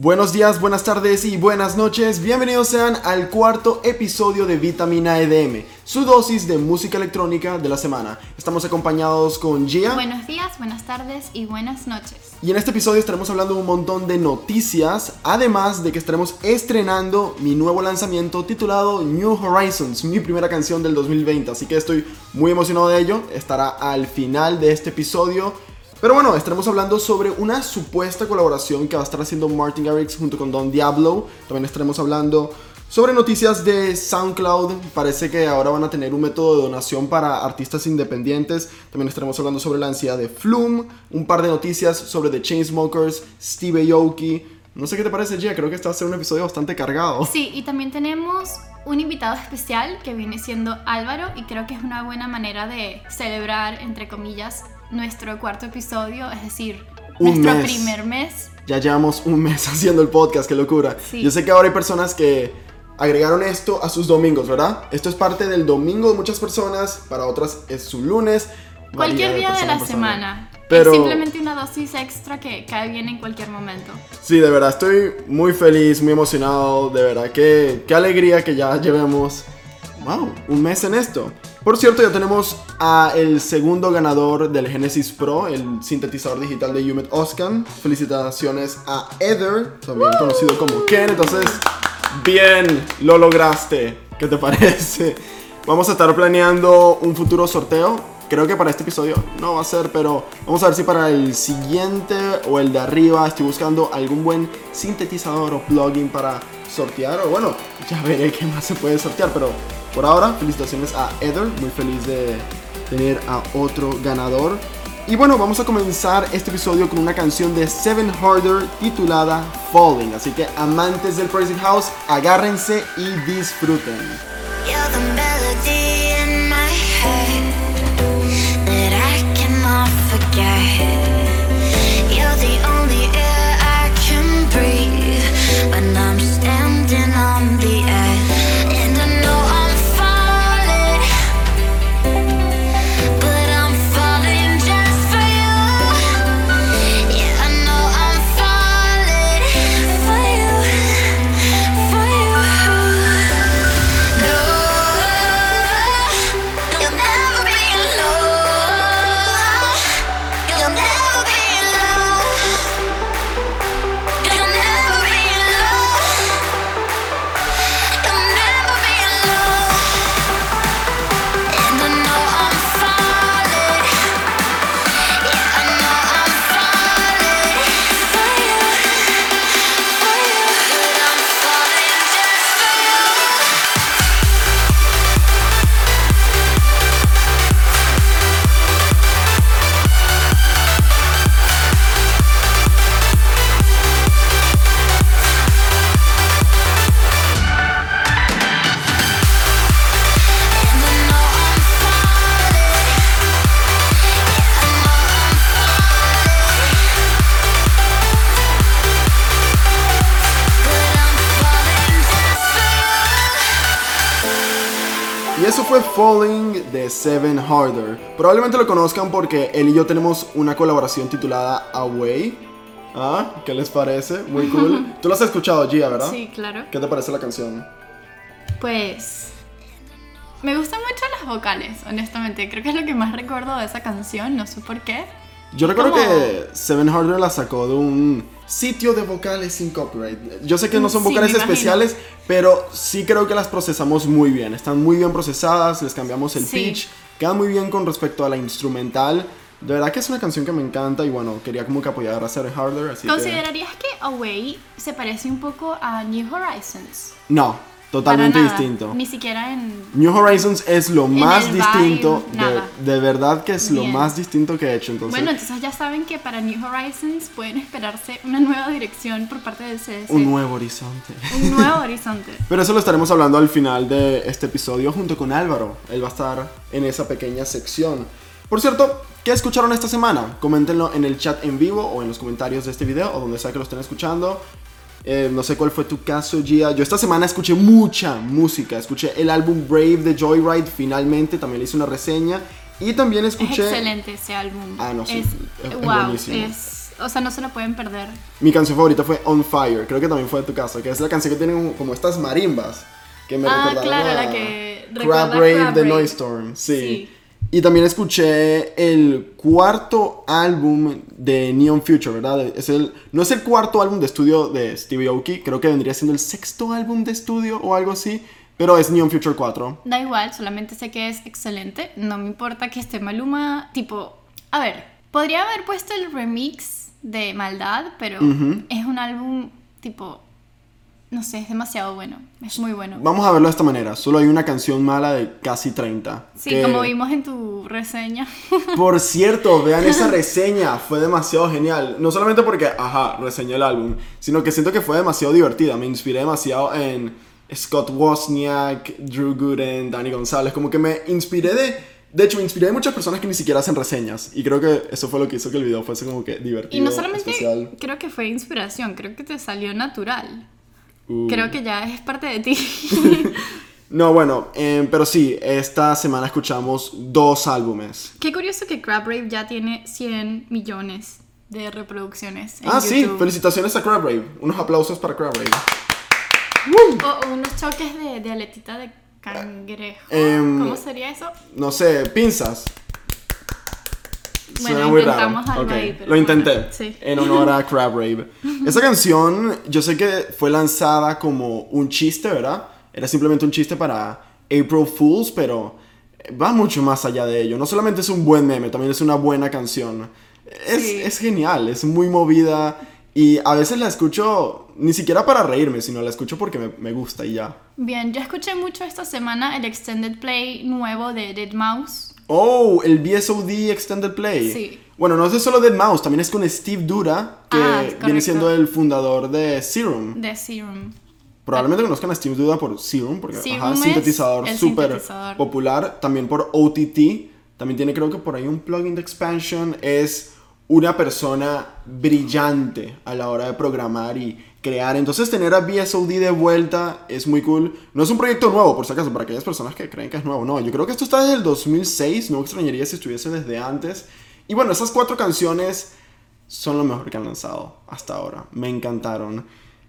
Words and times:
Buenos 0.00 0.32
días, 0.32 0.60
buenas 0.60 0.84
tardes 0.84 1.24
y 1.24 1.38
buenas 1.38 1.76
noches. 1.76 2.22
Bienvenidos 2.22 2.68
sean 2.68 2.98
al 3.02 3.30
cuarto 3.30 3.80
episodio 3.82 4.46
de 4.46 4.56
Vitamina 4.56 5.18
EDM, 5.18 5.64
su 5.82 6.04
dosis 6.04 6.46
de 6.46 6.56
música 6.56 6.98
electrónica 6.98 7.58
de 7.58 7.68
la 7.68 7.76
semana. 7.76 8.16
Estamos 8.38 8.64
acompañados 8.64 9.40
con 9.40 9.66
Gia. 9.66 9.94
Buenos 9.94 10.24
días, 10.28 10.56
buenas 10.58 10.84
tardes 10.84 11.30
y 11.32 11.46
buenas 11.46 11.88
noches. 11.88 12.16
Y 12.42 12.52
en 12.52 12.56
este 12.58 12.70
episodio 12.70 13.00
estaremos 13.00 13.28
hablando 13.30 13.54
de 13.54 13.60
un 13.60 13.66
montón 13.66 14.06
de 14.06 14.18
noticias, 14.18 15.14
además 15.24 15.82
de 15.82 15.90
que 15.90 15.98
estaremos 15.98 16.36
estrenando 16.44 17.34
mi 17.40 17.56
nuevo 17.56 17.82
lanzamiento 17.82 18.44
titulado 18.44 19.02
New 19.02 19.32
Horizons, 19.32 20.04
mi 20.04 20.20
primera 20.20 20.48
canción 20.48 20.80
del 20.80 20.94
2020. 20.94 21.50
Así 21.50 21.66
que 21.66 21.76
estoy 21.76 22.06
muy 22.34 22.52
emocionado 22.52 22.86
de 22.86 23.00
ello. 23.00 23.24
Estará 23.34 23.70
al 23.70 24.06
final 24.06 24.60
de 24.60 24.70
este 24.70 24.90
episodio. 24.90 25.54
Pero 26.00 26.14
bueno, 26.14 26.36
estaremos 26.36 26.68
hablando 26.68 27.00
sobre 27.00 27.30
una 27.32 27.60
supuesta 27.60 28.28
colaboración 28.28 28.86
que 28.86 28.94
va 28.94 29.02
a 29.02 29.04
estar 29.04 29.20
haciendo 29.20 29.48
Martin 29.48 29.84
Garrix 29.84 30.16
junto 30.16 30.38
con 30.38 30.52
Don 30.52 30.70
Diablo. 30.70 31.26
También 31.48 31.64
estaremos 31.64 31.98
hablando 31.98 32.50
sobre 32.88 33.12
noticias 33.12 33.64
de 33.64 33.96
SoundCloud. 33.96 34.74
Parece 34.94 35.28
que 35.28 35.48
ahora 35.48 35.70
van 35.70 35.82
a 35.82 35.90
tener 35.90 36.14
un 36.14 36.20
método 36.20 36.54
de 36.54 36.62
donación 36.62 37.08
para 37.08 37.44
artistas 37.44 37.84
independientes. 37.88 38.70
También 38.92 39.08
estaremos 39.08 39.36
hablando 39.40 39.58
sobre 39.58 39.80
la 39.80 39.88
ansiedad 39.88 40.16
de 40.16 40.28
Flume. 40.28 40.84
Un 41.10 41.26
par 41.26 41.42
de 41.42 41.48
noticias 41.48 41.98
sobre 41.98 42.30
The 42.30 42.42
Chainsmokers, 42.42 43.24
Steve 43.42 43.90
Aoki. 43.90 44.46
No 44.76 44.86
sé 44.86 44.96
qué 44.96 45.02
te 45.02 45.10
parece, 45.10 45.36
Gia. 45.36 45.56
Creo 45.56 45.68
que 45.68 45.74
este 45.74 45.88
va 45.88 45.94
a 45.94 45.98
ser 45.98 46.06
un 46.06 46.14
episodio 46.14 46.44
bastante 46.44 46.76
cargado. 46.76 47.26
Sí, 47.26 47.50
y 47.52 47.62
también 47.62 47.90
tenemos 47.90 48.50
un 48.86 49.00
invitado 49.00 49.34
especial 49.34 49.98
que 50.04 50.14
viene 50.14 50.38
siendo 50.38 50.76
Álvaro 50.86 51.32
y 51.34 51.42
creo 51.42 51.66
que 51.66 51.74
es 51.74 51.82
una 51.82 52.04
buena 52.04 52.28
manera 52.28 52.68
de 52.68 53.02
celebrar, 53.10 53.82
entre 53.82 54.06
comillas, 54.06 54.62
nuestro 54.90 55.38
cuarto 55.38 55.66
episodio, 55.66 56.30
es 56.30 56.42
decir, 56.42 56.84
Un 57.18 57.42
nuestro 57.42 57.54
mes. 57.54 57.64
primer 57.72 58.04
mes. 58.04 58.50
Ya 58.66 58.78
llevamos 58.78 59.22
un 59.24 59.40
mes 59.42 59.66
haciendo 59.68 60.02
el 60.02 60.08
podcast, 60.08 60.48
qué 60.48 60.54
locura. 60.54 60.96
Sí. 61.10 61.22
Yo 61.22 61.30
sé 61.30 61.44
que 61.44 61.50
ahora 61.50 61.68
hay 61.68 61.74
personas 61.74 62.14
que 62.14 62.52
agregaron 62.98 63.42
esto 63.42 63.82
a 63.82 63.88
sus 63.88 64.06
domingos, 64.06 64.48
¿verdad? 64.48 64.84
Esto 64.90 65.08
es 65.08 65.14
parte 65.14 65.46
del 65.46 65.64
domingo 65.66 66.10
de 66.10 66.16
muchas 66.16 66.38
personas, 66.40 67.02
para 67.08 67.26
otras 67.26 67.60
es 67.68 67.84
su 67.84 68.02
lunes. 68.02 68.48
Cualquier 68.94 69.34
día 69.36 69.48
de 69.48 69.54
persona 69.54 69.78
la 69.78 69.86
semana. 69.86 70.50
Pero- 70.68 70.90
Es 70.90 70.96
simplemente 70.96 71.38
una 71.40 71.54
dosis 71.54 71.94
extra 71.94 72.40
que 72.40 72.66
cae 72.66 72.88
bien 72.90 73.08
en 73.08 73.18
cualquier 73.18 73.48
momento. 73.48 73.90
Sí, 74.22 74.38
de 74.38 74.50
verdad, 74.50 74.68
estoy 74.70 75.12
muy 75.26 75.52
feliz, 75.54 76.02
muy 76.02 76.12
emocionado, 76.12 76.90
de 76.90 77.02
verdad, 77.02 77.30
qué, 77.30 77.84
qué 77.88 77.94
alegría 77.94 78.44
que 78.44 78.54
ya 78.54 78.78
llevemos, 78.78 79.44
wow, 80.08 80.32
un 80.48 80.62
mes 80.62 80.84
en 80.84 80.94
esto. 80.94 81.30
Por 81.62 81.76
cierto, 81.76 82.02
ya 82.02 82.10
tenemos 82.10 82.56
a 82.78 83.12
el 83.14 83.42
segundo 83.42 83.90
ganador 83.90 84.50
del 84.50 84.66
Genesis 84.66 85.12
Pro, 85.12 85.48
el 85.48 85.82
sintetizador 85.82 86.40
digital 86.40 86.72
de 86.72 86.82
Yumet 86.82 87.08
Oscan. 87.10 87.66
Felicitaciones 87.66 88.78
a 88.86 89.10
Ether, 89.20 89.78
también 89.80 90.10
conocido 90.18 90.58
como 90.58 90.86
Ken. 90.86 91.10
Entonces, 91.10 91.44
bien, 92.24 92.86
lo 93.02 93.18
lograste. 93.18 93.98
¿Qué 94.18 94.26
te 94.26 94.38
parece? 94.38 95.14
Vamos 95.66 95.90
a 95.90 95.92
estar 95.92 96.14
planeando 96.14 96.98
un 97.02 97.14
futuro 97.14 97.46
sorteo. 97.46 97.96
Creo 98.30 98.46
que 98.46 98.56
para 98.56 98.70
este 98.70 98.84
episodio 98.84 99.14
no 99.40 99.54
va 99.54 99.60
a 99.60 99.64
ser, 99.64 99.90
pero 99.92 100.24
vamos 100.46 100.62
a 100.62 100.66
ver 100.66 100.74
si 100.74 100.84
para 100.84 101.10
el 101.10 101.34
siguiente 101.34 102.14
o 102.48 102.60
el 102.60 102.72
de 102.72 102.78
arriba 102.78 103.26
estoy 103.26 103.46
buscando 103.46 103.90
algún 103.92 104.24
buen 104.24 104.50
sintetizador 104.72 105.54
o 105.54 105.62
plugin 105.62 106.08
para 106.08 106.40
sortear. 106.74 107.20
O 107.20 107.28
bueno, 107.28 107.54
ya 107.90 108.02
veré 108.02 108.32
qué 108.32 108.46
más 108.46 108.64
se 108.64 108.74
puede 108.74 108.98
sortear. 108.98 109.30
Pero 109.32 109.50
por 109.94 110.04
ahora, 110.04 110.32
felicitaciones 110.34 110.94
a 110.94 111.10
Ether. 111.20 111.46
Muy 111.60 111.70
feliz 111.70 112.06
de 112.06 112.38
tener 112.90 113.20
a 113.28 113.42
otro 113.54 113.98
ganador. 114.02 114.58
Y 115.06 115.16
bueno, 115.16 115.38
vamos 115.38 115.58
a 115.58 115.64
comenzar 115.64 116.26
este 116.32 116.50
episodio 116.50 116.88
con 116.88 116.98
una 116.98 117.14
canción 117.14 117.54
de 117.54 117.66
Seven 117.66 118.12
Harder 118.20 118.66
titulada 118.78 119.42
Falling. 119.72 120.12
Así 120.14 120.32
que 120.32 120.46
amantes 120.56 121.16
del 121.16 121.28
Crazy 121.28 121.54
House, 121.54 121.86
agárrense 122.08 122.84
y 122.96 123.08
disfruten. 123.30 123.96
De 216.72 216.90
Seven 216.90 217.38
Harder. 217.38 217.98
Probablemente 218.16 218.56
lo 218.56 218.66
conozcan 218.66 219.10
porque 219.10 219.50
él 219.54 219.68
y 219.68 219.74
yo 219.74 219.86
tenemos 219.86 220.28
una 220.34 220.54
colaboración 220.56 221.08
titulada 221.08 221.70
Away. 221.72 222.36
¿Ah? 222.94 223.32
¿Qué 223.44 223.54
les 223.54 223.70
parece? 223.70 224.22
Muy 224.24 224.48
cool. 224.48 224.94
Tú 225.02 225.08
lo 225.08 225.14
has 225.14 225.20
escuchado, 225.20 225.68
Gia, 225.68 225.88
¿verdad? 225.88 226.10
Sí, 226.10 226.30
claro. 226.34 226.64
¿Qué 226.70 226.78
te 226.78 226.86
parece 226.86 227.12
la 227.12 227.18
canción? 227.18 227.64
Pues 228.60 229.30
me 230.42 230.56
gustan 230.56 230.80
mucho 230.80 231.04
las 231.18 231.28
vocales, 231.28 231.78
honestamente. 231.86 232.48
Creo 232.48 232.62
que 232.62 232.70
es 232.70 232.74
lo 232.74 232.84
que 232.84 232.94
más 232.94 233.12
recuerdo 233.12 233.56
de 233.56 233.64
esa 233.64 233.82
canción, 233.82 234.36
no 234.36 234.46
sé 234.46 234.60
por 234.60 234.80
qué. 234.80 235.04
Yo 235.54 235.66
recuerdo 235.66 235.92
¿Cómo? 235.92 236.04
que 236.04 236.48
Seven 236.52 236.88
Harder 236.88 237.18
la 237.18 237.30
sacó 237.30 237.66
de 237.66 237.74
un 237.74 238.24
sitio 238.48 238.94
de 238.94 239.02
vocales 239.02 239.54
sin 239.54 239.70
copyright. 239.70 240.18
Yo 240.42 240.58
sé 240.58 240.68
que 240.70 240.80
no 240.80 240.88
son 240.88 241.02
Sí, 241.04 241.08
vocales 241.10 241.34
especiales, 241.34 241.96
pero 242.26 242.66
sí 242.72 243.04
creo 243.04 243.28
que 243.28 243.34
las 243.34 243.46
procesamos 243.46 244.06
muy 244.06 244.30
bien. 244.30 244.54
Están 244.54 244.82
muy 244.82 244.96
bien 244.96 245.12
procesadas, 245.12 245.82
les 245.82 245.94
cambiamos 245.94 246.34
el 246.36 246.44
Sí. 246.46 246.56
pitch, 246.56 246.88
quedan 247.18 247.36
muy 247.36 247.48
bien 247.48 247.70
con 247.70 247.84
respecto 247.86 248.24
a 248.24 248.28
la 248.28 248.36
instrumental. 248.36 249.26
De 249.60 249.74
verdad 249.74 249.92
que 249.92 249.98
es 249.98 250.08
una 250.08 250.18
canción 250.20 250.44
que 250.46 250.52
me 250.52 250.62
encanta 250.62 251.04
y 251.04 251.10
bueno, 251.10 251.40
quería 251.44 251.64
como 251.66 251.82
que 251.82 251.88
apoyar 251.88 252.22
a 252.22 252.28
Seven 252.28 252.52
Harder, 252.56 252.90
así 252.90 253.02
que... 253.02 253.08
¿Considerarías 253.08 253.70
que 253.76 253.86
Away 254.00 254.58
se 254.76 254.92
parece 254.92 255.28
un 255.28 255.40
poco 255.40 255.76
a 255.80 256.04
New 256.04 256.26
Horizons? 256.32 257.12
No, 257.28 257.56
totalmente 257.90 258.42
distinto. 258.42 258.92
Ni 258.94 259.06
siquiera 259.06 259.52
en... 259.52 259.72
New 259.94 260.14
Horizons 260.14 260.64
es 260.68 260.90
lo 260.90 261.08
más 261.08 261.52
distinto, 261.52 262.24
vibe, 262.32 262.62
de, 262.84 262.92
de 262.92 263.00
verdad 263.00 263.44
que 263.44 263.54
es 263.54 263.70
lo 263.70 263.84
más 263.84 264.16
distinto 264.16 264.58
que 264.58 264.66
he 264.66 264.74
hecho. 264.74 264.92
Entonces, 264.92 265.18
Bueno, 265.18 265.30
entonces 265.30 265.60
ya 265.62 265.72
saben 265.72 266.04
que 266.04 266.18
para 266.18 266.40
New 266.40 266.58
Horizons 266.64 267.30
pueden 267.34 267.56
esperarse 267.56 268.20
una 268.24 268.40
nueva 268.40 268.68
dirección 268.68 269.26
por 269.28 269.38
parte 269.40 269.64
del 269.64 269.78
CDC. 269.78 270.10
un 270.10 270.24
nuevo 270.30 270.54
horizonte. 270.54 271.14
Un 271.34 271.50
nuevo 271.50 271.78
horizonte. 271.82 272.32
Pero 272.48 272.62
eso 272.62 272.72
lo 272.72 272.78
estaremos 272.78 273.10
hablando 273.10 273.38
al 273.38 273.48
final 273.48 273.88
de 273.88 274.18
este 274.28 274.46
episodio 274.46 274.92
junto 274.92 275.16
con 275.16 275.32
Álvaro. 275.32 275.76
Él 275.90 276.02
va 276.02 276.08
a 276.08 276.10
estar 276.10 276.50
en 276.72 276.84
esa 276.84 277.08
pequeña 277.08 277.44
sección. 277.44 278.06
Por 278.48 278.60
cierto, 278.60 279.02
¿qué 279.24 279.32
escucharon 279.32 279.72
esta 279.72 279.88
semana? 279.88 280.36
Coméntenlo 280.40 280.92
en 280.94 281.04
el 281.04 281.18
chat 281.18 281.44
en 281.44 281.58
vivo 281.58 281.82
o 281.86 282.02
en 282.02 282.08
los 282.08 282.18
comentarios 282.18 282.64
de 282.64 282.70
este 282.70 282.84
video 282.84 283.14
o 283.14 283.20
donde 283.20 283.38
sea 283.38 283.52
que 283.52 283.58
lo 283.58 283.64
estén 283.64 283.78
escuchando. 283.78 284.40
Eh, 285.10 285.30
no 285.32 285.42
sé 285.42 285.56
cuál 285.56 285.70
fue 285.70 285.84
tu 285.84 286.02
caso, 286.02 286.42
Gia. 286.44 286.72
Yo 286.72 286.82
esta 286.82 286.98
semana 286.98 287.24
escuché 287.24 287.54
mucha 287.54 288.16
música. 288.16 288.76
Escuché 288.78 289.12
el 289.16 289.30
álbum 289.30 289.66
Brave 289.66 289.96
de 289.96 290.14
Joyride 290.14 290.66
finalmente. 290.66 291.38
También 291.38 291.60
le 291.60 291.64
hice 291.64 291.76
una 291.76 291.86
reseña. 291.86 292.42
Y 292.78 292.92
también 292.92 293.24
Es 293.24 293.34
escuché... 293.34 293.62
excelente 293.62 294.12
ese 294.12 294.34
álbum. 294.34 294.76
Ah, 294.78 294.92
no, 294.92 295.06
sí, 295.06 295.18
Es, 295.20 295.26
es- 295.64 295.72
es 295.72 295.80
wow, 295.80 295.94
buenísimo. 296.04 296.36
es 296.46 296.74
o 297.00 297.08
sea, 297.08 297.20
no 297.20 297.30
se 297.30 297.40
lo 297.40 297.48
pueden 297.50 297.74
perder. 297.76 298.08
Mi 298.40 298.52
canción 298.52 298.76
favorita 298.76 299.02
fue 299.04 299.20
On 299.24 299.42
Fire, 299.44 299.86
creo 299.86 300.00
que 300.00 300.08
también 300.08 300.28
fue 300.28 300.40
de 300.40 300.46
tu 300.48 300.52
casa, 300.52 300.82
que 300.82 300.90
es 300.90 300.98
la 301.00 301.08
canción 301.08 301.32
que 301.32 301.38
tiene 301.38 301.72
como- 301.78 301.94
estas 301.94 302.18
marimbas. 302.18 302.84
Que 303.28 303.38
me 303.38 303.46
Ah, 303.48 303.74
claro, 303.82 304.10
a 304.10 304.14
la 304.14 304.30
que 304.30 304.88
Crab 304.94 305.30
Rave 305.32 305.72
de. 305.74 305.84
Noise 305.84 306.04
Storm, 306.12 306.56
sí. 306.56 306.76
Sí. 306.80 307.10
Y 307.50 307.62
también 307.62 307.86
escuché 307.86 308.74
el 308.76 309.32
cuarto 309.36 310.24
álbum 310.26 311.00
de 311.16 311.52
Neon 311.54 311.80
Future, 311.80 312.20
¿verdad? 312.20 312.40
Es 312.54 312.68
el, 312.68 312.92
no 313.12 313.22
es 313.22 313.30
el 313.30 313.42
cuarto 313.42 313.80
álbum 313.80 314.00
de 314.00 314.06
estudio 314.06 314.48
de 314.48 314.76
Stevie 314.76 315.08
Aoki, 315.08 315.40
creo 315.40 315.58
que 315.58 315.68
vendría 315.68 315.94
siendo 315.94 316.12
el 316.12 316.18
sexto 316.18 316.72
álbum 316.72 317.04
de 317.04 317.12
estudio 317.12 317.58
o 317.58 317.74
algo 317.74 317.92
así, 317.92 318.22
pero 318.58 318.76
es 318.76 318.90
Neon 318.90 319.10
Future 319.10 319.34
4. 319.34 319.82
Da 319.86 320.00
igual, 320.00 320.34
solamente 320.34 320.74
sé 320.74 320.90
que 320.90 321.08
es 321.08 321.24
excelente. 321.24 321.90
No 321.96 322.18
me 322.18 322.26
importa 322.26 322.68
que 322.68 322.80
esté 322.80 323.00
Maluma. 323.00 323.70
Tipo, 323.72 324.18
a 324.50 324.58
ver, 324.58 324.84
podría 325.10 325.42
haber 325.44 325.64
puesto 325.64 325.94
el 325.94 326.12
remix 326.12 326.88
de 327.02 327.32
Maldad, 327.32 327.92
pero 327.98 328.18
es 328.68 328.84
un 328.84 328.98
álbum 328.98 329.50
tipo. 329.80 330.20
No 331.10 331.22
sé, 331.22 331.38
es 331.38 331.48
demasiado 331.48 331.94
bueno. 331.94 332.18
Es 332.44 332.58
muy 332.58 332.72
bueno. 332.72 332.98
Vamos 333.00 333.24
a 333.26 333.32
verlo 333.32 333.48
de 333.48 333.50
esta 333.52 333.62
manera, 333.62 333.96
solo 333.96 334.18
hay 334.18 334.26
una 334.26 334.44
canción 334.44 334.84
mala 334.84 335.14
de 335.14 335.38
casi 335.42 335.70
30. 335.70 336.26
Sí, 336.36 336.50
que- 336.50 336.62
como 336.62 336.82
vimos 336.82 337.10
en 337.10 337.22
tu 337.22 337.66
reseña. 337.66 338.28
Por 338.76 339.00
cierto, 339.00 339.62
vean 339.62 339.84
esa 339.84 340.08
reseña, 340.08 340.76
fue 340.78 341.00
demasiado 341.00 341.50
genial. 341.50 341.96
No 341.98 342.10
solamente 342.10 342.42
porque, 342.42 342.66
ajá, 342.66 343.16
reseñé 343.16 343.54
el 343.54 343.62
álbum, 343.62 343.96
sino 344.20 344.42
que 344.42 344.52
siento 344.52 344.70
que 344.70 344.82
fue 344.82 344.98
demasiado 344.98 345.32
divertida. 345.32 345.76
Me 345.78 345.86
inspiré 345.86 346.18
demasiado 346.20 346.74
en 346.74 347.14
Scott 347.54 347.88
Wozniak, 347.90 348.96
Drew 348.98 349.34
Gooden, 349.34 349.90
Danny 349.90 350.10
González. 350.10 350.52
Como 350.52 350.68
que 350.68 350.78
me 350.78 350.98
inspiré 351.06 351.54
de. 351.54 351.74
De 352.12 352.24
hecho, 352.24 352.36
me 352.38 352.42
inspiré 352.42 352.66
de 352.66 352.72
muchas 352.72 352.92
personas 352.94 353.20
que 353.20 353.26
ni 353.26 353.34
siquiera 353.34 353.60
hacen 353.60 353.74
reseñas. 353.74 354.30
Y 354.34 354.42
creo 354.42 354.60
que 354.60 354.82
eso 354.90 355.08
fue 355.08 355.20
lo 355.20 355.28
que 355.28 355.36
hizo 355.36 355.50
que 355.50 355.56
el 355.58 355.64
video 355.64 355.82
fuese 355.82 356.04
como 356.06 356.22
que 356.24 356.36
divertido. 356.38 356.82
y 356.82 356.84
no 356.84 356.90
solamente 356.90 357.30
especial. 357.30 357.70
creo 357.80 357.98
que 357.98 358.08
fue 358.10 358.28
inspiración, 358.28 358.94
creo 358.94 359.14
que 359.16 359.24
te 359.24 359.38
salió 359.38 359.72
natural. 359.74 360.48
Creo 361.28 361.50
que 361.50 361.62
ya 361.62 361.84
es 361.84 362.00
parte 362.00 362.26
de 362.26 362.40
ti. 362.40 362.56
No, 363.90 364.12
bueno, 364.12 364.48
em, 364.54 364.86
pero 364.86 365.06
sí, 365.06 365.38
esta 365.40 365.96
semana 365.96 366.26
escuchamos 366.26 366.90
dos 366.94 367.46
álbumes. 367.46 368.12
Qué 368.20 368.30
curioso 368.34 368.66
que 368.66 368.82
Crab 368.82 369.04
Rave 369.06 369.28
ya 369.30 369.46
tiene 369.46 369.86
100 369.86 370.48
millones 370.50 371.20
de 371.48 371.70
reproducciones. 371.70 372.60
En 372.60 372.68
Ah, 372.68 372.82
sí, 372.82 373.08
felicitaciones 373.18 373.74
a 373.76 373.82
Crab 373.82 374.02
Rave. 374.02 374.26
Unos 374.42 374.58
aplausos 374.58 374.98
para 374.98 375.16
Crab 375.16 375.32
Rave. 375.34 375.50
O, 377.02 377.06
o 377.06 377.32
unos 377.32 377.56
choques 377.56 377.94
de, 377.98 378.20
de 378.20 378.30
aletita 378.30 378.76
de 378.76 378.90
cangrejo. 379.22 380.00
Em, 380.10 380.58
¿Cómo 380.58 380.76
sería 380.76 381.10
eso? 381.10 381.30
No 381.56 381.72
sé, 381.72 382.10
pinzas. 382.10 382.66
Bueno, 384.60 384.76
Suena 384.76 384.86
muy 384.88 385.00
raro. 385.02 385.18
intentamos 385.28 385.48
algo 385.50 385.62
Ok, 385.64 385.72
ahí, 385.72 385.96
pero 385.98 386.10
Lo 386.10 386.16
intenté. 386.16 386.50
bueno, 386.52 386.66
sí. 386.70 386.96
En 387.00 387.18
honor 387.18 387.50
a 387.50 387.66
Crab 387.68 387.92
Rave. 387.92 388.26
Esa 388.66 388.80
canción, 388.80 389.56
yo 389.68 389.82
sé 389.82 389.96
que 389.96 390.08
fue 390.36 390.50
lanzada 390.50 391.18
como 391.18 391.62
un 391.64 391.88
chiste, 391.88 392.28
¿verdad? 392.28 392.68
Era 392.92 393.06
simplemente 393.06 393.44
un 393.44 393.50
chiste 393.50 393.76
para 393.76 394.20
April 394.44 394.86
Fools, 394.86 395.30
pero 395.30 395.76
va 396.40 396.52
mucho 396.52 396.82
más 396.82 397.04
allá 397.04 397.26
de 397.26 397.42
ello. 397.42 397.58
No 397.58 397.66
solamente 397.66 398.00
es 398.00 398.08
un 398.08 398.24
buen 398.24 398.46
meme, 398.46 398.70
también 398.70 398.90
es 398.90 399.00
una 399.00 399.14
buena 399.14 399.50
canción. 399.50 400.08
Es, 400.66 400.82
Sí. 400.82 401.00
es 401.02 401.18
genial, 401.18 401.68
es 401.68 401.84
muy 401.84 402.08
movida. 402.08 402.80
Y 403.14 403.38
a 403.44 403.54
veces 403.54 403.78
la 403.78 403.88
escucho 403.88 404.68
ni 404.76 404.92
siquiera 404.92 405.26
para 405.26 405.42
reírme, 405.42 405.80
sino 405.82 406.00
la 406.02 406.10
escucho 406.10 406.38
porque 406.38 406.58
me, 406.58 406.70
me 406.78 406.92
gusta 406.92 407.24
y 407.26 407.34
ya. 407.34 407.56
Bien, 407.76 408.12
yo 408.12 408.20
escuché 408.20 408.54
mucho 408.54 408.84
esta 408.84 409.04
semana 409.04 409.56
el 409.56 409.64
extended 409.64 410.18
play 410.20 410.62
nuevo 410.64 411.12
de 411.12 411.34
Dead 411.34 411.52
Mouse. 411.52 412.07
Oh, 412.28 412.82
el 412.84 412.98
BSOD 412.98 413.50
Extended 413.70 414.14
Play. 414.14 414.52
Sí. 414.52 414.78
Bueno, 414.96 415.16
no 415.16 415.26
es 415.26 415.42
solo 415.42 415.60
Dead 415.60 415.74
Mouse, 415.74 416.02
también 416.02 416.20
es 416.20 416.30
con 416.30 416.48
Steve 416.48 416.82
Dura, 416.82 417.38
que 417.48 417.56
Ah, 417.56 417.84
viene 418.04 418.20
siendo 418.20 418.50
el 418.50 418.68
fundador 418.68 419.30
de 419.30 419.60
Serum. 419.62 420.20
de 420.20 420.36
Serum. 420.36 420.92
Probablemente 421.44 421.82
conozcan 421.84 422.10
a 422.10 422.14
Steve 422.14 422.34
Dura 422.34 422.58
por 422.58 422.78
Serum, 422.78 423.20
porque 423.20 423.38
Serum 423.38 423.62
ajá, 423.62 423.74
es 423.74 423.80
sintetizador 423.80 424.48
súper 424.50 425.00
popular. 425.36 425.98
También 426.00 426.28
por 426.28 426.50
OTT. 426.52 427.30
También 427.56 427.76
tiene 427.76 427.94
creo 427.94 428.10
que 428.10 428.18
por 428.18 428.36
ahí 428.36 428.46
un 428.46 428.58
plugin 428.60 428.94
de 428.94 429.00
expansion. 429.00 429.76
Es 429.80 430.32
una 430.66 430.96
persona 430.96 431.66
brillante 431.86 432.96
a 433.06 433.14
la 433.14 433.30
hora 433.30 433.46
de 433.46 433.54
programar 433.54 434.18
y 434.18 434.44
crear. 434.68 434.96
Entonces 434.96 435.30
tener 435.30 435.54
a 435.54 435.60
BSOD 435.60 436.08
de 436.08 436.30
vuelta 436.30 437.04
es 437.08 437.26
muy 437.26 437.42
cool. 437.42 437.78
No 437.94 438.02
es 438.02 438.10
un 438.10 438.18
proyecto 438.18 438.50
nuevo, 438.50 438.76
por 438.76 438.86
si 438.86 438.92
acaso, 438.92 439.12
para 439.12 439.24
aquellas 439.24 439.44
personas 439.44 439.74
que 439.74 439.88
creen 439.88 440.10
que 440.10 440.16
es 440.18 440.24
nuevo. 440.24 440.44
No, 440.44 440.60
yo 440.60 440.70
creo 440.70 440.86
que 440.86 440.92
esto 440.92 441.04
está 441.04 441.20
desde 441.22 441.34
el 441.34 441.42
2006. 441.42 442.30
No 442.30 442.40
extrañaría 442.40 442.84
si 442.86 442.96
estuviese 442.96 443.30
desde 443.30 443.58
antes. 443.58 444.06
Y 444.46 444.54
bueno, 444.54 444.72
esas 444.72 444.90
cuatro 444.90 445.16
canciones 445.16 445.92
son 446.46 446.78
lo 446.78 446.84
mejor 446.84 447.10
que 447.10 447.16
han 447.16 447.24
lanzado 447.24 447.76
hasta 447.88 448.14
ahora. 448.14 448.44
Me 448.52 448.68
encantaron. 448.68 449.46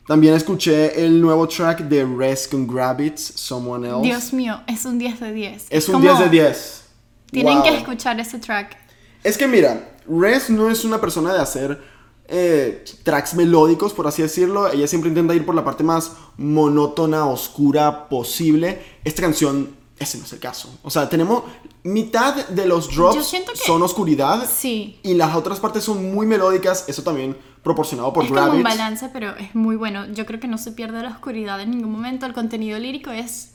También 0.08 0.34
escuché 0.34 1.06
el 1.06 1.22
nuevo 1.22 1.48
track 1.48 1.82
de 1.82 2.04
Res 2.04 2.48
con 2.48 2.66
Grabbits, 2.68 3.22
Someone 3.36 3.88
Else. 3.88 4.02
Dios 4.02 4.34
mío, 4.34 4.62
es 4.68 4.84
un 4.86 4.98
10 4.98 5.20
de 5.20 5.32
10. 5.34 5.68
es 5.70 5.88
un 5.88 5.94
como- 5.94 6.06
10 6.06 6.20
de 6.20 6.30
10. 6.30 6.84
Tienen 7.32 7.54
Wow. 7.60 7.64
que 7.64 7.78
escuchar 7.78 8.20
ese 8.20 8.40
track. 8.40 8.76
Es 9.24 9.38
que 9.38 9.48
mira, 9.48 9.92
Res 10.10 10.50
no 10.50 10.70
es 10.72 10.84
una 10.84 11.00
persona 11.00 11.32
de 11.34 11.40
hacer 11.40 11.80
eh, 12.30 12.84
tracks 13.04 13.34
melódicos, 13.34 13.94
por 13.94 14.08
así 14.08 14.22
decirlo. 14.22 14.72
Ella 14.72 14.88
siempre 14.88 15.10
intenta 15.10 15.34
ir 15.36 15.46
por 15.46 15.56
la 15.56 15.64
parte 15.66 15.84
más 15.84 16.14
monótona, 16.38 17.26
oscura 17.26 18.08
posible. 18.10 18.82
Esta 19.04 19.22
canción, 19.22 19.76
ese 19.98 20.18
no 20.18 20.26
es 20.26 20.34
el 20.34 20.40
caso. 20.40 20.70
O 20.84 20.90
sea, 20.90 21.10
tenemos 21.10 21.44
mitad 21.84 22.48
de 22.48 22.66
los 22.66 22.94
drops 22.96 23.32
que- 23.32 23.46
son 23.56 23.82
oscuridad. 23.82 24.48
Sí. 24.52 25.00
Y 25.04 25.14
las 25.16 25.36
otras 25.36 25.60
partes 25.60 25.84
son 25.84 26.14
muy 26.14 26.26
melódicas, 26.26 26.86
eso 26.88 27.04
también 27.04 27.36
proporcionado 27.64 28.14
por 28.14 28.24
Es 28.26 28.32
como 28.32 28.52
un 28.52 28.64
balance, 28.64 29.10
pero 29.12 29.36
es 29.36 29.54
muy 29.56 29.76
bueno. 29.76 30.06
Yo 30.14 30.26
creo 30.26 30.40
que 30.40 30.48
no 30.48 30.58
se 30.58 30.72
pierde 30.72 31.02
la 31.04 31.10
oscuridad 31.10 31.60
en 31.62 31.72
ningún 31.72 31.92
momento. 31.92 32.26
El 32.26 32.34
contenido 32.34 32.80
lírico 32.80 33.12
es... 33.12 33.52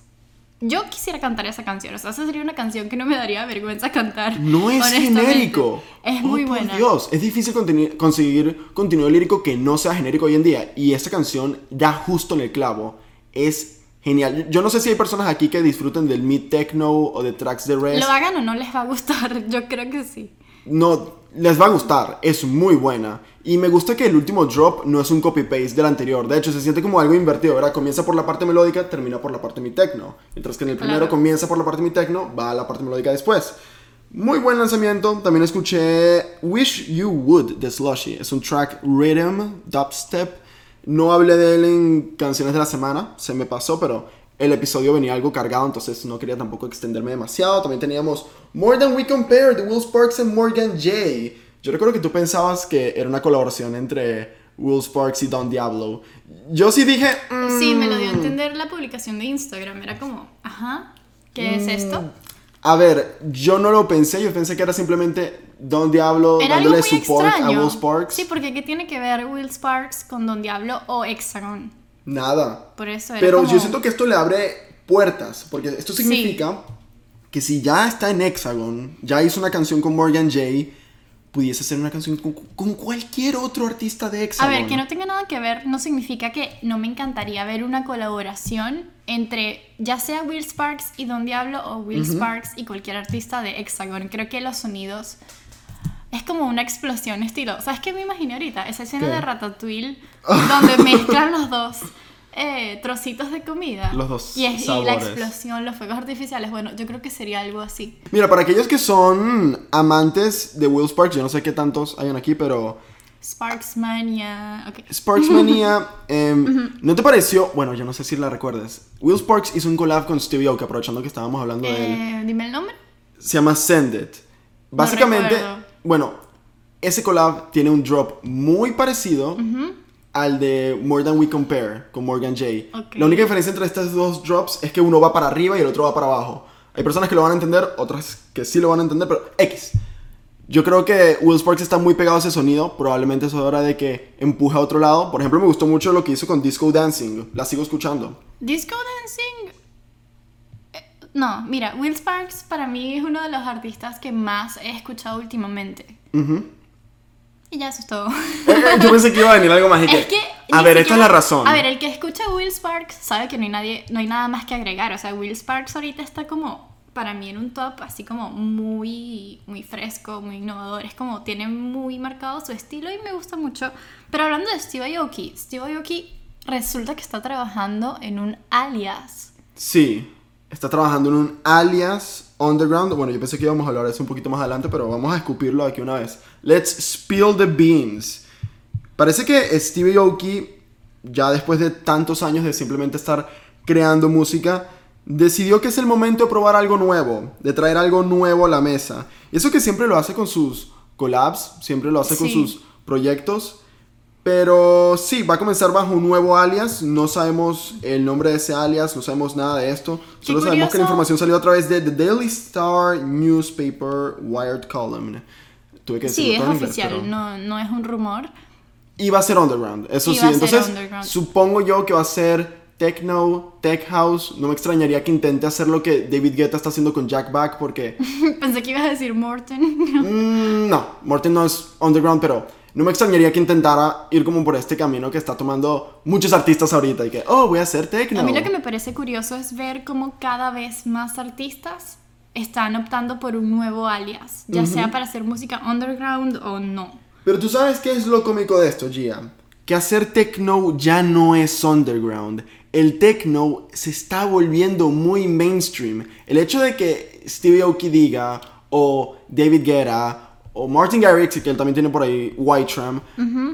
Yo 0.66 0.88
quisiera 0.88 1.20
cantar 1.20 1.44
esa 1.46 1.62
canción. 1.62 1.94
O 1.94 1.98
sea, 1.98 2.10
esa 2.10 2.24
sería 2.24 2.40
una 2.40 2.54
canción 2.54 2.88
que 2.88 2.96
no 2.96 3.04
me 3.04 3.16
daría 3.16 3.44
vergüenza 3.44 3.92
cantar. 3.92 4.40
No 4.40 4.70
es 4.70 4.82
genérico. 4.92 5.82
Es 6.02 6.22
Oh, 6.22 6.26
muy 6.26 6.46
por 6.46 6.56
buena. 6.56 6.76
Dios, 6.76 7.10
es 7.12 7.20
difícil 7.20 7.52
conseguir 7.98 8.72
contenido 8.72 9.10
lírico 9.10 9.42
que 9.42 9.56
no 9.56 9.76
sea 9.76 9.94
genérico 9.94 10.24
hoy 10.24 10.34
en 10.36 10.42
día. 10.42 10.72
Y 10.74 10.94
esta 10.94 11.10
canción 11.10 11.58
da 11.68 11.92
justo 11.92 12.34
en 12.34 12.40
el 12.40 12.52
clavo. 12.52 12.98
Es 13.32 13.82
genial. 14.00 14.46
Yo 14.48 14.62
no 14.62 14.70
sé 14.70 14.80
si 14.80 14.88
hay 14.88 14.94
personas 14.94 15.28
aquí 15.28 15.48
que 15.48 15.62
disfruten 15.62 16.08
del 16.08 16.22
mid 16.22 16.48
techno 16.48 16.90
o 16.92 17.22
de 17.22 17.32
tracks 17.32 17.66
de 17.66 17.76
Res. 17.76 18.00
Lo 18.00 18.06
hagan 18.06 18.36
o 18.36 18.40
no 18.40 18.54
les 18.54 18.74
va 18.74 18.82
a 18.82 18.84
gustar. 18.86 19.46
Yo 19.48 19.68
creo 19.68 19.90
que 19.90 20.04
sí. 20.04 20.30
No, 20.66 21.14
les 21.36 21.60
va 21.60 21.66
a 21.66 21.70
gustar. 21.70 22.18
Es 22.22 22.44
muy 22.44 22.76
buena. 22.76 23.20
Y 23.42 23.58
me 23.58 23.68
gusta 23.68 23.94
que 23.96 24.06
el 24.06 24.16
último 24.16 24.46
drop 24.46 24.84
no 24.86 25.00
es 25.00 25.10
un 25.10 25.20
copy-paste 25.20 25.74
del 25.74 25.86
anterior. 25.86 26.26
De 26.26 26.38
hecho, 26.38 26.50
se 26.52 26.60
siente 26.60 26.80
como 26.80 26.98
algo 26.98 27.12
invertido, 27.14 27.54
¿verdad? 27.54 27.72
Comienza 27.72 28.04
por 28.06 28.14
la 28.14 28.24
parte 28.24 28.46
melódica, 28.46 28.88
termina 28.88 29.20
por 29.20 29.30
la 29.30 29.42
parte 29.42 29.60
mid 29.60 29.72
techno. 29.74 30.16
Mientras 30.34 30.56
que 30.56 30.64
en 30.64 30.70
el 30.70 30.76
primero 30.76 31.00
Claro. 31.00 31.10
comienza 31.10 31.46
por 31.46 31.58
la 31.58 31.64
parte 31.64 31.82
mid 31.82 31.92
techno, 31.92 32.30
va 32.34 32.50
a 32.52 32.54
la 32.54 32.66
parte 32.66 32.82
melódica 32.84 33.10
después. 33.10 33.54
Muy 34.10 34.38
buen 34.38 34.58
lanzamiento. 34.58 35.20
También 35.22 35.42
escuché 35.42 36.38
Wish 36.40 36.86
You 36.86 37.10
Would 37.10 37.56
de 37.56 37.70
Slushy. 37.70 38.14
Es 38.14 38.32
un 38.32 38.40
track 38.40 38.80
rhythm, 38.82 39.60
dubstep. 39.66 40.36
No 40.86 41.12
hablé 41.12 41.36
de 41.36 41.54
él 41.56 41.64
en 41.64 42.02
canciones 42.16 42.52
de 42.52 42.58
la 42.60 42.66
semana, 42.66 43.14
se 43.16 43.32
me 43.34 43.46
pasó, 43.46 43.80
pero 43.80 44.06
el 44.38 44.52
episodio 44.52 44.92
venía 44.92 45.14
algo 45.14 45.32
cargado, 45.32 45.66
entonces 45.66 46.04
no 46.04 46.18
quería 46.18 46.36
tampoco 46.36 46.66
extenderme 46.66 47.12
demasiado. 47.12 47.62
También 47.62 47.80
teníamos 47.80 48.26
More 48.52 48.78
Than 48.78 48.94
We 48.94 49.06
Compare 49.06 49.54
de 49.54 49.62
Will 49.62 49.80
Sparks 49.80 50.20
and 50.20 50.34
Morgan 50.34 50.72
J. 50.72 50.90
Yo 51.62 51.72
recuerdo 51.72 51.94
que 51.94 52.00
tú 52.00 52.10
pensabas 52.10 52.66
que 52.66 52.92
era 52.96 53.08
una 53.08 53.22
colaboración 53.22 53.74
entre 53.74 54.34
Will 54.58 54.82
Sparks 54.82 55.22
y 55.22 55.26
Don 55.28 55.48
Diablo. 55.50 56.02
Yo 56.50 56.70
sí 56.72 56.84
dije, 56.84 57.08
mm, 57.30 57.58
Sí, 57.58 57.74
me 57.74 57.86
lo 57.86 57.96
dio 57.96 58.08
a 58.10 58.12
entender 58.12 58.56
la 58.56 58.68
publicación 58.68 59.18
de 59.18 59.26
Instagram. 59.26 59.82
Era 59.82 59.98
como, 59.98 60.28
ajá, 60.42 60.94
¿qué 61.32 61.56
es 61.56 61.66
esto? 61.68 62.02
Mm. 62.02 62.10
a 62.62 62.76
ver, 62.76 63.18
yo 63.30 63.58
no 63.58 63.70
lo 63.70 63.86
pensé, 63.86 64.22
yo 64.22 64.32
pensé 64.32 64.56
que 64.56 64.62
era 64.62 64.72
simplemente 64.72 65.38
Don 65.58 65.90
Diablo 65.90 66.40
Era 66.40 66.56
dándole 66.56 66.82
support 66.82 67.26
extraño. 67.26 67.60
a 67.60 67.62
Will 67.62 67.70
Sparks. 67.70 68.14
Sí, 68.14 68.24
porque 68.28 68.52
¿qué 68.52 68.62
tiene 68.62 68.86
que 68.86 68.98
ver 68.98 69.26
Will 69.26 69.48
Sparks 69.50 70.04
con 70.04 70.26
Don 70.26 70.42
Diablo 70.42 70.80
o 70.86 71.04
Hexagon? 71.04 71.70
Nada. 72.04 72.74
Por 72.76 72.88
eso 72.88 73.14
Pero 73.20 73.38
como- 73.38 73.50
yo 73.52 73.58
siento 73.60 73.80
que 73.80 73.88
esto 73.88 74.06
le 74.06 74.14
abre 74.14 74.54
puertas, 74.86 75.46
porque 75.50 75.68
esto 75.68 75.92
significa 75.92 76.58
que 77.30 77.40
si 77.40 77.62
ya 77.62 77.88
está 77.88 78.10
en 78.10 78.20
Hexagon, 78.22 78.96
ya 79.02 79.22
hizo 79.22 79.40
una 79.40 79.50
canción 79.50 79.80
con 79.80 79.96
Morgan 79.96 80.30
J, 80.30 80.40
pudiese 81.32 81.62
hacer 81.62 81.80
una 81.80 81.90
canción 81.90 82.16
con, 82.16 82.32
con 82.32 82.74
cualquier 82.74 83.34
otro 83.36 83.66
artista 83.66 84.08
de 84.08 84.20
A 84.20 84.22
Hexagon. 84.22 84.52
ver, 84.54 84.66
que 84.68 84.76
no 84.76 84.86
tenga 84.86 85.04
nada 85.04 85.26
que 85.26 85.40
ver 85.40 85.66
no 85.66 85.80
significa 85.80 86.30
que 86.30 86.56
no 86.62 86.78
me 86.78 86.86
encantaría 86.86 87.44
ver 87.44 87.64
una 87.64 87.82
colaboración 87.84 88.88
entre 89.08 89.60
ya 89.78 89.98
sea 89.98 90.22
Will 90.22 90.44
Sparks 90.44 90.92
y 90.96 91.06
Don 91.06 91.24
Diablo 91.24 91.60
o 91.66 91.78
Will 91.78 92.04
Sparks 92.06 92.50
y 92.56 92.64
cualquier 92.64 92.96
artista 92.98 93.42
de 93.42 93.58
Hexagon. 93.58 94.06
Creo 94.08 94.28
que 94.28 94.40
los 94.40 94.58
sonidos 94.58 95.16
es 96.14 96.22
como 96.22 96.46
una 96.46 96.62
explosión 96.62 97.22
estilo. 97.22 97.60
¿Sabes 97.60 97.80
qué 97.80 97.92
me 97.92 98.02
imaginé 98.02 98.34
ahorita? 98.34 98.68
Esa 98.68 98.84
escena 98.84 99.06
¿Qué? 99.06 99.12
de 99.12 99.20
Ratatouille 99.20 99.98
donde 100.48 100.78
mezclan 100.82 101.32
los 101.32 101.50
dos 101.50 101.78
eh, 102.36 102.80
trocitos 102.82 103.30
de 103.30 103.42
comida. 103.42 103.92
Los 103.94 104.08
dos 104.08 104.36
y, 104.36 104.46
es- 104.46 104.62
y 104.62 104.66
la 104.66 104.74
sabores. 104.74 104.94
explosión, 105.06 105.64
los 105.64 105.76
fuegos 105.76 105.96
artificiales. 105.98 106.50
Bueno, 106.50 106.70
yo 106.76 106.86
creo 106.86 107.00
que 107.02 107.10
sería 107.10 107.40
algo 107.40 107.60
así. 107.60 107.98
Mira, 108.10 108.28
para 108.28 108.42
aquellos 108.42 108.66
que 108.66 108.78
son 108.78 109.66
amantes 109.70 110.58
de 110.58 110.66
Will 110.66 110.88
Sparks, 110.88 111.16
yo 111.16 111.22
no 111.22 111.28
sé 111.28 111.42
qué 111.42 111.52
tantos 111.52 111.96
hayan 111.98 112.16
aquí, 112.16 112.34
pero 112.34 112.78
Sparks 113.22 113.76
Mania. 113.76 114.64
Ok. 114.68 114.80
Sparks 114.92 115.30
Mania, 115.30 115.86
em, 116.08 116.72
¿no 116.82 116.94
te 116.94 117.02
pareció? 117.02 117.50
Bueno, 117.54 117.72
yo 117.74 117.84
no 117.84 117.92
sé 117.92 118.04
si 118.04 118.16
la 118.16 118.28
recuerdas. 118.30 118.88
Will 119.00 119.16
Sparks 119.18 119.54
hizo 119.56 119.68
un 119.68 119.76
collab 119.76 120.06
con 120.06 120.20
Stevie 120.20 120.48
Aoki, 120.48 120.64
aprovechando 120.64 121.00
que 121.02 121.08
estábamos 121.08 121.40
hablando 121.40 121.66
de 121.68 121.74
él. 121.86 121.92
Eh, 121.92 122.22
dime 122.26 122.46
el 122.46 122.52
nombre. 122.52 122.74
Se 123.18 123.38
llama 123.38 123.54
Send 123.54 123.94
It. 123.94 124.16
Básicamente, 124.70 125.34
recuerdo. 125.36 125.63
Bueno, 125.84 126.14
ese 126.80 127.02
collab 127.02 127.50
tiene 127.50 127.70
un 127.70 127.82
drop 127.82 128.24
muy 128.24 128.72
parecido 128.72 129.36
al 130.12 130.40
de 130.40 130.78
More 130.82 131.04
Than 131.04 131.18
We 131.18 131.28
Compare 131.28 131.84
con 131.92 132.04
Morgan 132.04 132.36
J. 132.36 132.76
Ok. 132.78 132.96
La 132.96 133.06
única 133.06 133.22
diferencia 133.22 133.50
entre 133.50 133.66
estos 133.66 133.92
dos 133.92 134.22
drops 134.22 134.58
es 134.62 134.72
que 134.72 134.80
uno 134.80 135.00
va 135.00 135.12
para 135.12 135.28
arriba 135.28 135.56
y 135.56 135.60
el 135.60 135.66
otro 135.66 135.84
va 135.84 135.94
para 135.94 136.06
abajo. 136.06 136.46
Hay 136.74 136.82
personas 136.82 137.08
que 137.08 137.14
lo 137.14 137.22
van 137.22 137.32
a 137.32 137.34
entender, 137.34 137.68
otras 137.76 138.24
que 138.32 138.44
sí 138.44 138.60
lo 138.60 138.70
van 138.70 138.80
a 138.80 138.82
entender, 138.82 139.06
pero 139.06 139.30
X. 139.38 139.72
Yo 140.46 140.62
creo 140.62 140.84
que 140.84 141.16
Will 141.22 141.38
Sparks 141.38 141.62
está 141.62 141.78
muy 141.78 141.94
pegado 141.94 142.16
a 142.16 142.18
ese 142.18 142.30
sonido. 142.30 142.76
Probablemente 142.76 143.26
es 143.26 143.34
hora 143.34 143.62
de 143.62 143.76
que 143.76 144.14
empuje 144.18 144.56
a 144.58 144.60
otro 144.60 144.78
lado. 144.78 145.10
Por 145.10 145.20
ejemplo, 145.20 145.40
me 145.40 145.46
gustó 145.46 145.66
mucho 145.66 145.92
lo 145.92 146.04
que 146.04 146.12
hizo 146.12 146.26
con 146.26 146.42
Disco 146.42 146.70
Dancing. 146.70 147.30
La 147.32 147.44
sigo 147.44 147.62
escuchando. 147.62 148.18
Disco 148.40 148.74
Dancing. 149.00 149.63
No, 151.14 151.42
mira, 151.42 151.74
Will 151.76 151.94
Sparks 151.94 152.42
para 152.42 152.66
mí 152.66 152.96
es 152.96 153.04
uno 153.04 153.22
de 153.22 153.30
los 153.30 153.42
artistas 153.46 154.00
que 154.00 154.10
más 154.12 154.56
he 154.58 154.70
escuchado 154.70 155.18
últimamente. 155.18 155.96
Ujú. 156.12 156.44
Y 157.50 157.58
ya 157.58 157.68
eso 157.68 157.80
es 157.80 157.86
todo. 157.86 158.08
Yo 158.82 158.90
pensé 158.90 159.12
que 159.12 159.20
iba 159.20 159.30
a 159.30 159.34
venir 159.34 159.52
algo 159.52 159.68
más 159.68 159.80
y. 159.80 159.84
Es 159.94 160.06
que 160.06 160.18
a 160.50 160.62
ver, 160.62 160.76
esta 160.76 160.94
es 160.94 161.00
la 161.00 161.08
razón. 161.08 161.46
A 161.46 161.52
ver, 161.52 161.66
el 161.66 161.78
que 161.78 161.86
escucha 161.86 162.28
Will 162.28 162.50
Sparks 162.50 162.96
sabe 162.96 163.28
que 163.28 163.38
no 163.38 163.44
hay 163.44 163.48
nadie, 163.48 163.84
no 163.90 164.00
hay 164.00 164.06
nada 164.06 164.26
más 164.26 164.44
que 164.44 164.54
agregar. 164.54 164.92
O 164.92 164.98
sea, 164.98 165.14
Will 165.14 165.34
Sparks 165.34 165.76
ahorita 165.76 166.02
está 166.02 166.26
como 166.26 166.74
para 166.92 167.14
mí 167.14 167.28
en 167.28 167.38
un 167.38 167.50
top 167.52 167.82
así 167.82 168.04
como 168.04 168.30
muy 168.30 169.40
muy 169.46 169.62
fresco, 169.62 170.20
muy 170.20 170.36
innovador. 170.36 170.84
Es 170.84 170.94
como 170.94 171.22
tiene 171.22 171.46
muy 171.46 171.98
marcado 171.98 172.44
su 172.44 172.50
estilo 172.52 172.90
y 172.90 172.98
me 173.02 173.12
gusta 173.12 173.36
mucho. 173.36 173.70
Pero 174.10 174.24
hablando 174.24 174.50
de 174.50 174.58
Steve 174.58 174.96
Aoki, 174.96 175.34
Steve 175.36 175.74
Aoki 175.74 176.12
resulta 176.46 176.94
que 176.96 177.02
está 177.02 177.22
trabajando 177.22 177.98
en 178.00 178.18
un 178.18 178.36
alias. 178.50 179.32
Sí, 179.54 180.12
está 180.54 180.68
trabajando 180.68 181.10
en 181.10 181.16
un 181.16 181.38
alias 181.42 182.30
underground. 182.38 182.92
Bueno, 182.94 183.12
yo 183.12 183.18
pensé 183.18 183.36
que 183.36 183.44
íbamos 183.44 183.66
a 183.66 183.68
hablar 183.70 183.84
de 183.84 183.90
eso 183.90 184.02
un 184.02 184.08
poquito 184.08 184.30
más 184.30 184.40
adelante, 184.40 184.68
pero 184.68 184.88
vamos 184.88 185.12
a 185.12 185.16
escupirlo 185.16 185.64
aquí 185.64 185.80
una 185.80 185.94
vez. 185.94 186.20
Let's 186.42 186.76
spill 186.78 187.36
the 187.36 187.46
beans. 187.46 188.24
Parece 188.96 189.24
que 189.24 189.58
Stevie 189.58 189.96
Aoki, 189.96 190.48
ya 191.02 191.32
después 191.32 191.58
de 191.58 191.70
tantos 191.70 192.22
años 192.22 192.44
de 192.44 192.52
simplemente 192.52 192.96
estar 192.96 193.28
creando 193.64 194.08
música, 194.08 194.70
decidió 195.04 195.60
que 195.60 195.68
es 195.68 195.78
el 195.78 195.86
momento 195.86 196.24
de 196.24 196.30
probar 196.30 196.54
algo 196.54 196.76
nuevo, 196.76 197.32
de 197.40 197.52
traer 197.52 197.76
algo 197.76 198.04
nuevo 198.04 198.46
a 198.46 198.48
la 198.48 198.60
mesa. 198.60 199.06
Y 199.32 199.38
eso 199.38 199.50
que 199.50 199.60
siempre 199.60 199.88
lo 199.88 199.96
hace 199.96 200.14
con 200.14 200.28
sus 200.28 200.70
collabs, 200.96 201.54
siempre 201.62 201.90
lo 201.90 202.00
hace 202.00 202.16
con 202.16 202.28
sus 202.28 202.60
proyectos. 202.84 203.60
Pero 204.24 204.96
sí, 204.96 205.22
va 205.22 205.34
a 205.34 205.38
comenzar 205.38 205.70
bajo 205.70 205.92
un 205.92 206.08
nuevo 206.08 206.34
alias. 206.36 206.82
No 206.82 207.06
sabemos 207.08 207.74
el 207.82 208.04
nombre 208.06 208.30
de 208.30 208.36
ese 208.36 208.54
alias, 208.54 208.96
no 208.96 209.02
sabemos 209.02 209.36
nada 209.36 209.58
de 209.58 209.70
esto. 209.70 210.00
Solo 210.20 210.40
sabemos 210.40 210.54
que 210.54 210.60
la 210.60 210.66
curioso. 210.68 210.82
información 210.84 211.18
salió 211.18 211.36
a 211.36 211.40
través 211.42 211.68
de 211.68 211.82
The 211.82 211.90
Daily 211.90 212.26
Star 212.26 212.96
Newspaper 213.02 214.14
Wired 214.22 214.62
Column. 214.62 215.22
Tuve 215.84 216.00
que 216.00 216.08
Sí, 216.08 216.32
es 216.32 216.40
en 216.40 216.52
inglés, 216.52 216.62
oficial, 216.62 216.88
pero- 216.90 217.02
no, 217.02 217.36
no 217.36 217.58
es 217.58 217.70
un 217.70 217.84
rumor. 217.84 218.24
Y 218.96 219.10
va 219.10 219.18
a 219.18 219.22
ser 219.22 219.36
underground, 219.36 219.88
eso 219.90 220.10
Y 220.12 220.16
sí. 220.16 220.24
Entonces, 220.24 220.70
supongo 221.02 221.60
yo 221.60 221.84
que 221.84 221.92
va 221.92 222.00
a 222.00 222.04
ser 222.04 222.64
techno, 222.78 223.54
tech 223.60 223.86
house. 223.88 224.36
No 224.38 224.46
me 224.48 224.54
extrañaría 224.54 225.04
que 225.04 225.10
intente 225.10 225.46
hacer 225.46 225.68
lo 225.68 225.82
que 225.82 226.08
David 226.08 226.34
Guetta 226.36 226.56
está 226.56 226.70
haciendo 226.70 226.94
con 226.94 227.06
Jack 227.08 227.30
Back, 227.30 227.58
porque 227.58 227.98
Pensé 228.40 228.62
que 228.62 228.70
ibas 228.70 228.84
a 228.84 228.88
decir 228.90 229.12
Morten. 229.12 229.60
Mm, 229.60 230.68
no, 230.70 230.86
Morten 231.02 231.34
no 231.34 231.44
es 231.44 231.72
underground, 231.80 232.22
pero 232.22 232.46
no 232.74 232.84
me 232.84 232.90
extrañaría 232.90 233.32
que 233.32 233.38
intentara 233.38 234.08
ir 234.10 234.24
como 234.24 234.44
por 234.44 234.56
este 234.56 234.76
camino 234.76 235.10
que 235.10 235.18
está 235.18 235.36
tomando 235.36 236.00
muchos 236.04 236.32
artistas 236.32 236.72
ahorita 236.72 237.06
y 237.06 237.10
que, 237.10 237.24
oh, 237.28 237.46
voy 237.46 237.60
a 237.60 237.62
hacer 237.62 237.86
techno. 237.86 238.20
A 238.20 238.22
mí 238.24 238.34
lo 238.34 238.42
que 238.42 238.50
me 238.50 238.60
parece 238.60 238.92
curioso 238.92 239.36
es 239.36 239.56
ver 239.56 239.84
cómo 239.84 240.16
cada 240.20 240.50
vez 240.50 240.86
más 240.86 241.18
artistas 241.18 241.98
están 242.34 242.74
optando 242.74 243.20
por 243.20 243.36
un 243.36 243.48
nuevo 243.50 243.86
alias, 243.86 244.44
ya 244.48 244.66
sea 244.66 244.90
para 244.90 245.04
hacer 245.04 245.22
música 245.22 245.62
underground 245.64 246.40
o 246.42 246.58
no. 246.58 246.98
Pero 247.24 247.38
tú 247.38 247.48
sabes 247.48 247.78
qué 247.78 247.92
es 247.92 248.06
lo 248.08 248.24
cómico 248.24 248.60
de 248.60 248.68
esto, 248.68 248.90
Gia. 248.90 249.32
Que 249.64 249.74
hacer 249.74 250.12
techno 250.12 250.76
ya 250.76 251.02
no 251.02 251.36
es 251.36 251.62
underground. 251.62 252.44
El 252.72 252.98
techno 252.98 253.68
se 253.72 253.90
está 253.90 254.24
volviendo 254.24 254.90
muy 254.90 255.28
mainstream. 255.28 256.06
El 256.26 256.38
hecho 256.38 256.60
de 256.60 256.74
que 256.74 257.22
Stevie 257.26 257.62
Aoki 257.62 257.88
diga, 257.88 258.40
o 258.68 259.16
David 259.28 259.62
Guetta, 259.64 260.33
o 260.56 260.66
Martin 260.68 261.00
Garrix, 261.00 261.40
que 261.42 261.50
él 261.50 261.56
también 261.56 261.74
tiene 261.74 261.90
por 261.90 262.02
ahí 262.02 262.32
White 262.38 262.72
Tram, 262.72 263.00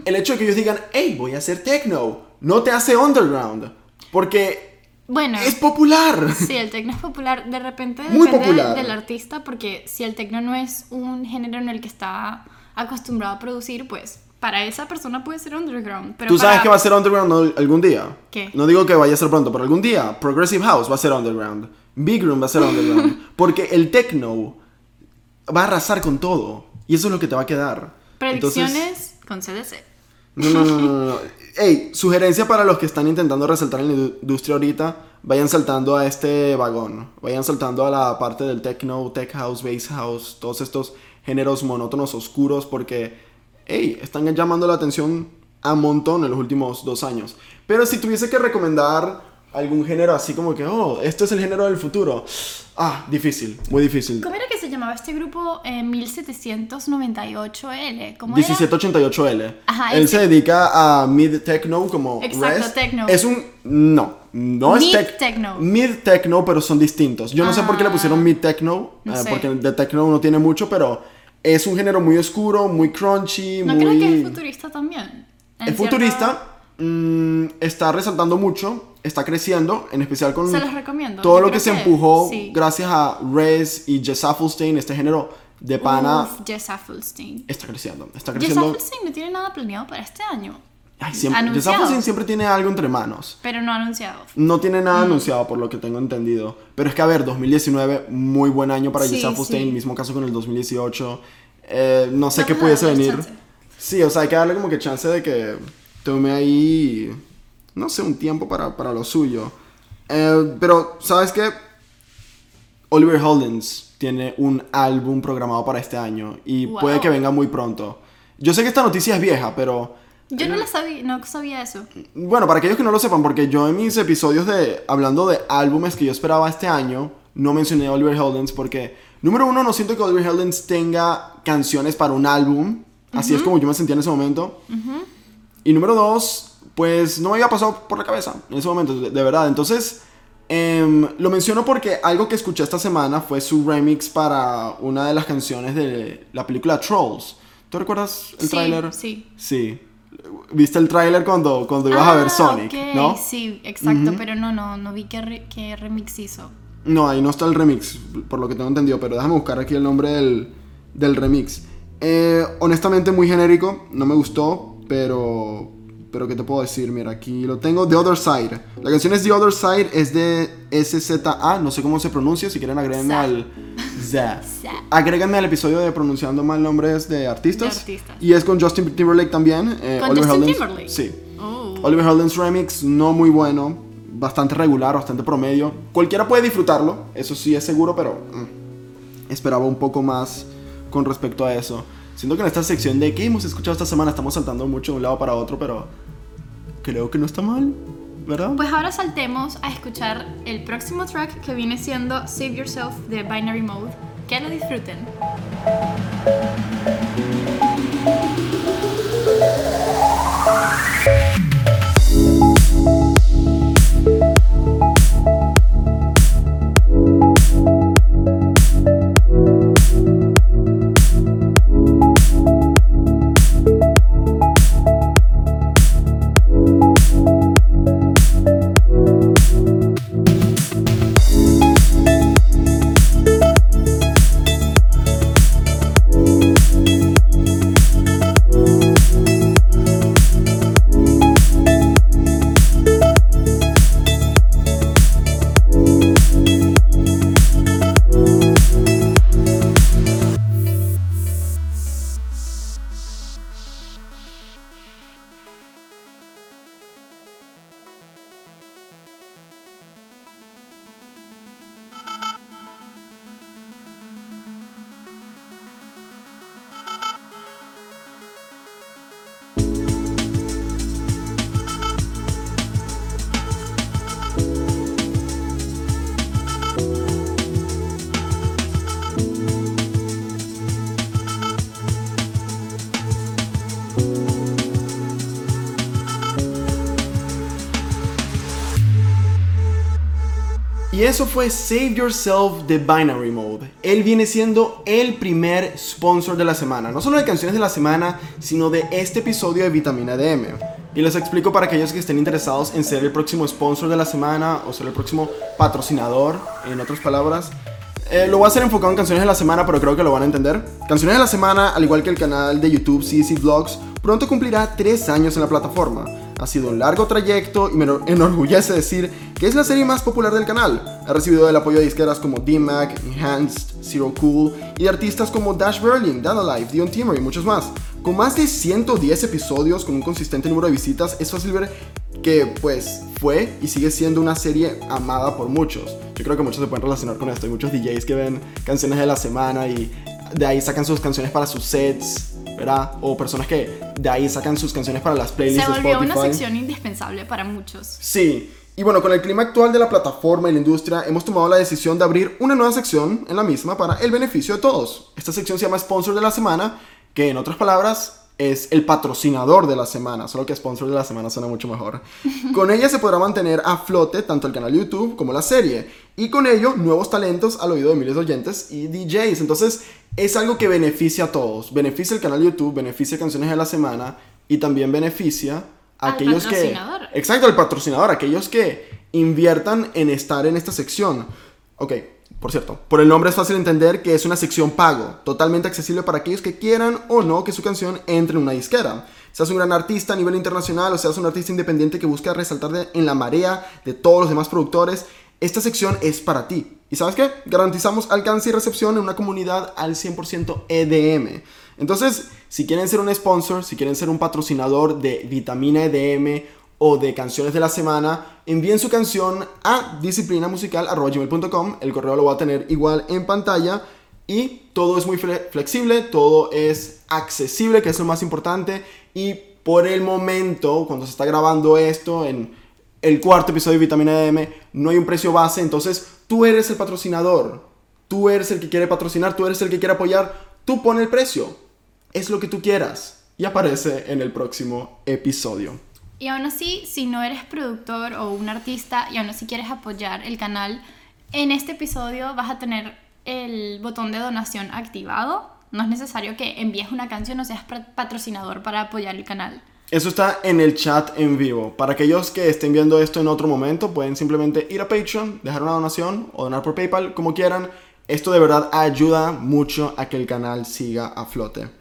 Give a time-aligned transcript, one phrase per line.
[0.04, 3.72] el hecho de que ellos digan, hey, voy a hacer techno, no te hace underground.
[4.12, 6.32] Porque Bueno, es popular.
[6.34, 8.76] sí, el tecno es popular, de repente Muy depende popular.
[8.76, 13.34] del artista, porque si el tecno no es un género en el que está acostumbrado
[13.36, 16.14] a producir, pues para esa persona puede ser underground.
[16.16, 18.16] Pero Tú sabes para- que va a ser underground algún día.
[18.30, 18.50] ¿Qué?
[18.54, 21.12] No digo que vaya a ser pronto, pero algún día Progressive House va a ser
[21.12, 21.68] underground.
[21.94, 23.18] Big Room va a ser underground.
[23.36, 24.56] porque el techno
[25.54, 26.69] va a arrasar con todo.
[26.90, 27.94] Y eso es lo que te va a quedar.
[28.18, 29.84] Predicciones Entonces, con CDC.
[30.34, 31.16] no, no, no, no, no.
[31.56, 34.96] Ey, sugerencia para los que están intentando resaltar en la indu- industria ahorita.
[35.22, 37.10] Vayan saltando a este vagón.
[37.22, 40.38] Vayan saltando a la parte del techno, tech house, bass house.
[40.40, 40.94] Todos estos
[41.24, 42.66] géneros monótonos, oscuros.
[42.66, 43.16] Porque,
[43.66, 45.28] hey, están llamando la atención
[45.62, 47.36] a montón en los últimos dos años.
[47.68, 51.64] Pero si tuviese que recomendar algún género así como que, oh, esto es el género
[51.66, 52.24] del futuro.
[52.76, 54.20] Ah, difícil, muy difícil.
[54.22, 55.60] ¿Cómo era que se llamaba este grupo?
[55.64, 58.16] Eh, 1798L.
[58.18, 58.46] ¿Cómo era?
[58.46, 59.54] 1788L.
[59.66, 62.74] Ajá, Él ese- se dedica a mid techno como Exacto, Rest.
[62.74, 63.08] techno.
[63.08, 65.56] Es un no, no es Mid tech- techno.
[65.58, 67.32] Mid techno, pero son distintos.
[67.32, 70.20] Yo no sé por qué le pusieron mid techno, no eh, porque de techno no
[70.20, 71.02] tiene mucho, pero
[71.42, 75.26] es un género muy oscuro, muy crunchy, ¿No muy crees que es futurista también?
[75.58, 76.46] Es cierto- futurista.
[76.80, 81.52] Mm, está resaltando mucho, está creciendo, en especial con Se los recomiendo, todo yo lo
[81.52, 82.50] que se que empujó sí.
[82.54, 87.44] gracias a Rez y Jess Affelstein, este género de pana Uf, Jess Affelstein.
[87.46, 88.68] está creciendo, está Jess creciendo.
[88.70, 90.58] Affelstein no tiene nada planeado para este año.
[91.02, 91.66] Ay, siempre, Jess.
[91.66, 93.38] Affelstein siempre tiene algo entre manos.
[93.42, 94.20] Pero no anunciado.
[94.36, 94.84] No tiene Mm.
[94.84, 96.58] nada anunciado por lo que tengo entendido.
[96.74, 99.72] Pero es que, a ver, 2019, muy buen año para Sí, Jess Affelstein, sí.
[99.72, 101.20] mismo caso con el 2018.
[101.72, 103.12] Eh, no sé Vamos qué pudiese venir.
[103.14, 103.30] chance.
[103.78, 105.56] Sí, o sea, hay que darle como que chance de que
[106.02, 107.10] tome ahí,
[107.74, 109.50] no sé, un tiempo para, para lo suyo.
[110.08, 111.50] Eh, pero, ¿sabes qué?
[112.88, 116.80] Oliver Holdens tiene un álbum programado para este año y Wow.
[116.80, 118.00] puede que venga muy pronto.
[118.38, 119.96] Yo sé que esta noticia es vieja, pero...
[120.30, 121.86] Yo no, la sabía, no sabía eso.
[122.14, 125.40] Bueno, para aquellos que no lo sepan, porque yo en mis episodios de hablando de
[125.48, 129.72] álbumes que yo esperaba este año, no mencioné a Oliver Heldens porque, número uno, no
[129.72, 132.84] siento que Oliver Heldens tenga canciones para un álbum.
[133.12, 134.62] Así es como yo me sentía en ese momento.
[135.64, 139.10] Y número dos, pues no me había pasado por la cabeza en ese momento, de,
[139.10, 139.46] de verdad.
[139.48, 140.02] Entonces,
[140.48, 145.14] em, lo menciono porque algo que escuché esta semana fue su remix para una de
[145.14, 147.36] las canciones de la película Trolls.
[147.68, 148.92] ¿Tú recuerdas el Sí, tráiler?
[148.92, 149.28] sí.
[149.36, 149.78] Sí.
[150.52, 153.16] ¿Viste el tráiler cuando, cuando ibas a ver Ah, Sonic, ok, no?
[153.16, 156.50] Sí, exacto, pero no, no, no vi qué, re- qué remix hizo.
[156.84, 157.98] No, ahí no está el remix,
[158.28, 160.52] por lo que tengo entendido, pero déjame buscar aquí el nombre del,
[160.94, 161.62] del remix.
[162.00, 165.70] Eh, honestamente, muy genérico, no me gustó, pero.
[166.12, 166.90] Pero, ¿qué te puedo decir?
[166.90, 167.86] Mira, aquí lo tengo.
[167.86, 168.60] The Other Side.
[168.82, 172.58] La canción es The Other Side, es de SZA, no sé cómo se pronuncia, si
[172.58, 173.20] quieren agréguenme Za.
[173.20, 173.46] al.
[174.02, 174.40] ZA.
[174.90, 177.74] Agréguenme al episodio de pronunciando mal nombres de artistas.
[177.86, 178.16] De artistas.
[178.20, 179.78] Y es con Justin Timberlake también.
[179.80, 180.88] eh, ¿Con Oliver Justin Heldens- Timberlake?
[180.88, 181.12] Sí.
[181.40, 181.74] Oh.
[181.82, 183.76] Oliver Heldens Remix, no muy bueno,
[184.12, 185.72] bastante regular, bastante promedio.
[185.92, 190.44] Cualquiera puede disfrutarlo, eso sí es seguro, pero mm, esperaba un poco más
[190.90, 191.84] con respecto a eso.
[192.20, 194.96] Siento que en esta sección de que hemos escuchado esta semana estamos saltando mucho de
[194.96, 195.86] un lado para otro, pero
[196.82, 197.72] creo que no está mal,
[198.26, 198.52] ¿verdad?
[198.56, 203.62] Pues ahora saltemos a escuchar el próximo track que viene siendo Save Yourself de Binary
[203.62, 203.92] Mode.
[204.28, 204.98] Que lo disfruten.
[291.10, 293.68] Eso fue Save Yourself de Binary Mode.
[293.82, 297.68] Él viene siendo el primer sponsor de la semana, no solo de canciones de la
[297.68, 300.46] semana, sino de este episodio de Vitamina DM.
[300.94, 304.06] Y les explico para aquellos que estén interesados en ser el próximo sponsor de la
[304.06, 306.36] semana o ser el próximo patrocinador,
[306.70, 307.50] en otras palabras.
[308.12, 310.12] Eh, lo voy a hacer enfocado en canciones de la semana, pero creo que lo
[310.12, 310.64] van a entender.
[310.88, 314.76] Canciones de la semana, al igual que el canal de YouTube CC Vlogs, pronto cumplirá
[314.76, 316.04] 3 años en la plataforma.
[316.40, 320.00] Ha sido un largo trayecto y me enor- enorgullece decir que es la serie más
[320.02, 321.02] popular del canal.
[321.06, 325.52] Ha recibido el apoyo de disqueras como D-Mac, Enhanced, Zero Cool y de artistas como
[325.52, 327.66] Dash Berlin, Dana Life, Dion Timmer y muchos más.
[328.02, 331.70] Con más de 110 episodios con un consistente número de visitas, es fácil ver
[332.22, 335.94] que pues fue y sigue siendo una serie amada por muchos.
[336.16, 337.44] Yo creo que muchos se pueden relacionar con esto.
[337.44, 339.92] Hay muchos DJs que ven canciones de la semana y
[340.34, 342.92] de ahí sacan sus canciones para sus sets, ¿verdad?
[343.00, 346.18] O personas que de ahí sacan sus canciones para las playlists Se de volvió Spotify.
[346.18, 347.86] una sección indispensable para muchos.
[347.86, 351.48] Sí, y bueno, con el clima actual de la plataforma y la industria, hemos tomado
[351.48, 355.12] la decisión de abrir una nueva sección en la misma para el beneficio de todos.
[355.16, 356.78] Esta sección se llama Sponsor de la Semana,
[357.14, 361.04] que en otras palabras es el patrocinador de la semana, solo que sponsor de la
[361.04, 362.00] semana suena mucho mejor.
[362.54, 366.30] Con ella se podrá mantener a flote tanto el canal YouTube como la serie, y
[366.30, 369.42] con ello nuevos talentos al oído de miles de oyentes y DJs.
[369.42, 369.82] Entonces
[370.16, 374.16] es algo que beneficia a todos, beneficia el canal YouTube, beneficia canciones de la semana
[374.48, 375.64] y también beneficia
[375.98, 376.76] a Al aquellos que...
[377.12, 381.26] Exacto, el patrocinador, aquellos que inviertan en estar en esta sección.
[381.76, 381.92] Ok,
[382.40, 386.02] por cierto, por el nombre es fácil entender que es una sección pago, totalmente accesible
[386.02, 389.06] para aquellos que quieran o no que su canción entre en una disquera.
[389.32, 392.72] Seas un gran artista a nivel internacional o seas un artista independiente que busca resaltar
[392.72, 395.04] de- en la marea de todos los demás productores,
[395.40, 396.78] esta sección es para ti.
[396.90, 397.30] ¿Y sabes qué?
[397.46, 401.42] Garantizamos alcance y recepción en una comunidad al 100% EDM.
[401.78, 406.44] Entonces, si quieren ser un sponsor, si quieren ser un patrocinador de Vitamina EDM
[406.82, 411.76] o de canciones de la semana, envíen su canción a disciplinamusical.com.
[411.80, 413.82] El correo lo voy a tener igual en pantalla.
[414.26, 418.84] Y todo es muy fle- flexible, todo es accesible, que es lo más importante.
[419.12, 422.54] Y por el momento, cuando se está grabando esto, en
[423.02, 425.60] el cuarto episodio de Vitamina EDM, no hay un precio base.
[425.60, 427.68] Entonces, tú eres el patrocinador.
[428.08, 430.48] Tú eres el que quiere patrocinar, tú eres el que quiere apoyar.
[430.64, 431.48] Tú pon el precio.
[432.12, 433.18] Es lo que tú quieras.
[433.36, 435.89] Y aparece en el próximo episodio.
[436.20, 440.22] Y aún así, si no eres productor o un artista y aún así quieres apoyar
[440.22, 440.82] el canal,
[441.32, 445.50] en este episodio vas a tener el botón de donación activado.
[445.70, 449.62] No es necesario que envíes una canción o seas patrocinador para apoyar el canal.
[449.90, 451.74] Eso está en el chat en vivo.
[451.74, 455.62] Para aquellos que estén viendo esto en otro momento, pueden simplemente ir a Patreon, dejar
[455.62, 457.70] una donación o donar por PayPal, como quieran.
[458.08, 461.79] Esto de verdad ayuda mucho a que el canal siga a flote.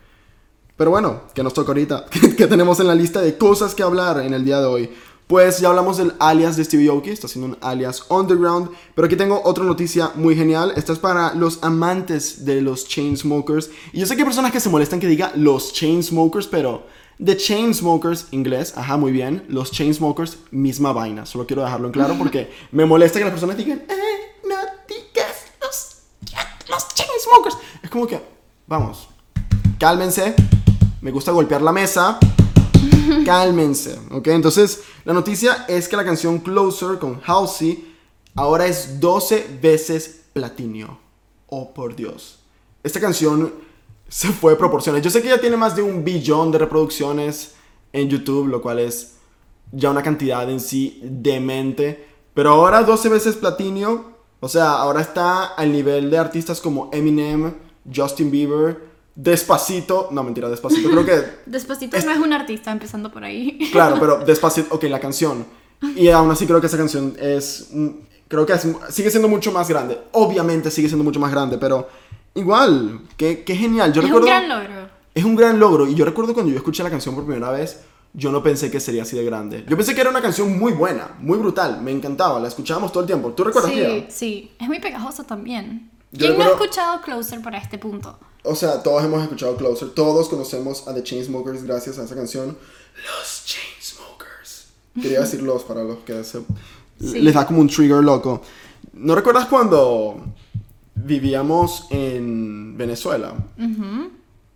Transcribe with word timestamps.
Pero 0.80 0.92
bueno, 0.92 1.24
¿qué 1.34 1.44
nos 1.44 1.54
toca 1.54 1.72
ahorita? 1.72 2.06
¿Qué 2.38 2.48
tenemos 2.48 2.80
en 2.80 2.88
la 2.88 2.96
lista 2.96 3.20
de 3.20 3.38
cosas 3.38 3.76
que 3.76 3.84
hablar 3.84 4.22
en 4.22 4.34
el 4.34 4.46
día 4.46 4.62
de 4.62 4.66
hoy? 4.66 4.90
Pues 5.28 5.60
ya 5.60 5.68
hablamos 5.68 5.98
del 5.98 6.14
alias 6.20 6.56
de 6.56 6.64
Stevie 6.64 6.88
Aoki, 6.88 7.10
está 7.10 7.28
haciendo 7.28 7.50
un 7.50 7.58
alias 7.60 8.06
underground, 8.08 8.70
pero 8.96 9.06
aquí 9.06 9.18
tengo 9.18 9.42
otra 9.44 9.66
noticia 9.66 10.12
muy 10.16 10.38
genial. 10.38 10.72
Esta 10.78 10.94
es 10.94 11.00
para 11.00 11.34
los 11.34 11.62
amantes 11.64 12.46
de 12.46 12.62
los 12.62 12.88
Chainsmokers. 12.88 13.70
Y 13.92 14.00
yo 14.00 14.06
sé 14.06 14.16
que 14.16 14.22
hay 14.22 14.26
personas 14.26 14.54
que 14.54 14.62
se 14.62 14.70
molestan 14.70 15.02
que 15.02 15.08
diga 15.08 15.34
los 15.36 15.74
Chainsmokers, 15.74 16.48
pero 16.48 16.86
The 17.22 17.36
Chainsmokers, 17.36 18.28
inglés, 18.32 18.72
ajá, 18.78 18.96
muy 18.96 19.12
bien. 19.12 19.44
Los 19.50 19.72
Chainsmokers, 19.72 20.38
misma 20.52 20.94
vaina. 20.94 21.26
Solo 21.26 21.46
quiero 21.46 21.62
dejarlo 21.62 21.88
en 21.88 21.92
claro 21.92 22.16
porque 22.18 22.54
me 22.72 22.86
molesta 22.86 23.20
que 23.20 23.26
las 23.26 23.34
personas 23.34 23.58
digan, 23.58 23.80
eh, 23.80 24.48
no 24.48 24.56
digas 24.88 25.44
los, 25.60 25.98
los 26.70 26.88
Chainsmokers. 26.96 27.58
Es 27.84 27.90
como 27.90 28.08
que, 28.08 28.22
vamos, 28.66 29.10
cálmense. 29.78 30.36
Me 31.02 31.12
gusta 31.12 31.32
golpear 31.32 31.62
la 31.62 31.72
mesa. 31.72 32.20
Cálmense, 33.26 33.98
¿ok? 34.12 34.28
Entonces, 34.28 34.84
la 35.06 35.14
noticia 35.14 35.66
es 35.68 35.88
que 35.88 35.96
la 35.96 36.04
canción 36.04 36.40
Closer 36.40 37.00
con 37.00 37.22
Halsey 37.26 37.96
ahora 38.36 38.68
es 38.68 39.00
12 39.00 39.60
veces 39.62 40.22
platinio. 40.34 41.00
Oh, 41.48 41.74
por 41.74 41.96
Dios. 41.96 42.40
Esta 42.84 43.00
canción 43.00 43.54
se 44.08 44.30
fue 44.30 44.54
de 44.54 44.58
proporciones. 44.58 45.02
Yo 45.02 45.10
sé 45.10 45.22
que 45.22 45.30
ya 45.30 45.40
tiene 45.40 45.58
más 45.58 45.76
de 45.76 45.82
un 45.82 46.04
billón 46.04 46.52
de 46.52 46.58
reproducciones 46.58 47.54
en 47.94 48.10
YouTube, 48.10 48.48
lo 48.48 48.62
cual 48.62 48.80
es 48.80 49.16
ya 49.72 49.90
una 49.90 50.04
cantidad 50.04 50.50
en 50.50 50.60
sí 50.60 51.00
demente. 51.04 52.08
Pero 52.34 52.52
ahora 52.52 52.84
12 52.84 53.10
veces 53.10 53.36
platinio. 53.36 54.20
O 54.42 54.50
sea, 54.50 54.74
ahora 54.74 55.02
está 55.02 55.46
al 55.46 55.72
nivel 55.72 56.10
de 56.10 56.18
artistas 56.18 56.62
como 56.62 56.90
Eminem, 56.94 57.54
Justin 57.94 58.32
Bieber, 58.32 58.89
Despacito. 59.22 60.08
No, 60.12 60.24
mentira, 60.24 60.48
Despacito. 60.50 60.90
Creo 60.90 61.06
que 61.06 61.22
Despacito 61.46 61.98
Es- 61.98 62.06
no 62.06 62.12
es 62.12 62.20
un 62.20 62.32
artista, 62.32 62.72
empezando 62.72 63.12
por 63.12 63.24
ahí. 63.24 63.60
Claro, 63.72 63.98
pero 64.00 64.20
Despacito, 64.26 64.74
ok, 64.76 64.84
la 64.86 65.00
canción. 65.00 65.46
Y 65.96 66.08
aún 66.10 66.32
así 66.32 66.46
creo 66.48 66.60
que 66.62 66.68
esa 66.68 66.78
canción 66.78 67.16
es, 67.20 67.68
mm, 67.74 67.88
creo 68.30 68.46
que 68.46 68.54
es- 68.54 68.68
sigue 68.90 69.12
siendo 69.12 69.28
mucho 69.28 69.52
más 69.52 69.68
grande. 69.68 70.00
Obviamente 70.14 70.72
sigue 70.72 70.88
siendo 70.88 71.04
mucho 71.04 71.20
más 71.20 71.32
grande, 71.32 71.58
pero 71.58 71.88
igual, 72.34 73.02
qué, 73.18 73.44
qué 73.44 73.56
genial. 73.56 73.92
Yo 73.92 74.02
es 74.02 74.06
un 74.08 74.14
recuerdo, 74.14 74.28
gran 74.28 74.48
logro. 74.50 74.90
es 75.14 75.24
un 75.26 75.36
gran 75.36 75.60
logro. 75.60 75.88
Y 75.88 75.96
yo 75.96 76.06
recuerdo 76.06 76.34
cuando 76.34 76.52
yo 76.52 76.58
escuché 76.58 76.82
la 76.84 76.90
canción 76.90 77.14
por 77.14 77.26
primera 77.26 77.52
vez, 77.52 77.82
yo 78.14 78.32
no 78.32 78.42
pensé 78.42 78.72
que 78.72 78.80
sería 78.80 79.04
así 79.04 79.18
de 79.18 79.24
grande. 79.26 79.66
Yo 79.68 79.76
pensé 79.76 79.94
que 79.94 80.02
era 80.02 80.10
una 80.10 80.22
canción 80.22 80.58
muy 80.58 80.72
buena, 80.74 81.16
muy 81.20 81.38
brutal, 81.38 81.82
me 81.82 81.92
encantaba, 81.92 82.40
la 82.40 82.48
escuchábamos 82.48 82.92
todo 82.92 83.02
el 83.02 83.08
tiempo. 83.08 83.32
¿Tú 83.34 83.44
recuerdas, 83.44 83.72
Sí, 83.72 84.06
sí. 84.10 84.52
Es 84.60 84.68
muy 84.68 84.80
pegajoso 84.80 85.24
también. 85.26 85.92
Yo 86.12 86.28
¿Quién 86.28 86.38
no 86.40 86.44
ha 86.46 86.50
escuchado 86.50 87.02
Closer 87.02 87.42
para 87.42 87.58
este 87.60 87.78
punto? 87.78 88.18
O 88.44 88.56
sea, 88.56 88.82
todos 88.82 89.04
hemos 89.04 89.22
escuchado 89.22 89.56
Closer, 89.58 89.90
todos 89.92 90.28
conocemos 90.30 90.88
a 90.88 90.94
The 90.94 91.04
Chainsmokers 91.04 91.64
gracias 91.64 92.00
a 92.00 92.04
esa 92.06 92.16
canción. 92.16 92.58
Los 92.96 93.46
Chainsmokers. 93.46 94.68
Quería 95.02 95.20
decir 95.22 95.42
los 95.44 95.64
para 95.64 95.84
los 95.84 96.00
que 96.00 96.24
se- 96.24 96.42
Sí. 97.00 97.20
les 97.22 97.34
da 97.34 97.46
como 97.46 97.60
un 97.62 97.68
trigger 97.70 98.04
loco. 98.04 98.42
¿No 98.94 99.16
recuerdas 99.16 99.46
cuando 99.48 100.18
vivíamos 100.96 101.88
en 101.92 102.76
Venezuela? 102.78 103.34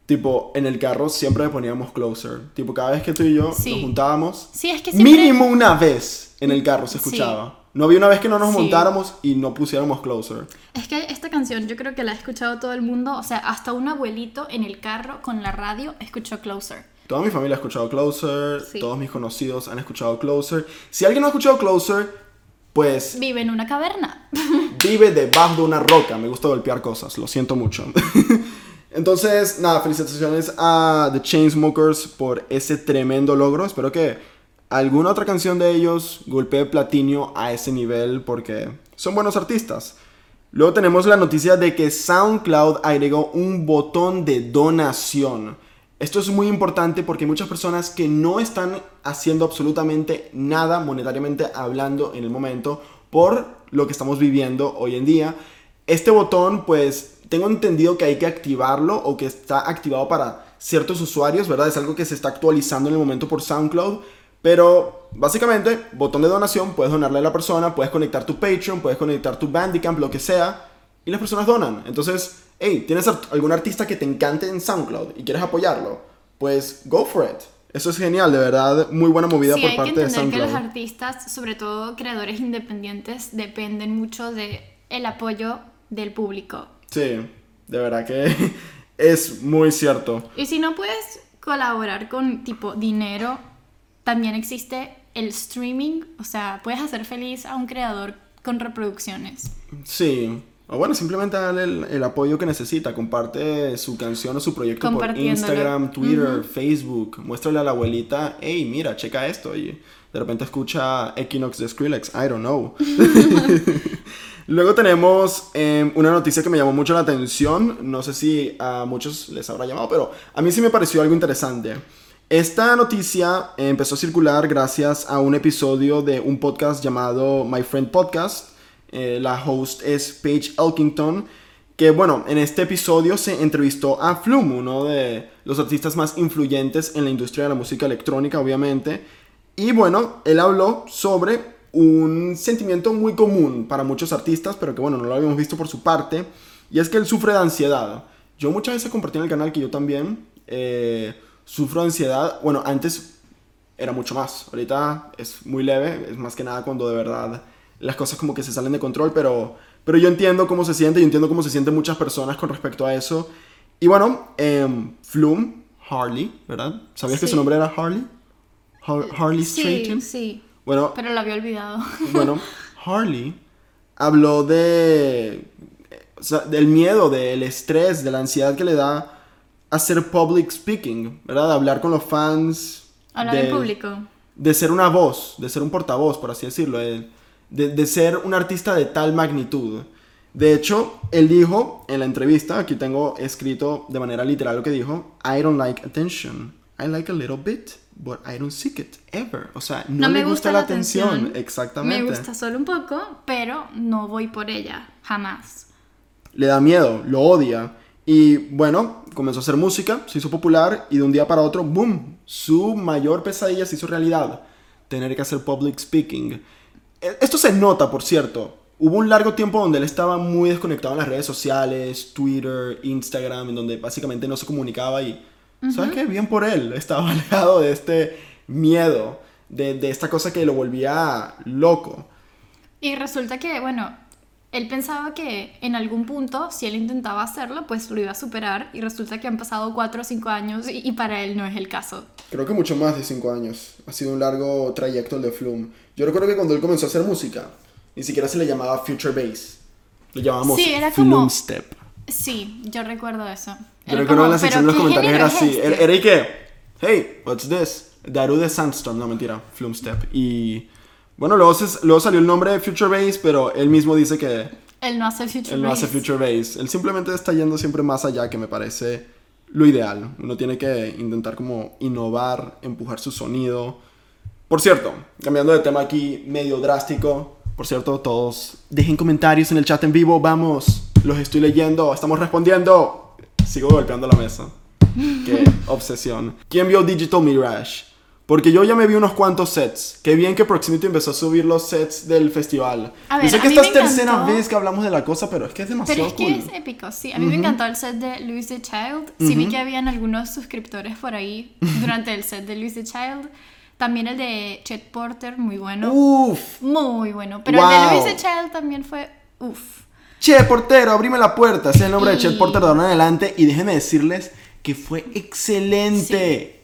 Tipo, 0.06 0.52
en 0.56 0.66
el 0.66 0.80
carro 0.80 1.08
siempre 1.08 1.46
le 1.46 1.50
poníamos 1.50 1.92
Closer. 1.94 2.54
Tipo, 2.54 2.74
cada 2.74 2.92
vez 2.92 3.04
que 3.04 3.13
tú 3.13 3.24
y 3.24 3.36
yo 3.36 3.54
Sí. 3.58 3.72
nos 3.72 3.82
juntábamos, 3.82 4.50
Sí, 4.54 4.70
es 4.70 4.82
que 4.82 4.92
siempre... 4.92 5.12
mínimo 5.13 5.46
una 5.46 5.76
vez 5.76 6.36
en 6.42 6.52
el 6.52 6.62
carro 6.63 6.88
se 6.88 6.94
Sí. 7.00 7.06
escuchaba. 7.06 7.62
No 7.74 7.86
había 7.86 7.98
una 7.98 8.08
vez 8.08 8.20
que 8.20 8.30
no 8.30 8.38
nos 8.38 8.52
Sí. 8.52 8.58
montáramos 8.58 9.16
y 9.24 9.36
no 9.36 9.54
pusiéramos 9.54 10.02
Closer. 10.02 10.46
Es 10.76 10.88
que 10.88 11.06
esta 11.10 11.30
canción 11.30 11.68
yo 11.68 11.76
creo 11.76 11.96
que 11.96 12.04
la 12.04 12.12
ha 12.12 12.16
escuchado 12.16 12.60
todo 12.60 12.74
el 12.74 12.82
mundo, 12.84 13.18
o 13.18 13.24
sea, 13.24 13.38
hasta 13.38 13.74
un 13.74 13.88
abuelito 13.88 14.46
en 14.50 14.64
el 14.64 14.80
carro 14.80 15.22
con 15.24 15.42
la 15.42 15.52
radio 15.52 15.96
escuchó 16.00 16.40
Closer. 16.40 16.86
Toda 17.08 17.22
mi 17.22 17.32
familia 17.32 17.56
ha 17.56 17.60
escuchado 17.60 17.90
Closer, 17.90 18.62
Sí. 18.62 18.80
todos 18.80 18.98
mis 18.98 19.10
conocidos 19.10 19.68
han 19.68 19.80
escuchado 19.80 20.20
Closer. 20.20 20.68
Si 20.92 21.04
alguien 21.06 21.22
no 21.22 21.28
ha 21.28 21.30
escuchado 21.32 21.58
Closer, 21.58 22.16
pues 22.74 23.18
Vive 23.20 23.42
en 23.42 23.50
una 23.50 23.66
caverna. 23.68 24.30
vive 24.84 25.12
debajo 25.12 25.56
de 25.56 25.62
una 25.64 25.80
roca. 25.80 26.18
Me 26.18 26.28
gusta 26.28 26.48
golpear 26.50 26.82
cosas, 26.82 27.18
lo 27.18 27.28
siento 27.28 27.56
mucho. 27.56 27.86
Entonces, 28.92 29.60
nada, 29.60 29.82
felicitaciones 29.82 30.54
a 30.58 31.10
The 31.12 31.22
Chainsmokers 31.22 32.08
por 32.08 32.46
ese 32.50 32.78
tremendo 32.78 33.36
logro. 33.36 33.66
Espero 33.66 33.92
que 33.92 34.18
alguna 34.74 35.12
otra 35.12 35.24
canción 35.24 35.60
de 35.60 35.70
ellos 35.70 36.22
golpee 36.26 36.66
platinio 36.66 37.32
a 37.36 37.54
ese 37.54 37.72
nivel 37.72 38.24
porque 38.24 38.70
son 38.96 39.14
buenos 39.14 39.38
artistas. 39.38 39.98
Luego 40.52 40.74
tenemos 40.74 41.06
la 41.06 41.16
noticia 41.16 41.58
de 41.58 41.76
que 41.76 41.92
SoundCloud 41.92 42.78
agregó 42.82 43.30
un 43.36 43.68
botón 43.68 44.26
de 44.26 44.42
donación. 44.50 45.58
Esto 46.00 46.20
es 46.20 46.30
muy 46.30 46.48
importante 46.48 47.04
porque 47.04 47.24
hay 47.24 47.30
muchas 47.30 47.48
personas 47.48 47.92
que 47.92 48.08
no 48.08 48.40
están 48.40 48.82
haciendo 49.04 49.46
absolutamente 49.46 50.32
nada 50.34 50.80
monetariamente 50.80 51.46
hablando 51.54 52.14
en 52.16 52.24
el 52.24 52.32
momento 52.32 52.82
por 53.12 53.46
lo 53.70 53.86
que 53.86 53.92
estamos 53.92 54.18
viviendo 54.18 54.76
hoy 54.76 54.96
en 54.96 55.06
día. 55.06 55.36
Este 55.86 56.10
botón, 56.10 56.66
pues, 56.66 57.20
tengo 57.30 57.48
entendido 57.48 57.96
que 57.96 58.06
hay 58.06 58.18
que 58.18 58.26
activarlo 58.26 58.96
o 58.96 59.18
que 59.18 59.28
está 59.28 59.70
activado 59.70 60.08
para 60.08 60.56
ciertos 60.58 61.00
usuarios, 61.00 61.48
¿verdad? 61.48 61.68
Es 61.68 61.78
algo 61.78 61.94
que 61.94 62.06
se 62.06 62.16
está 62.16 62.30
actualizando 62.30 62.90
en 62.90 62.96
el 62.96 63.00
momento 63.00 63.28
por 63.28 63.44
SoundCloud. 63.44 64.00
Pero 64.44 65.08
básicamente, 65.14 65.86
botón 65.94 66.22
de 66.22 66.28
donación, 66.28 66.74
puedes 66.74 66.92
donarle 66.92 67.20
a 67.20 67.22
la 67.22 67.34
persona, 67.34 67.74
puedes 67.74 67.92
conectar 67.92 68.26
tu 68.26 68.36
Patreon, 68.36 68.82
puedes 68.82 68.98
conectar 69.00 69.40
tu 69.40 69.48
Bandicamp, 69.48 69.98
lo 69.98 70.12
que 70.12 70.20
sea, 70.20 70.68
y 71.06 71.12
las 71.12 71.20
personas 71.20 71.46
donan. 71.48 71.82
Entonces, 71.88 72.44
hey, 72.60 72.84
¿tienes 72.86 73.08
algún 73.08 73.52
artista 73.54 73.88
que 73.88 73.96
te 73.96 74.04
encante 74.06 74.48
en 74.50 74.60
SoundCloud 74.60 75.14
y 75.16 75.24
quieres 75.24 75.42
apoyarlo? 75.42 76.02
Pues 76.38 76.82
go 76.86 77.06
for 77.06 77.24
it. 77.24 77.38
Eso 77.72 77.90
es 77.90 77.98
genial, 77.98 78.34
de 78.34 78.38
verdad, 78.38 78.90
muy 78.92 79.10
buena 79.10 79.30
movida 79.30 79.56
Sí, 79.56 79.62
por 79.62 79.70
hay 79.70 79.76
que 79.78 79.82
parte 79.82 80.00
de 80.02 80.06
entender 80.08 80.32
que 80.32 80.38
los 80.40 80.52
SoundCloud. 80.52 80.68
artistas, 80.68 81.32
sobre 81.34 81.56
todo 81.56 81.96
creadores 81.96 82.40
independientes, 82.42 83.30
dependen 83.36 83.96
mucho 83.98 84.32
de 84.34 84.62
el 84.90 85.06
apoyo 85.06 85.60
del 85.90 86.12
público. 86.14 86.68
Sí, 86.92 87.02
de 87.68 87.78
verdad 87.80 88.06
que 88.06 88.36
es 88.98 89.42
muy 89.42 89.72
cierto. 89.72 90.22
Y 90.36 90.46
si 90.48 90.60
no 90.60 90.76
puedes 90.76 91.22
colaborar 91.40 92.10
con 92.10 92.44
tipo 92.44 92.74
dinero, 92.76 93.40
también 94.04 94.36
existe 94.36 94.96
el 95.13 95.28
streaming, 95.28 96.02
o 96.20 96.24
sea, 96.24 96.62
puedes 96.63 96.82
hacer 96.82 97.06
feliz 97.06 97.46
a 97.46 97.56
un 97.56 97.68
creador 97.68 98.16
con 98.44 98.60
reproducciones. 98.60 99.52
Sí. 99.84 100.42
O 100.68 100.78
bueno, 100.78 100.96
simplemente 100.96 101.38
dale 101.38 101.63
el, 101.63 101.84
el 101.86 102.04
apoyo 102.04 102.38
que 102.38 102.46
necesita. 102.46 102.94
Comparte 102.94 103.78
su 103.78 103.98
canción 103.98 104.36
o 104.38 104.39
su 104.39 104.54
proyecto 104.54 104.92
por. 104.92 105.18
Instagram, 105.18 105.92
Twitter, 105.92 106.44
Facebook. 106.44 107.20
Muéstrale 107.20 107.60
a 107.60 107.63
la 107.63 107.72
abuelita, 107.72 108.38
hey, 108.42 108.66
mira, 108.66 108.96
checa 108.96 109.28
esto. 109.28 109.56
Y 109.56 109.80
de 110.12 110.20
repente 110.20 110.46
escucha 110.46 111.13
Equinox 111.16 111.58
de 111.58 111.68
Skrillex. 111.68 112.10
I 112.10 112.28
don't 112.28 112.39
know. 112.39 112.76
Luego 114.48 114.74
tenemos 114.74 115.50
eh, 115.54 115.89
una 115.96 116.12
noticia 116.12 116.44
que 116.44 116.50
me 116.50 116.58
llamó 116.58 116.74
mucho 116.74 116.94
la 116.94 117.02
atención. 117.02 117.78
No 117.82 118.02
sé 118.04 118.13
si 118.13 118.56
a 118.60 118.86
muchos 118.86 119.30
les 119.30 119.50
habrá 119.50 119.66
llamado, 119.66 119.88
pero 119.89 120.12
a 120.34 120.42
mí 120.42 120.52
sí 120.52 120.62
me 120.62 120.70
pareció 120.70 121.02
algo 121.02 121.13
interesante. 121.13 121.76
Esta 122.30 122.76
noticia 122.76 123.52
empezó 123.58 123.96
a 123.96 123.98
circular 123.98 124.48
gracias 124.48 125.08
a 125.08 125.20
un 125.20 125.36
episodio 125.36 126.02
de 126.02 126.20
un 126.20 126.40
podcast 126.40 126.84
llamado 126.84 127.44
My 127.44 127.62
Friend 127.62 127.92
Podcast. 127.92 128.50
Eh, 128.92 129.20
la 129.22 129.44
host 129.44 129.84
es 129.84 130.14
Paige 130.14 130.54
Elkington. 130.58 131.26
Que 131.76 131.92
bueno, 131.92 132.24
en 132.28 132.38
este 132.38 132.64
episodio 132.64 133.18
se 133.18 133.42
entrevistó 133.42 134.02
a 134.02 134.16
Flume, 134.16 134.56
uno 134.56 134.86
de 134.86 135.30
los 135.44 135.60
artistas 135.60 135.96
más 135.96 136.18
influyentes 136.18 136.96
en 136.96 137.04
la 137.04 137.10
industria 137.10 137.44
de 137.44 137.50
la 137.50 137.56
música 137.56 137.86
electrónica, 137.86 138.40
obviamente. 138.40 139.06
Y 139.56 139.72
bueno, 139.72 140.22
él 140.26 140.40
habló 140.40 140.86
sobre 140.88 141.40
un 141.72 142.36
sentimiento 142.38 142.94
muy 142.94 143.14
común 143.14 143.68
para 143.68 143.84
muchos 143.84 144.14
artistas, 144.14 144.56
pero 144.60 144.74
que 144.74 144.82
bueno, 144.82 144.98
no 144.98 145.04
lo 145.04 145.14
habíamos 145.14 145.38
visto 145.38 145.58
por 145.58 145.68
su 145.68 145.84
parte. 145.84 146.26
Y 146.72 146.80
es 146.80 146.90
que 146.90 146.98
él 146.98 147.06
sufre 147.06 147.34
de 147.34 147.40
ansiedad. 147.40 148.06
Yo 148.40 148.50
muchas 148.50 148.76
veces 148.76 148.92
compartí 148.92 149.20
en 149.20 149.26
el 149.26 149.30
canal 149.30 149.52
que 149.52 149.60
yo 149.60 149.70
también 149.70 150.26
eh, 150.48 151.14
sufro 151.46 151.82
de 151.82 151.88
ansiedad. 151.88 152.40
Bueno, 152.44 152.62
antes 152.66 153.16
era 153.78 153.92
mucho 153.92 154.16
más. 154.16 154.48
Ahorita 154.52 155.12
es 155.18 155.46
muy 155.46 155.64
leve. 155.64 156.08
Es 156.12 156.18
más 156.18 156.36
que 156.36 156.44
nada 156.44 156.64
cuando 156.64 156.90
de 156.90 156.96
verdad 156.96 157.42
las 157.80 157.96
cosas 157.96 158.18
como 158.18 158.34
que 158.34 158.44
se 158.44 158.52
salen 158.52 158.72
de 158.72 158.80
control. 158.80 159.12
Pero, 159.14 159.56
pero 159.84 159.98
yo 159.98 160.08
entiendo 160.08 160.48
cómo 160.48 160.64
se 160.66 160.74
siente. 160.74 161.00
Yo 161.00 161.06
entiendo 161.06 161.28
cómo 161.30 161.44
se 161.44 161.50
sienten 161.50 161.74
muchas 161.76 161.98
personas 161.98 162.38
con 162.38 162.50
respecto 162.50 162.86
a 162.86 162.94
eso. 162.94 163.30
Y 163.80 163.88
bueno, 163.88 164.30
eh, 164.38 164.68
Flume, 165.04 165.64
Harley, 165.90 166.42
¿verdad? 166.48 166.82
¿Sabías 166.96 167.20
que 167.20 167.28
su 167.28 167.36
nombre 167.36 167.56
era 167.56 167.66
Harley? 167.76 168.08
Har- 168.86 169.08
Harley 169.18 169.44
Sí, 169.46 170.02
sí, 170.02 170.44
Bueno, 170.66 170.94
pero 170.96 171.12
lo 171.14 171.20
había 171.20 171.34
olvidado. 171.36 171.80
bueno, 172.14 172.40
Harley 172.86 173.34
habló 173.96 174.44
de, 174.44 175.46
o 176.18 176.24
sea, 176.24 176.40
del 176.40 176.68
miedo, 176.68 177.10
del 177.10 177.44
estrés, 177.44 178.04
de 178.04 178.12
la 178.12 178.20
ansiedad 178.20 178.56
que 178.56 178.64
le 178.64 178.74
da 178.76 179.12
hacer 179.76 180.10
public 180.10 180.52
speaking, 180.52 181.22
¿verdad? 181.26 181.48
De 181.50 181.54
hablar 181.56 181.82
con 181.82 181.92
los 181.92 182.04
fans. 182.04 182.84
Hablar 183.14 183.36
de, 183.36 183.50
en 183.50 183.56
público. 183.56 183.98
De 184.36 184.54
ser 184.54 184.72
una 184.72 184.88
voz, 184.90 185.36
de 185.38 185.50
ser 185.50 185.62
un 185.62 185.70
portavoz, 185.70 186.18
por 186.18 186.32
así 186.32 186.46
decirlo. 186.46 186.78
De, 186.80 187.10
de, 187.50 187.70
de 187.70 187.86
ser 187.86 188.18
un 188.18 188.34
artista 188.34 188.74
de 188.76 188.86
tal 188.86 189.14
magnitud. 189.14 189.84
De 190.34 190.54
hecho, 190.54 191.00
él 191.12 191.28
dijo 191.28 191.86
en 191.88 192.00
la 192.00 192.06
entrevista, 192.06 192.58
aquí 192.60 192.76
tengo 192.76 193.16
escrito 193.18 193.86
de 193.90 194.00
manera 194.00 194.24
literal 194.26 194.56
lo 194.56 194.64
que 194.64 194.72
dijo, 194.72 195.18
I 195.24 195.42
don't 195.42 195.58
like 195.60 195.86
attention. 195.86 196.54
I 196.80 196.88
like 196.88 197.12
a 197.12 197.16
little 197.16 197.38
bit, 197.38 197.72
but 197.96 198.20
I 198.28 198.40
don't 198.40 198.52
seek 198.52 198.80
it 198.80 198.96
ever. 199.12 199.50
O 199.54 199.62
sea, 199.62 199.86
no, 199.88 200.08
No 200.08 200.10
me 200.10 200.24
gusta, 200.24 200.30
gusta 200.30 200.52
la 200.52 200.60
la 200.60 200.66
atención. 200.66 201.08
atención. 201.10 201.36
Exactamente. 201.36 202.04
Me 202.04 202.10
gusta 202.10 202.34
solo 202.34 202.58
un 202.58 202.66
poco, 202.66 203.00
pero 203.26 203.68
no 203.76 204.08
voy 204.08 204.28
por 204.28 204.50
ella. 204.50 204.90
Jamás. 205.04 205.68
le 206.34 206.48
da 206.48 206.60
miedo, 206.60 207.04
lo 207.06 207.22
odia. 207.22 207.74
Y 208.06 208.36
bueno, 208.38 209.04
comenzó 209.13 209.39
a 209.39 209.44
hacer 209.44 209.56
música, 209.58 210.02
se 210.08 210.18
hizo 210.18 210.30
popular 210.30 210.88
y 210.89 210.98
de 210.98 211.04
un 211.04 211.12
día 211.12 211.28
para 211.28 211.42
otro, 211.42 211.63
¡boom! 211.63 212.18
Su 212.26 212.76
mayor 212.76 213.24
pesadilla 213.24 213.66
se 213.66 213.76
hizo 213.76 213.88
realidad. 213.88 214.42
Tener 214.89 215.16
que 215.16 215.22
hacer 215.22 215.39
public 215.39 215.80
speaking. 215.80 216.42
E- 217.02 217.18
Esto 217.22 217.38
se 217.38 217.54
nota, 217.54 217.89
por 217.89 218.04
cierto. 218.04 218.58
Hubo 218.80 218.98
un 218.98 219.08
largo 219.08 219.34
tiempo 219.34 219.60
donde 219.60 219.78
él 219.78 219.84
estaba 219.86 220.18
muy 220.18 220.50
desconectado 220.50 220.96
en 220.96 221.00
las 221.00 221.08
redes 221.08 221.26
sociales, 221.26 222.13
Twitter, 222.13 222.80
Instagram, 222.84 223.50
en 223.50 223.56
donde 223.56 223.78
básicamente 223.78 224.28
no 224.28 224.36
se 224.36 224.46
comunicaba 224.46 225.02
y... 225.02 225.26
¿Sabes 225.74 225.92
qué? 225.92 226.06
Bien 226.06 226.28
por 226.28 226.44
él. 226.44 226.74
Estaba 226.74 227.10
alejado 227.12 227.62
de 227.62 227.72
este 227.72 228.18
miedo, 228.48 229.22
de, 229.48 229.76
de 229.76 229.89
esta 229.89 230.10
cosa 230.10 230.34
que 230.34 230.46
lo 230.46 230.52
volvía 230.54 231.36
loco. 231.46 232.06
Y 232.82 232.96
resulta 232.96 233.39
que, 233.39 233.62
bueno, 233.62 233.96
él 234.54 234.68
pensaba 234.68 235.13
que 235.13 235.58
en 235.62 235.76
algún 235.76 236.06
punto, 236.06 236.50
si 236.52 236.66
él 236.66 236.76
intentaba 236.76 237.24
hacerlo, 237.24 237.66
pues 237.68 237.89
lo 237.92 238.00
iba 238.00 238.12
a 238.12 238.16
superar. 238.16 238.70
Y 238.74 238.82
resulta 238.82 239.20
que 239.20 239.28
han 239.28 239.38
pasado 239.38 239.74
4 239.74 240.02
o 240.02 240.04
5 240.04 240.30
años 240.30 240.70
y, 240.70 240.88
y 240.88 240.92
para 240.94 241.22
él 241.24 241.36
no 241.36 241.46
es 241.46 241.56
el 241.58 241.68
caso. 241.68 242.06
Creo 242.30 242.46
que 242.46 242.54
mucho 242.54 242.76
más 242.76 242.96
de 242.98 243.04
5 243.04 243.32
años. 243.34 243.76
Ha 243.88 243.92
sido 243.92 244.13
un 244.13 244.20
largo 244.20 244.72
trayecto 244.74 245.18
el 245.18 245.22
de 245.24 245.32
Flume. 245.32 245.68
Yo 245.96 246.06
recuerdo 246.06 246.28
que 246.28 246.36
cuando 246.36 246.54
él 246.56 246.62
comenzó 246.62 246.86
a 246.86 246.89
hacer 246.89 247.02
música, 247.04 247.50
ni 247.96 248.04
siquiera 248.04 248.28
se 248.28 248.38
le 248.38 248.46
llamaba 248.48 248.78
Future 248.80 249.13
Bass. 249.13 249.58
Lo 250.13 250.22
llamábamos 250.22 250.58
Sí, 250.58 250.74
era 250.74 250.92
Flume 250.92 251.12
como- 251.12 251.30
Step. 251.30 251.76
Sí, 252.08 252.62
yo 252.66 252.84
recuerdo 252.84 253.28
eso. 253.28 253.56
Yo 253.86 253.94
Era 253.94 254.02
recuerdo 254.02 254.26
en 254.26 254.32
la 254.32 254.38
sección 254.38 254.66
de 254.66 254.72
"¿Pero 254.74 254.78
los 254.78 254.82
comentarios 254.96 255.13
era 255.13 255.26
así. 255.26 255.58
Era, 255.58 255.70
este?". 255.70 255.84
era 255.84 255.94
y 255.96 256.02
que, 256.02 256.28
hey, 256.82 257.22
what's 257.26 257.48
this? 257.50 257.92
Daru 258.04 258.36
de 258.38 258.50
Sandstorm. 258.50 259.00
No, 259.00 259.08
mentira, 259.08 259.42
Flume 259.54 259.74
Step. 259.74 260.10
Y 260.13 260.68
bueno, 261.17 261.38
luego, 261.38 261.54
se- 261.54 261.86
luego 261.86 261.99
salió 261.99 262.19
el 262.19 262.26
nombre 262.28 262.52
de 262.52 262.60
Future 262.60 262.89
Bass, 262.89 263.17
pero 263.17 263.54
él 263.54 263.69
mismo 263.69 263.95
dice 263.95 264.17
que 264.17 264.49
Él 264.82 264.99
no 264.99 265.06
hace 265.08 265.28
Future 265.28 265.56
él 265.56 265.62
no 265.62 265.71
hace 265.71 265.86
Bass. 265.86 265.91
Future 265.95 266.17
Bass. 266.17 266.56
Él 266.58 266.67
simplemente 266.69 267.13
está 267.13 267.32
yendo 267.34 267.58
siempre 267.58 267.84
más 267.84 268.04
allá, 268.06 268.30
que 268.30 268.38
me 268.38 268.47
parece 268.47 269.06
lo 269.49 269.65
ideal. 269.65 270.15
Uno 270.19 270.36
tiene 270.36 270.58
que 270.58 270.95
intentar 270.97 271.36
como 271.36 271.78
innovar, 271.80 272.58
empujar 272.62 272.99
su 272.99 273.12
sonido. 273.12 273.78
Por 274.47 274.60
cierto, 274.62 274.93
cambiando 275.23 275.54
de 275.54 275.60
tema 275.60 275.82
aquí, 275.82 276.23
medio 276.28 276.58
drástico. 276.60 277.38
Por 277.56 277.67
cierto, 277.67 277.99
todos 277.99 278.56
dejen 278.71 278.97
comentarios 278.97 279.52
en 279.52 279.58
el 279.60 279.65
chat 279.65 279.84
en 279.84 279.91
vivo. 279.93 280.19
Vamos, 280.19 280.89
los 281.04 281.17
estoy 281.19 281.39
leyendo, 281.41 281.93
estamos 281.93 282.17
respondiendo. 282.19 283.15
Sigo 283.47 283.69
golpeando 283.69 284.08
la 284.08 284.17
mesa. 284.17 284.49
Qué 285.26 285.43
obsesión. 285.67 286.36
¿Quién 286.49 286.67
vio 286.67 286.82
Digital 286.82 287.21
Mirage? 287.21 287.86
Porque 288.26 288.54
yo 288.54 288.64
ya 288.64 288.74
me 288.74 288.88
vi 288.88 288.96
unos 288.96 289.12
cuantos 289.12 289.50
sets. 289.50 290.00
Qué 290.02 290.16
bien 290.16 290.34
que 290.34 290.46
Proximity 290.46 290.88
empezó 290.88 291.12
a 291.12 291.14
subir 291.14 291.44
los 291.44 291.68
sets 291.68 292.08
del 292.08 292.32
festival. 292.32 292.94
A 293.10 293.18
yo 293.18 293.22
ver, 293.24 293.30
sé 293.32 293.38
a 293.38 293.42
que 293.42 293.48
esta 293.50 293.62
es 293.62 293.74
tercera 293.74 294.12
encantó. 294.14 294.34
vez 294.34 294.48
que 294.48 294.56
hablamos 294.56 294.84
de 294.86 294.92
la 294.92 295.04
cosa, 295.04 295.30
pero 295.30 295.46
es 295.46 295.54
que 295.54 295.64
es 295.64 295.70
demasiado 295.70 296.14
Pero 296.16 296.36
es 296.38 296.46
que 296.46 296.52
es 296.54 296.58
épico, 296.58 296.90
sí. 296.94 297.12
A 297.12 297.20
mí 297.20 297.26
me 297.26 297.36
encantó 297.36 297.66
el 297.66 297.76
set 297.76 297.96
de 297.96 298.22
Louis 298.22 298.48
the 298.48 298.62
Child. 298.62 299.12
Sí 299.20 299.36
vi 299.36 299.50
que 299.50 299.58
habían 299.58 299.90
algunos 299.90 300.34
suscriptores 300.34 300.98
por 300.98 301.14
ahí 301.16 301.58
durante 301.82 302.14
el 302.14 302.24
set 302.24 302.46
de 302.46 302.56
Louis 302.56 302.74
the 302.76 302.86
Child. 302.86 303.30
También 303.78 304.08
el 304.08 304.18
de 304.18 304.62
Chet 304.64 304.84
Porter, 304.92 305.38
muy 305.38 305.58
bueno. 305.58 305.92
Uf. 305.94 306.62
Muy 306.62 307.12
bueno. 307.12 307.42
Pero 307.44 307.62
el 307.62 307.70
de 307.70 307.92
Louis 307.92 308.06
the 308.06 308.16
Child 308.16 308.52
también 308.54 308.86
fue... 308.86 309.10
Uf. 309.40 309.82
Che, 310.22 310.42
portero, 310.46 310.92
abrime 310.92 311.18
la 311.18 311.36
puerta. 311.36 311.72
Ese 311.72 311.80
es 311.80 311.86
el 311.86 311.92
nombre 311.92 312.12
de 312.12 312.18
Y- 312.18 312.20
Chet 312.22 312.38
Porter 312.38 312.62
de 312.62 312.68
ahora 312.68 312.80
en 312.82 312.86
adelante. 312.86 313.34
Y 313.36 313.46
déjenme 313.46 313.74
decirles 313.74 314.32
que 314.62 314.74
fue 314.76 315.04
excelente. 315.14 316.62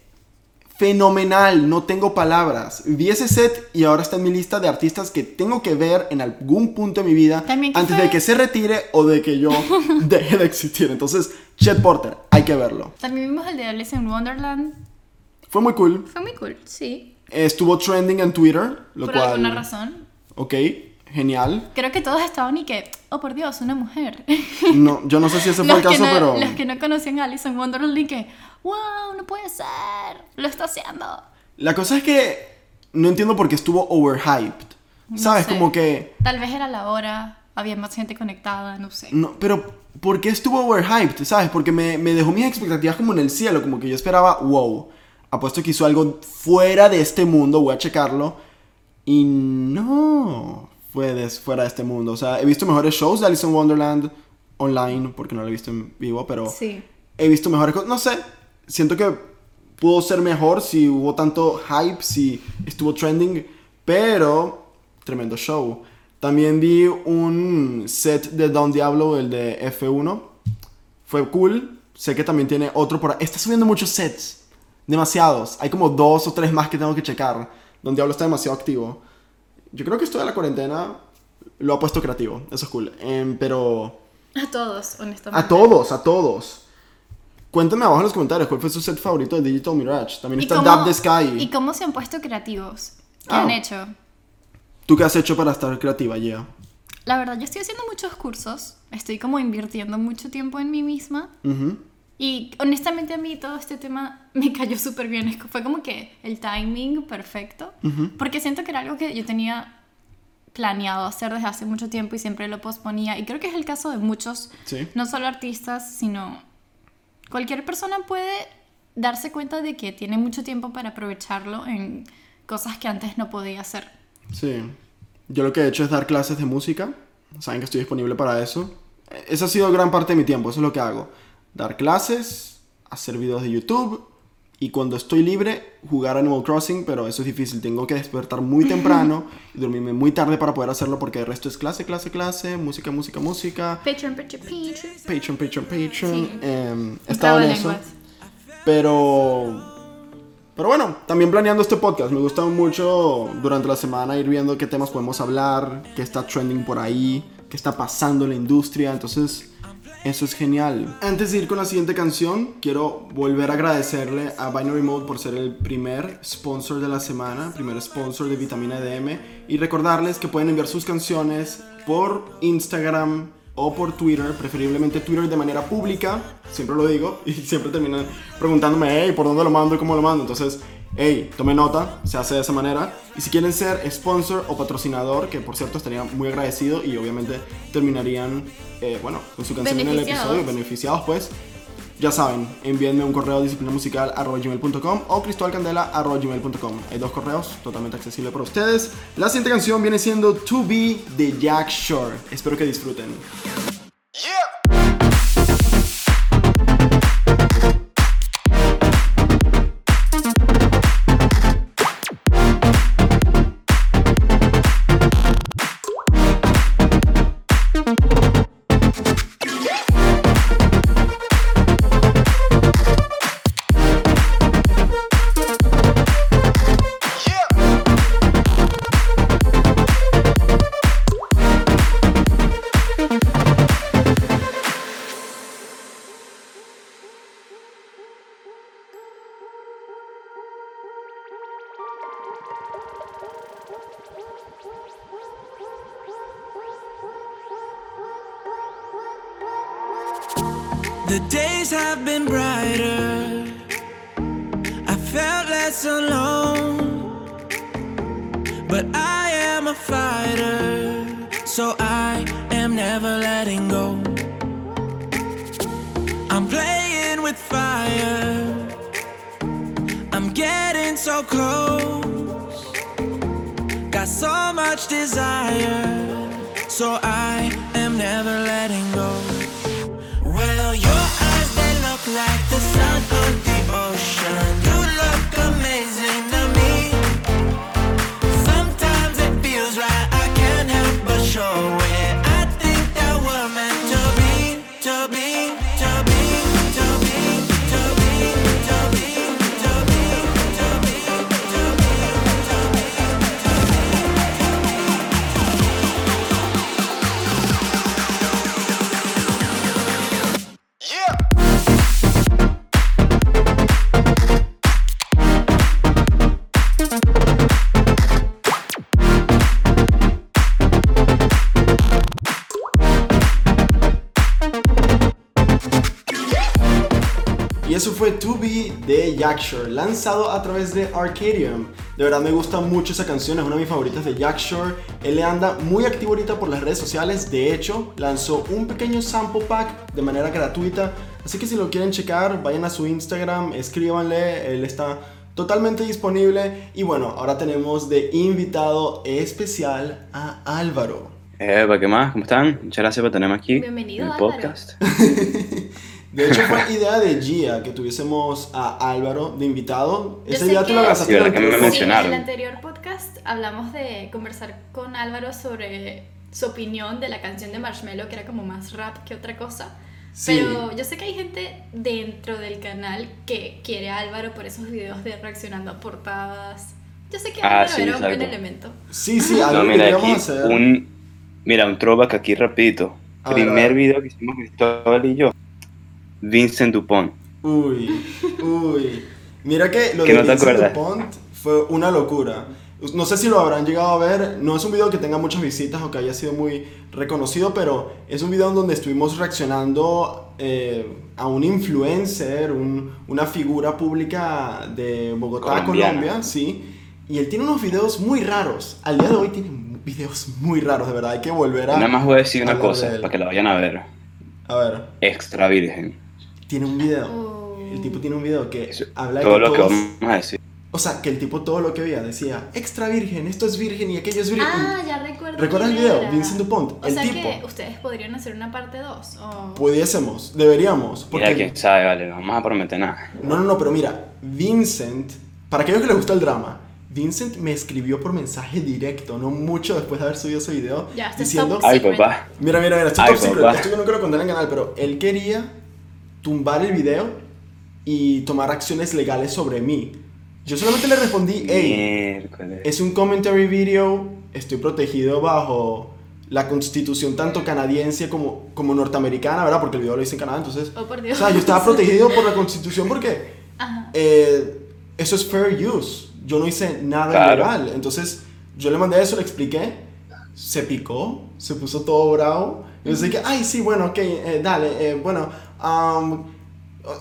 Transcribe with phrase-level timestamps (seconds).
[0.83, 2.83] Fenomenal, no tengo palabras.
[2.85, 6.07] Vi ese set y ahora está en mi lista de artistas que tengo que ver
[6.09, 9.37] en algún punto de mi vida antes fue- de que se retire o de que
[9.39, 9.49] yo
[10.03, 10.89] deje de existir.
[10.89, 12.93] Entonces, Chet Porter, hay que verlo.
[13.01, 14.73] También vimos el de Alice in Wonderland.
[15.49, 16.05] Fue muy cool.
[16.07, 17.17] Fue muy cool, sí.
[17.29, 19.31] Estuvo trending en Twitter, lo por cual.
[19.31, 20.07] alguna razón.
[20.35, 20.53] Ok,
[21.11, 21.69] genial.
[21.75, 24.25] Creo que todos estaban y que, oh por Dios, una mujer.
[24.73, 26.37] No, yo no sé si ese fue el caso, no, pero.
[26.37, 28.27] los que no conocían a Alice in Wonderland y que,
[28.63, 29.65] wow, no puede ser,
[30.35, 31.05] lo está haciendo.
[31.57, 32.47] La cosa es que
[32.93, 34.67] no entiendo por qué estuvo overhyped.
[35.09, 35.45] No ¿Sabes?
[35.45, 35.53] sé.
[35.53, 36.15] Como que.
[36.23, 39.09] Tal vez era la hora, había más gente conectada, no sé.
[39.11, 41.23] No, pero ¿por qué estuvo overhyped?
[41.25, 41.49] ¿Sabes?
[41.49, 43.61] Porque me, me dejó mis expectativas como en el cielo.
[43.61, 44.89] Como que yo esperaba, wow.
[45.31, 47.61] Apuesto que hizo algo fuera de este mundo.
[47.61, 48.37] Voy a checarlo.
[49.05, 50.69] Y no.
[50.91, 52.13] Fue de- fuera de este mundo.
[52.13, 54.11] O sea, he visto mejores shows de Alice in Wonderland
[54.57, 55.13] online.
[55.15, 56.25] Porque no lo he visto en vivo.
[56.25, 56.81] Pero Sí.
[57.17, 57.89] he visto mejores cosas.
[57.89, 58.19] No sé.
[58.67, 59.13] Siento que
[59.79, 63.45] pudo ser mejor si hubo tanto hype, si estuvo trending.
[63.85, 64.65] Pero,
[65.03, 65.83] tremendo show.
[66.19, 70.21] También vi un set de Don Diablo, el de F1.
[71.05, 71.79] Fue cool.
[71.93, 73.17] Sé que también tiene otro por ahí.
[73.19, 74.43] Está subiendo muchos sets.
[74.87, 75.57] Demasiados.
[75.59, 77.49] Hay como dos o tres más que tengo que checar.
[77.81, 79.01] Don Diablo está demasiado activo.
[79.71, 80.97] Yo creo que esto de la cuarentena
[81.59, 82.41] lo ha puesto creativo.
[82.51, 82.91] Eso es cool.
[82.99, 83.99] Em, pero...
[84.35, 85.45] A todos, honestamente.
[85.45, 86.65] A todos, a todos.
[87.51, 90.21] Cuéntame abajo en los comentarios cuál fue su set favorito de Digital Mirage.
[90.21, 91.41] También ¿Y está cómo- Dab the Sky.
[91.41, 92.93] ¿Y cómo se han puesto creativos?
[93.27, 93.41] ¿Qué Ah.
[93.41, 93.87] han hecho?
[94.85, 96.47] ¿Tú qué has hecho para estar creativa, yeah?
[97.05, 98.75] La verdad, yo estoy haciendo muchos cursos.
[98.91, 101.29] Estoy como invirtiendo mucho tiempo en mí misma.
[101.43, 101.77] Ujú.
[102.21, 105.39] Y honestamente a mí todo este tema me cayó súper bien.
[105.49, 107.73] Fue como que el timing perfecto.
[108.17, 109.75] Porque siento que era algo que yo tenía
[110.53, 113.17] planeado hacer desde hace mucho tiempo y siempre lo posponía.
[113.17, 114.87] Y creo que es el caso de muchos, Sí.
[114.95, 116.41] no solo artistas, sino
[117.31, 118.33] cualquier persona puede
[118.95, 122.03] darse cuenta de que tiene mucho tiempo para aprovecharlo en
[122.45, 123.89] cosas que antes no podía hacer.
[124.33, 124.61] Sí.
[125.29, 126.91] Yo lo que he hecho es dar clases de música.
[127.39, 128.73] Saben que estoy disponible para eso.
[129.27, 130.49] Esa ha sido gran parte de mi tiempo.
[130.49, 131.11] Eso es lo que hago.
[131.53, 134.07] Dar clases, hacer videos de YouTube.
[134.61, 136.83] Y cuando estoy libre, jugar Animal Crossing.
[136.85, 137.61] Pero eso es difícil.
[137.61, 140.99] Tengo que despertar muy temprano y dormirme muy tarde para poder hacerlo.
[140.99, 142.57] Porque el resto es clase, clase, clase.
[142.57, 143.79] Música, música, música.
[143.85, 144.95] Patreon, Patreon, Patreon.
[145.05, 145.89] Patreon, Patreon, Patreon.
[145.91, 146.39] Sí.
[146.41, 147.73] Em, he estado en eso.
[148.65, 149.77] Pero.
[150.59, 152.11] Pero bueno, también planeando este podcast.
[152.11, 156.65] Me gusta mucho durante la semana ir viendo qué temas podemos hablar, qué está trending
[156.65, 158.91] por ahí, qué está pasando en la industria.
[158.91, 159.51] Entonces,
[160.03, 160.97] Eso es genial.
[161.01, 165.19] Antes de ir con la siguiente canción, quiero volver a agradecerle a Binary Mode por
[165.19, 170.29] ser el primer sponsor de la semana, primer sponsor de Vitamina DM y recordarles que
[170.29, 176.77] pueden enviar sus canciones por Instagram o por Twitter, preferiblemente Twitter de manera pública, siempre
[176.77, 178.05] lo digo y siempre terminan
[178.39, 180.23] preguntándome, hey, ¿por dónde lo mando y cómo lo mando?
[180.23, 180.61] Entonces,
[180.95, 182.93] hey, tome nota, se hace de esa manera.
[183.17, 187.37] Y si quieren ser sponsor o patrocinador, que por cierto estaría muy agradecido y obviamente
[187.73, 188.45] terminarían,
[188.81, 191.29] eh, bueno, con su canción en el episodio, beneficiados pues.
[191.99, 196.79] Ya saben, envíenme un correo a disciplinamusical.gmail.com o cristobalcandela.gmail.com.
[196.91, 198.91] Hay dos correos totalmente accesibles para ustedes.
[199.17, 202.15] La siguiente canción viene siendo To Be de Jack Shore.
[202.31, 203.13] Espero que disfruten.
[204.13, 204.98] The
[251.69, 253.45] days have been brighter.
[254.87, 256.77] I felt less alone.
[258.67, 261.05] But I am a fighter,
[261.45, 263.97] so I am never letting go.
[266.29, 268.67] I'm playing with fire.
[270.13, 272.65] I'm getting so close.
[273.91, 276.29] Got so much desire,
[276.67, 279.38] so I am never letting go.
[282.13, 283.48] Like the sun
[327.89, 331.65] eso fue To Be de Jack Shore, lanzado a través de Arcadium.
[331.97, 334.75] De verdad me gusta mucho esa canción, es una de mis favoritas de Jack Shore.
[335.03, 339.01] Él le anda muy activo ahorita por las redes sociales, de hecho, lanzó un pequeño
[339.01, 340.91] sample pack de manera gratuita.
[341.25, 344.99] Así que si lo quieren checar, vayan a su Instagram, escríbanle, él está
[345.33, 346.69] totalmente disponible.
[346.75, 351.09] Y bueno, ahora tenemos de invitado especial a Álvaro.
[351.39, 352.11] Eva, ¿qué más?
[352.11, 352.59] ¿Cómo están?
[352.61, 354.31] Muchas gracias por tenerme aquí Bienvenido, en el Álvaro.
[354.33, 354.73] podcast.
[356.11, 360.23] De hecho, fue idea de Gia que tuviésemos a Álvaro de invitado.
[360.27, 362.05] Yo Ese día tú que- lo lanzaste Sí, ¿verdad en que me mencionaron?
[362.07, 367.51] en el anterior podcast hablamos de conversar con Álvaro sobre su opinión de la canción
[367.51, 369.75] de Marshmello, que era como más rap que otra cosa.
[370.13, 370.39] Sí.
[370.41, 374.69] Pero yo sé que hay gente dentro del canal que quiere a Álvaro por esos
[374.69, 376.73] videos de reaccionando a portadas.
[377.11, 378.71] Yo sé que Ah, Álvaro sí, era un buen elemento.
[378.89, 380.45] Sí, sí, algo No, que mira, aquí hacer.
[380.45, 380.87] un,
[381.45, 382.95] mira, un throwback aquí rapidito.
[383.23, 383.73] A ver, a Primer ver.
[383.73, 385.31] video que hicimos Cristóbal y yo.
[386.21, 387.11] Vincent Dupont.
[387.43, 387.89] Uy,
[388.43, 389.05] uy.
[389.43, 390.59] Mira que lo Que de no Vincent.
[390.59, 392.45] Dupont fue una locura.
[392.93, 394.37] No sé si lo habrán llegado a ver.
[394.41, 397.91] No es un video que tenga muchas visitas o que haya sido muy reconocido, pero
[398.07, 400.85] es un video en donde estuvimos reaccionando eh,
[401.17, 405.99] a un influencer, un- una figura pública de Bogotá, Colombiana.
[405.99, 406.63] Colombia, sí.
[407.09, 408.77] Y él tiene unos videos muy raros.
[408.83, 409.49] Al día de hoy tiene
[409.83, 411.11] videos muy raros, de verdad.
[411.11, 411.75] Hay que volver a.
[411.75, 413.01] Nada más voy a decir una de cosa él.
[413.01, 413.81] para que la vayan a ver.
[414.47, 415.95] A ver, Extra virgen.
[416.49, 417.07] Tiene un video.
[417.07, 417.57] Oh.
[417.71, 420.15] El tipo tiene un video que Eso- habla de Todo que lo que vamos a
[420.15, 420.39] decir.
[420.71, 423.89] O sea, que el tipo todo lo que veía decía, extra virgen, esto es virgen
[423.91, 424.47] y aquello es virgen.
[424.51, 425.37] Ah, ya recuerdo.
[425.39, 426.01] ¿Recuerdas el video?
[426.01, 426.11] era.
[426.11, 427.39] Vincent Dupont, O el sea tipo.
[427.39, 429.17] que ustedes podrían hacer una parte 2.
[429.17, 429.53] O...
[429.55, 431.05] Pudiésemos, deberíamos.
[431.05, 431.25] Porque...
[431.27, 433.11] Mira, quién sabe, vale, no vamos a prometer nada.
[433.23, 435.11] No, no, no, pero mira, Vincent,
[435.49, 436.59] para aquellos que les gusta el drama,
[436.91, 441.13] Vincent me escribió por mensaje directo, no mucho después de haber subido ese video, Ya,
[441.17, 442.27] diciendo, Ay, papá.
[442.39, 443.55] mira, mira, mira, esto es Ay, top secret, papá.
[443.57, 445.51] esto yo nunca lo conté en el canal, pero él quería
[446.29, 447.07] tumbar el video
[447.85, 449.93] y tomar acciones legales sobre mí.
[450.45, 452.61] Yo solamente le respondí, hey, Miércoles.
[452.63, 455.89] Es un commentary video, estoy protegido bajo
[456.29, 459.59] la constitución tanto canadiense como, como norteamericana, ¿verdad?
[459.59, 460.71] Porque el video lo hice en Canadá, entonces...
[460.75, 461.17] Oh, por O Dios.
[461.17, 463.31] sea, yo estaba protegido por la constitución porque
[463.93, 464.59] eh,
[464.97, 466.09] eso es fair use.
[466.27, 467.33] Yo no hice nada Claro.
[467.41, 467.71] ilegal.
[467.73, 468.21] Entonces,
[468.55, 469.73] yo le mandé eso, le expliqué.
[470.35, 472.65] Se picó, se puso todo bravo.
[472.85, 475.48] Y yo dije, ay, sí, bueno, ok, eh, dale, eh, bueno.
[475.59, 476.23] Am,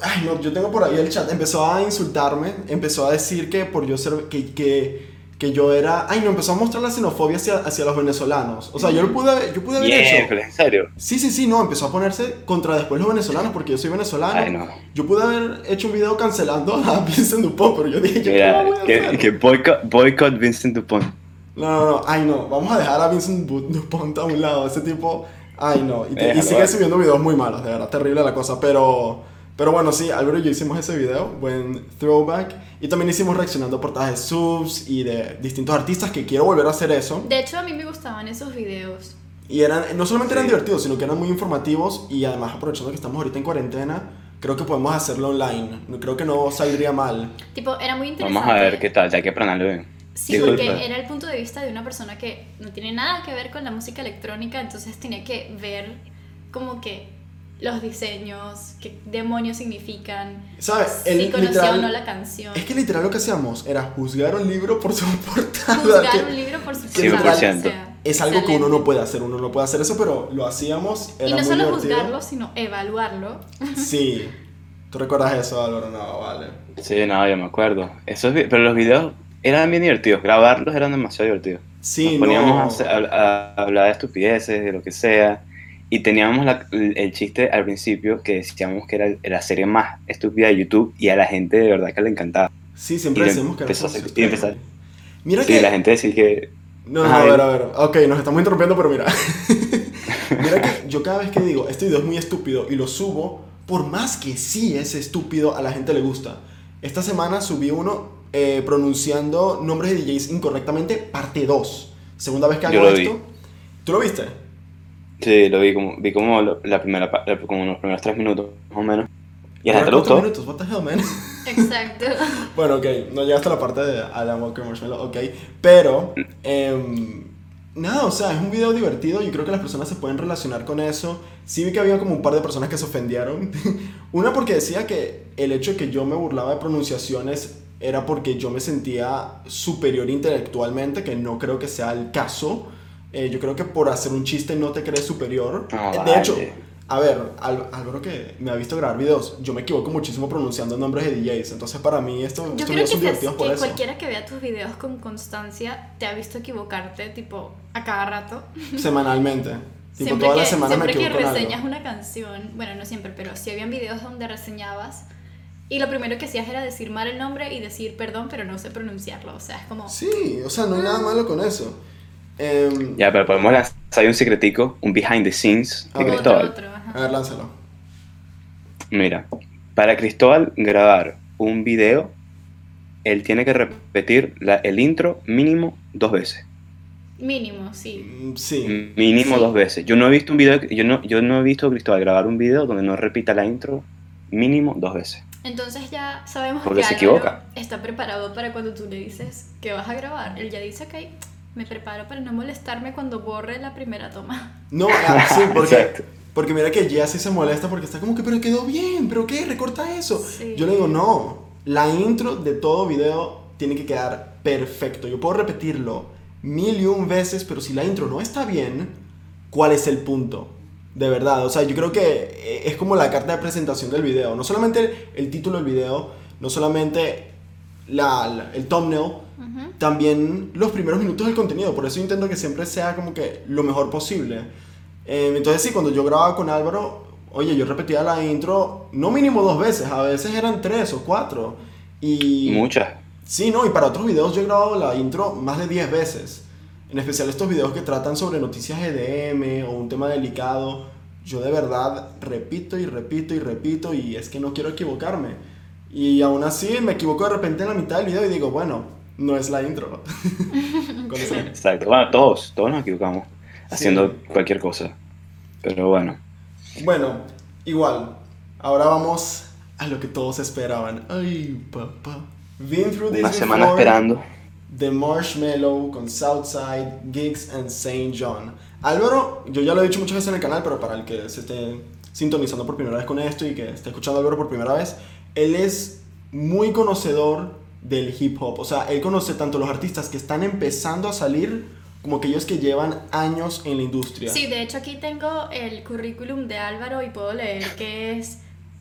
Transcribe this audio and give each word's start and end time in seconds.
ay, 0.03 0.23
no, 0.27 0.41
yo 0.41 0.53
tengo 0.53 0.71
por 0.71 0.85
ahí 0.85 0.97
el 0.97 1.09
chat. 1.09 1.31
Empezó 1.31 1.71
a 1.71 1.83
insultarme, 1.83 2.53
empezó 2.69 3.07
a 3.07 3.13
decir 3.13 3.49
que 3.51 3.65
por 3.65 3.87
yo 3.87 3.97
ser, 3.97 4.25
que, 4.29 4.53
que, 4.53 5.09
que 5.39 5.53
yo 5.53 5.73
era, 5.73 6.07
ay, 6.09 6.21
no, 6.25 6.31
empezó 6.31 6.53
a 6.53 6.55
mostrar 6.57 6.83
la 6.83 6.91
xenofobia 6.91 7.37
hacia, 7.37 7.59
hacia 7.59 7.85
los 7.85 7.97
venezolanos. 7.97 8.71
O 8.73 8.79
sea, 8.81 8.91
yo 8.91 9.03
lo 9.03 9.13
pude, 9.13 9.31
haber- 9.31 9.55
yo 9.55 9.63
pude 9.63 9.79
haber 9.79 9.91
hecho. 9.93 10.35
En 10.35 10.53
serio. 10.53 10.89
Sí, 10.97 11.19
sí, 11.19 11.31
sí, 11.31 11.47
no, 11.47 11.61
empezó 11.61 11.87
a 11.87 11.93
ponerse 11.93 12.39
contra 12.45 12.75
después 12.77 13.01
los 13.01 13.09
venezolanos 13.09 13.53
porque 13.53 13.73
yo 13.73 13.79
soy 13.79 13.91
venezolano. 13.91 14.35
Ay, 14.41 14.51
no. 14.53 14.67
Yo 14.95 15.07
pude 15.07 15.23
haber 15.23 15.63
hecho 15.69 15.87
un 15.87 15.95
video 15.95 16.17
cancelando 16.17 16.75
a 16.75 17.01
Vincent 17.07 17.43
Dupont, 17.43 17.77
pero 17.77 17.89
yo 17.89 18.01
dije, 18.01 18.23
¿yo 18.23 18.33
voy 18.33 18.41
a 18.41 18.85
que, 18.85 19.01
hacer? 19.01 19.19
que 19.19 19.31
boycott, 19.31 19.85
boycott 19.85 20.39
Vincent 20.39 20.75
Dupont. 20.75 21.05
No, 21.55 21.67
no, 21.69 21.91
no, 21.91 22.03
ay 22.07 22.23
no, 22.25 22.49
vamos 22.49 22.73
a 22.73 22.79
dejar 22.79 23.01
a 23.01 23.09
Vincent 23.09 23.49
Dupont 23.49 24.17
a 24.19 24.25
un 24.25 24.41
lado, 24.41 24.67
ese 24.67 24.81
tipo, 24.81 25.27
ay 25.59 25.83
no, 25.83 26.07
y, 26.11 26.15
te- 26.15 26.35
y 26.37 26.43
sigue 26.43 26.67
subiendo 26.67 26.97
videos 26.99 27.21
muy 27.21 27.35
malos, 27.37 27.65
de 27.65 27.71
verdad, 27.71 27.89
terrible 27.89 28.23
la 28.23 28.35
cosa, 28.35 28.59
pero, 28.61 29.23
pero 29.57 29.73
bueno, 29.73 29.91
sí, 29.93 30.11
Álvaro 30.11 30.39
y 30.39 30.43
yo 30.43 30.51
hicimos 30.51 30.79
ese 30.79 30.97
video, 30.97 31.29
buen 31.41 31.87
throwback, 31.99 32.55
y 32.81 32.89
también 32.89 33.09
hicimos 33.11 33.37
reaccionando 33.37 33.77
a 33.79 33.81
portadas 33.81 34.11
de 34.11 34.17
subs 34.17 34.89
y 34.89 35.03
de 35.03 35.37
distintos 35.43 35.75
artistas 35.75 36.11
que 36.11 36.25
quiero 36.27 36.45
volver 36.45 36.67
a 36.67 36.71
hacer 36.71 36.91
eso, 36.93 37.25
De 37.29 37.39
hecho, 37.41 37.59
a 37.59 37.63
mí 37.63 37.73
me 37.73 37.85
gustaban 37.85 38.29
esos 38.29 38.55
videos. 38.55 39.17
y 39.49 39.63
eran, 39.63 39.83
no 39.97 40.05
solamente 40.07 40.35
eran 40.35 40.45
Sí. 40.45 40.51
divertidos, 40.51 40.83
sino 40.83 40.99
que 40.99 41.05
eran 41.05 41.19
muy 41.19 41.29
informativos, 41.29 42.07
y 42.11 42.25
además 42.25 42.55
aprovechando 42.57 42.91
que 42.91 42.97
estamos 42.97 43.17
ahorita 43.19 43.39
en 43.39 43.45
cuarentena, 43.45 44.03
creo 44.41 44.55
que 44.57 44.63
podemos 44.65 44.95
hacerlo 44.95 45.31
online, 45.31 45.81
creo 46.01 46.17
que 46.17 46.25
no 46.25 46.51
saldría 46.53 46.93
mal. 46.93 47.33
Tipo, 47.55 47.77
era 47.81 47.97
muy 47.97 48.09
interesante. 48.09 48.39
Vamos 48.41 48.57
a 48.57 48.63
ver 48.63 48.79
qué 48.79 48.91
tal, 48.91 49.11
ya 49.11 49.21
que 49.23 49.33
planearlo 49.33 49.65
bien. 49.65 49.98
Sí, 50.19 50.33
Disculpa. 50.33 50.57
porque 50.65 50.85
era 50.87 50.97
el 50.97 51.07
punto 51.07 51.27
de 51.29 51.37
vista 51.37 51.63
de 51.63 51.71
una 51.71 51.85
persona 51.85 52.19
que 52.19 52.47
no 52.59 52.71
tiene 52.73 52.93
nada 52.93 53.23
que 53.23 53.33
ver 53.35 53.51
con 53.53 53.63
la 53.63 53.71
música 53.71 54.01
electrónica, 54.03 54.61
entonces 54.61 54.99
tenía 54.99 55.23
que 55.23 55.57
ver 55.61 55.93
como 56.51 56.81
que 56.81 57.09
los 57.61 57.81
diseños, 57.83 58.75
qué 58.81 58.99
demonios 59.07 59.57
significan, 59.59 60.43
¿Sabes? 60.59 61.03
si 61.05 61.11
El 61.11 61.31
conocía 61.31 61.51
literal- 61.51 61.79
o 61.79 61.83
no 61.83 61.89
la 61.89 62.05
canción, 62.05 62.53
Es 62.57 62.65
que 62.65 62.75
literal 62.75 63.03
lo 63.05 63.11
que 63.11 63.19
hacíamos 63.19 63.65
era 63.67 63.83
juzgar 63.83 64.35
un 64.35 64.49
libro 64.49 64.81
por 64.81 64.93
su 64.93 65.05
portada. 65.35 65.79
juzgar 65.79 66.11
que 66.25 66.31
un 66.31 66.37
libro 66.37 66.59
por 66.61 66.75
su 66.75 66.89
100%. 66.89 67.11
portada, 67.11 67.33
o 67.35 67.63
sea, 67.63 67.97
es 68.05 68.21
algo 68.21 68.45
que 68.45 68.57
uno 68.57 68.69
no 68.69 68.83
puede 68.85 69.01
hacer, 69.01 69.23
uno 69.23 69.39
no 69.39 69.53
puede 69.53 69.65
hacer 69.65 69.81
eso, 69.81 69.97
pero 69.97 70.31
lo 70.33 70.47
hacíamos, 70.47 71.15
era 71.21 71.29
Y 71.29 71.31
no 71.33 71.37
muy 71.39 71.47
solo 71.47 71.65
divertido. 71.67 71.95
juzgarlo, 71.97 72.23
sino 72.23 72.51
evaluarlo. 72.57 73.41
Sí. 73.77 74.29
¿Tú 74.91 74.99
recuerdas 74.99 75.35
eso, 75.35 75.65
Álvaro? 75.65 75.91
No, 75.91 76.21
vale. 76.21 76.47
Sí, 76.81 77.07
no, 77.07 77.29
yo 77.29 77.37
me 77.37 77.45
acuerdo. 77.45 77.91
Esos 78.07 78.33
vi- 78.35 78.45
pero 78.49 78.63
los 78.65 78.75
videos 78.75 79.13
eran 79.43 79.71
bien 79.71 79.83
divertidos. 79.83 80.23
Grabarlos 80.23 80.75
eran 80.75 80.91
demasiado 80.93 81.27
divertidos. 81.27 81.61
Sí, 81.81 82.11
Nos 82.13 82.19
poníamos 82.19 82.51
no. 82.51 82.59
a, 82.61 82.65
hacer- 82.67 82.87
a- 82.89 83.55
a 83.57 83.63
hablar 83.63 83.87
de 83.87 83.93
estupideces, 83.93 84.65
de 84.65 84.73
lo 84.73 84.83
que 84.83 84.91
sea. 84.93 85.43
Y 85.91 86.01
teníamos 86.01 86.45
la- 86.45 86.67
el 86.71 87.13
chiste 87.13 87.49
al 87.51 87.65
principio 87.65 88.23
que 88.23 88.35
decíamos 88.37 88.87
que 88.87 88.97
era 88.97 89.09
la 89.23 89.41
serie 89.43 89.65
más 89.67 89.99
estúpida 90.07 90.49
de 90.49 90.57
YouTube 90.57 90.95
y 90.99 91.09
a 91.09 91.17
la 91.17 91.25
gente 91.27 91.57
de 91.59 91.69
verdad 91.71 91.95
que 91.95 92.03
le 92.03 92.11
encantaba. 92.11 92.51
Sí, 92.75 92.99
siempre 92.99 93.25
y 93.25 93.27
decimos 93.29 93.57
que 93.57 93.63
empezó 93.65 93.87
a 93.87 93.89
ser- 93.91 94.03
y 94.15 94.29
Mira 95.25 95.43
Sí, 95.43 95.53
que... 95.55 95.63
la 95.63 95.71
gente 95.71 95.91
decía 95.91 96.15
que... 96.15 96.51
No, 96.87 97.05
no, 97.05 97.13
a 97.15 97.25
ver, 97.25 97.41
a 97.41 97.47
ver. 97.49 97.63
Ok, 97.77 97.97
nos 98.09 98.19
estamos 98.19 98.41
interrumpiendo, 98.41 98.77
pero 98.77 98.89
mira. 98.89 99.05
mira 100.43 100.61
que 100.63 100.89
yo 100.89 101.03
cada 101.03 101.19
vez 101.19 101.31
que 101.31 101.41
digo, 101.41 101.69
este 101.69 101.87
video 101.87 101.99
es 101.99 102.05
muy 102.05 102.17
estúpido 102.17 102.67
y 102.71 102.77
lo 102.77 102.87
subo, 102.87 103.45
por 103.67 103.87
más 103.87 104.17
que 104.17 104.37
sí 104.37 104.77
es 104.77 104.95
estúpido, 104.95 105.57
a 105.57 105.63
la 105.63 105.73
gente 105.73 105.93
le 105.93 106.01
gusta. 106.01 106.37
Esta 106.83 107.03
semana 107.03 107.41
subí 107.41 107.71
uno 107.71 108.18
eh, 108.33 108.63
pronunciando 108.65 109.61
nombres 109.63 109.93
de 109.93 110.03
DJs 110.03 110.31
incorrectamente, 110.31 110.97
parte 110.97 111.47
2. 111.47 111.93
Segunda 112.17 112.49
vez 112.49 112.59
que 112.59 112.67
hago 112.67 112.81
lo 112.83 112.93
vi. 112.93 113.03
esto. 113.03 113.19
¿Tú 113.85 113.93
lo 113.93 114.01
viste? 114.01 114.25
Sí, 115.21 115.49
lo 115.49 115.61
vi 115.61 115.75
como, 115.75 115.97
vi 115.99 116.13
como 116.13 116.41
lo- 116.43 116.61
la 116.65 116.81
primera, 116.83 117.11
como 117.47 117.65
los 117.65 117.79
primeros 117.79 118.03
tres 118.03 118.17
minutos, 118.17 118.47
más 118.71 118.79
o 118.79 118.83
menos. 118.83 119.09
Y 119.65 119.71
a 119.71 119.73
la 119.75 119.79
gente 119.81 119.91
le 119.91 119.97
¿Cuántos 119.97 120.01
gustó. 120.01 120.23
minutos? 120.23 120.47
What 120.47 120.57
the 120.57 120.65
hell, 120.73 120.83
man? 120.85 121.01
Exacto. 121.47 122.05
Bueno, 122.55 122.77
ok, 122.77 122.87
no 123.13 123.25
llegaste 123.25 123.49
a 123.49 123.53
la 123.53 123.59
parte 123.59 123.81
de 123.85 124.01
Alan 124.03 124.41
Walker 124.43 124.65
Marshmallow, 124.65 125.01
ok. 125.07 125.17
Pero, 125.61 126.15
em, 126.43 127.25
nada, 127.75 128.05
o 128.05 128.11
sea, 128.11 128.33
es 128.33 128.41
un 128.41 128.51
video 128.51 128.73
divertido. 128.73 129.21
Yo 129.23 129.31
creo 129.33 129.45
que 129.45 129.51
las 129.53 129.61
personas 129.61 129.89
se 129.89 129.95
pueden 129.97 130.19
relacionar 130.19 130.65
con 130.65 130.79
eso. 130.81 131.21
Sí 131.45 131.65
vi 131.65 131.73
que 131.73 131.81
había 131.81 131.99
como 131.99 132.15
un 132.15 132.23
par 132.23 132.35
de 132.35 132.41
personas 132.41 132.69
que 132.69 132.77
se 132.79 132.85
ofendieron. 132.85 133.51
Una 134.13 134.33
porque 134.33 134.55
decía 134.55 134.87
que 134.87 135.25
el 135.37 135.51
hecho 135.53 135.73
de 135.73 135.77
que 135.77 135.91
yo 135.91 136.05
me 136.05 136.15
burlaba 136.17 136.55
de 136.55 136.61
pronunciaciones 136.61 137.59
era 137.81 138.05
porque 138.07 138.37
yo 138.39 138.51
me 138.51 138.61
sentía 138.61 139.35
superior 139.47 140.09
intelectualmente, 140.11 141.05
que 141.05 141.15
no 141.17 141.39
creo 141.39 141.59
que 141.59 141.69
sea 141.69 141.93
el 141.93 142.11
caso. 142.11 142.69
Eh, 143.13 143.31
yo 143.31 143.39
creo 143.41 143.55
que 143.57 143.65
por 143.65 143.89
hacer 143.89 144.13
un 144.13 144.25
chiste 144.25 144.55
no 144.57 144.71
te 144.71 144.83
crees 144.83 145.07
superior. 145.07 145.69
Ah, 145.73 145.91
de 145.93 145.99
vale. 145.99 146.19
hecho, 146.19 146.37
a 146.89 146.99
ver, 147.01 147.19
Álvaro 147.41 148.01
que 148.03 148.35
me 148.41 148.51
ha 148.51 148.55
visto 148.55 148.77
grabar 148.77 148.97
videos, 148.99 149.39
yo 149.43 149.53
me 149.55 149.61
equivoco 149.63 149.91
muchísimo 149.91 150.29
pronunciando 150.29 150.77
nombres 150.79 151.05
de 151.05 151.17
DJs, 151.21 151.53
entonces 151.53 151.81
para 151.81 152.01
mí 152.01 152.25
esto, 152.25 152.45
Yo 152.47 152.53
estos 152.53 152.67
creo 152.67 152.77
videos 152.77 152.91
que, 152.91 152.97
son 152.97 153.01
se- 153.01 153.07
divertidos 153.07 153.35
por 153.37 153.47
que 153.47 153.53
eso. 153.55 153.65
cualquiera 153.65 153.99
que 153.99 154.07
vea 154.07 154.25
tus 154.27 154.41
videos 154.41 154.73
con 154.77 154.97
constancia 154.99 155.91
te 155.99 156.07
ha 156.07 156.15
visto 156.15 156.39
equivocarte, 156.39 157.09
tipo, 157.11 157.53
a 157.75 157.85
cada 157.85 158.07
rato. 158.07 158.43
Semanalmente. 158.77 159.51
Tipo, 159.99 160.11
siempre 160.11 160.29
todas 160.29 160.35
que, 160.37 160.41
las 160.43 160.51
semanas 160.51 160.79
me 160.79 160.85
siempre 160.85 161.01
que 161.03 161.07
en 161.07 161.17
algo. 161.17 161.33
reseñas 161.35 161.65
una 161.65 161.83
canción, 161.83 162.53
bueno, 162.55 162.77
no 162.77 162.85
siempre, 162.85 163.13
pero 163.17 163.35
si 163.35 163.51
habían 163.51 163.69
videos 163.69 164.01
donde 164.01 164.29
reseñabas 164.29 165.07
y 165.69 165.79
lo 165.79 165.89
primero 165.89 166.17
que 166.19 166.25
hacías 166.27 166.49
era 166.49 166.63
decir 166.63 166.91
mal 166.91 167.09
el 167.09 167.19
nombre 167.19 167.53
y 167.55 167.61
decir 167.61 167.97
perdón, 167.97 168.29
pero 168.31 168.45
no 168.45 168.59
sé 168.59 168.71
pronunciarlo. 168.71 169.35
O 169.35 169.41
sea, 169.41 169.57
es 169.59 169.67
como. 169.67 169.89
Sí, 169.89 170.41
o 170.45 170.51
sea, 170.51 170.67
no 170.67 170.77
hay 170.77 170.83
nada 170.83 171.01
malo 171.01 171.27
con 171.27 171.41
eso. 171.41 171.79
Em, 172.39 172.97
Ya, 172.97 173.11
pero 173.13 173.27
podemos 173.27 173.53
lanzar 173.53 173.75
ahí 173.97 174.07
un 174.07 174.15
secretico, 174.15 174.79
un 174.81 174.93
behind 174.93 175.25
the 175.25 175.33
scenes 175.33 175.91
A 175.93 175.99
de 175.99 176.05
ver. 176.05 176.15
otro, 176.15 176.39
Cristóbal. 176.39 176.49
otro. 176.49 176.69
A 176.95 177.01
ver, 177.03 177.11
lánzalo. 177.11 177.51
Mira, 178.91 179.27
para 179.75 179.97
Cristóbal 179.97 180.53
grabar 180.57 181.19
un 181.37 181.65
video, 181.65 182.11
él 183.05 183.23
tiene 183.23 183.45
que 183.45 183.53
repetir 183.53 184.35
la- 184.41 184.57
el 184.57 184.81
intro 184.81 185.21
mínimo 185.27 185.77
dos 185.93 186.13
veces. 186.13 186.45
Mínimo, 187.19 187.75
sí. 187.75 187.99
Mm, 188.21 188.37
Sí. 188.37 188.93
Mínimo 188.97 189.35
Sí. 189.37 189.41
dos 189.41 189.53
veces. 189.53 189.85
Yo 189.85 189.97
no 189.97 190.07
he 190.07 190.11
visto 190.11 190.33
un 190.33 190.39
video, 190.39 190.61
yo 190.63 190.85
no, 190.85 191.03
yo 191.03 191.21
no 191.21 191.41
he 191.41 191.43
visto 191.43 191.67
a 191.67 191.71
Cristóbal 191.71 192.01
grabar 192.01 192.27
un 192.27 192.39
video 192.39 192.67
donde 192.67 192.83
no 192.83 192.97
repita 192.97 193.35
la 193.35 193.45
intro 193.45 193.83
mínimo 194.31 194.75
dos 194.79 194.95
veces. 194.95 195.25
Entonces 195.49 195.91
ya 195.91 196.23
sabemos 196.27 196.63
Porque 196.63 196.83
que 196.83 196.89
se 196.89 196.95
equivoca. 196.95 197.45
está 197.55 197.81
preparado 197.81 198.35
para 198.35 198.53
cuando 198.53 198.75
tú 198.75 198.87
le 198.89 198.97
dices 198.97 199.47
que 199.61 199.73
vas 199.73 199.89
a 199.89 199.95
grabar. 199.95 200.39
Él 200.39 200.51
ya 200.51 200.61
dice, 200.61 200.85
ok, 200.85 200.95
me 201.55 201.65
preparo 201.65 202.07
para 202.07 202.21
no 202.21 202.33
molestarme 202.33 202.93
cuando 202.93 203.21
borre 203.21 203.59
la 203.59 203.75
primera 203.75 204.11
toma. 204.11 204.61
No, 204.71 204.89
sí, 204.89 205.41
porque, 205.55 205.75
Exacto. 205.81 206.05
porque 206.35 206.53
mira 206.53 206.71
que 206.71 206.89
Jia 206.89 207.07
sí 207.07 207.19
se 207.19 207.31
molesta 207.31 207.69
porque 207.69 207.87
está 207.87 207.99
como 207.99 208.15
que, 208.15 208.23
pero 208.23 208.41
quedó 208.41 208.65
bien, 208.65 209.09
pero 209.09 209.27
qué, 209.27 209.47
recorta 209.47 209.97
eso. 209.97 210.19
Sí. 210.19 210.55
Yo 210.57 210.67
le 210.67 210.73
digo, 210.73 210.87
no, 210.87 211.49
la 211.65 211.89
intro 211.89 212.37
de 212.37 212.53
todo 212.53 212.87
video 212.87 213.41
tiene 213.57 213.75
que 213.75 213.87
quedar 213.87 214.37
perfecto. 214.43 215.09
Yo 215.09 215.19
puedo 215.19 215.35
repetirlo 215.35 216.07
mil 216.43 216.79
y 216.79 216.85
un 216.85 217.09
veces, 217.09 217.45
pero 217.45 217.61
si 217.63 217.73
la 217.73 217.85
intro 217.85 218.07
no 218.07 218.21
está 218.21 218.45
bien, 218.45 218.91
¿cuál 219.51 219.73
es 219.73 219.87
el 219.87 219.99
punto? 219.99 220.49
De 220.99 221.09
verdad, 221.09 221.47
o 221.47 221.51
sea, 221.51 221.63
yo 221.63 221.75
creo 221.77 221.93
que 221.93 222.03
eh, 222.03 222.63
es 222.67 222.77
como 222.77 222.97
la 222.97 223.11
carta 223.11 223.33
de 223.37 223.39
presentación 223.43 223.91
del 223.91 224.03
video. 224.03 224.35
No 224.35 224.43
solamente 224.45 225.09
el 225.15 225.31
título 225.31 225.57
del 225.59 225.65
video, 225.67 226.11
no 226.41 226.51
solamente 226.51 227.31
la, 227.87 228.27
la- 228.29 228.51
el 228.55 228.67
thumbnail, 228.67 229.13
también 229.79 230.51
los 230.55 230.71
primeros 230.73 230.99
minutos 231.01 231.27
del 231.27 231.37
contenido. 231.37 231.75
Por 231.75 231.87
eso 231.87 232.01
intento 232.01 232.29
que 232.29 232.37
siempre 232.37 232.67
sea 232.67 232.97
como 232.97 233.15
que 233.15 233.45
lo 233.49 233.63
mejor 233.63 233.91
posible. 233.91 234.41
Eh, 235.07 235.33
entonces 235.37 235.63
sí, 235.63 235.71
cuando 235.71 235.91
yo 235.91 236.03
grababa 236.05 236.35
con 236.35 236.51
Álvaro, 236.51 237.05
oye, 237.31 237.57
yo 237.57 237.65
repetía 237.65 238.03
la 238.03 238.25
intro 238.25 238.87
no 238.93 239.11
mínimo 239.11 239.43
dos 239.43 239.59
veces, 239.59 239.87
a 239.87 240.03
veces 240.03 240.35
eran 240.35 240.61
tres 240.61 240.93
o 240.93 241.05
cuatro. 241.05 241.57
Y 242.01 242.51
Muchas. 242.55 242.89
Sí, 243.25 243.51
no, 243.51 243.65
y 243.67 243.71
para 243.71 243.87
otros 243.87 244.07
videos 244.07 244.35
yo 244.35 244.41
he 244.41 244.45
grabado 244.47 244.77
la 244.77 244.95
intro 244.97 245.33
más 245.35 245.59
de 245.59 245.69
10 245.69 245.91
veces. 245.91 246.43
En 246.91 246.99
especial 246.99 247.29
estos 247.29 247.49
videos 247.49 247.73
que 247.73 247.83
tratan 247.83 248.17
sobre 248.17 248.41
noticias 248.41 248.79
EDM 248.81 249.69
o 249.69 249.73
un 249.73 249.89
tema 249.89 250.09
delicado. 250.09 250.87
Yo 251.25 251.41
de 251.41 251.51
verdad 251.51 252.11
repito 252.21 252.79
y 252.79 252.87
repito 252.87 253.35
y 253.35 253.39
repito 253.39 253.93
y 253.93 254.17
es 254.17 254.31
que 254.31 254.41
no 254.41 254.55
quiero 254.55 254.71
equivocarme. 254.71 255.35
Y 255.91 256.23
aún 256.23 256.45
así 256.45 256.79
me 256.81 256.93
equivoco 256.93 257.25
de 257.25 257.31
repente 257.31 257.63
en 257.63 257.69
la 257.69 257.75
mitad 257.75 257.99
del 257.99 258.07
video 258.07 258.25
y 258.25 258.29
digo, 258.29 258.51
bueno, 258.51 258.85
no 259.19 259.37
es 259.37 259.51
la 259.51 259.63
intro. 259.63 260.03
Exacto. 261.15 261.87
Bueno, 261.87 262.11
todos, 262.11 262.53
todos 262.55 262.71
nos 262.71 262.81
equivocamos 262.83 263.27
haciendo 263.71 264.17
cualquier 264.29 264.59
cosa. 264.61 264.93
Pero 265.61 265.89
bueno. 265.89 266.17
Bueno, 266.85 267.19
igual. 267.65 268.17
Ahora 268.59 268.87
vamos 268.87 269.45
a 269.77 269.87
lo 269.87 270.01
que 270.01 270.09
todos 270.09 270.39
esperaban. 270.39 271.05
Ay, 271.09 271.63
papá. 271.71 272.25
Been 272.59 272.91
through 272.91 273.11
this 273.13 273.21
Una 273.21 273.33
semana 273.33 273.65
before. 273.67 273.83
esperando. 273.83 274.23
De 274.79 274.91
Marshmallow 274.91 275.91
con 275.91 276.09
Southside, 276.09 277.01
Gigs 277.13 277.53
and 277.53 277.67
St. 277.67 278.13
John. 278.17 278.55
Álvaro, 278.81 279.45
yo 279.51 279.61
ya 279.61 279.75
lo 279.75 279.83
he 279.83 279.89
dicho 279.89 279.99
muchas 279.99 280.15
veces 280.15 280.29
en 280.29 280.35
el 280.37 280.41
canal, 280.41 280.63
pero 280.63 280.79
para 280.79 280.95
el 280.95 281.05
que 281.05 281.29
se 281.29 281.41
esté 281.41 281.81
sintonizando 282.13 282.65
por 282.65 282.77
primera 282.77 282.97
vez 282.97 283.07
con 283.07 283.19
esto 283.19 283.45
y 283.45 283.55
que 283.55 283.71
esté 283.71 283.91
escuchando 283.91 284.19
a 284.19 284.21
Álvaro 284.21 284.37
por 284.37 284.49
primera 284.49 284.73
vez, 284.75 284.97
él 285.35 285.57
es 285.57 286.03
muy 286.31 286.73
conocedor 286.73 287.59
del 287.83 288.15
hip 288.19 288.41
hop. 288.41 288.61
O 288.61 288.65
sea, 288.65 288.91
él 288.91 289.01
conoce 289.01 289.35
tanto 289.35 289.59
los 289.59 289.69
artistas 289.69 290.09
que 290.09 290.17
están 290.17 290.45
empezando 290.45 291.09
a 291.09 291.13
salir 291.13 291.67
como 292.03 292.17
aquellos 292.17 292.45
que 292.47 292.59
llevan 292.59 293.03
años 293.11 293.63
en 293.65 293.79
la 293.79 293.83
industria. 293.83 294.33
Sí, 294.33 294.47
de 294.47 294.63
hecho 294.63 294.77
aquí 294.77 294.97
tengo 295.01 295.51
el 295.51 295.83
currículum 295.83 296.47
de 296.47 296.59
Álvaro 296.59 297.03
y 297.03 297.11
puedo 297.11 297.33
leer 297.33 297.65
que 297.75 298.19
es 298.19 298.39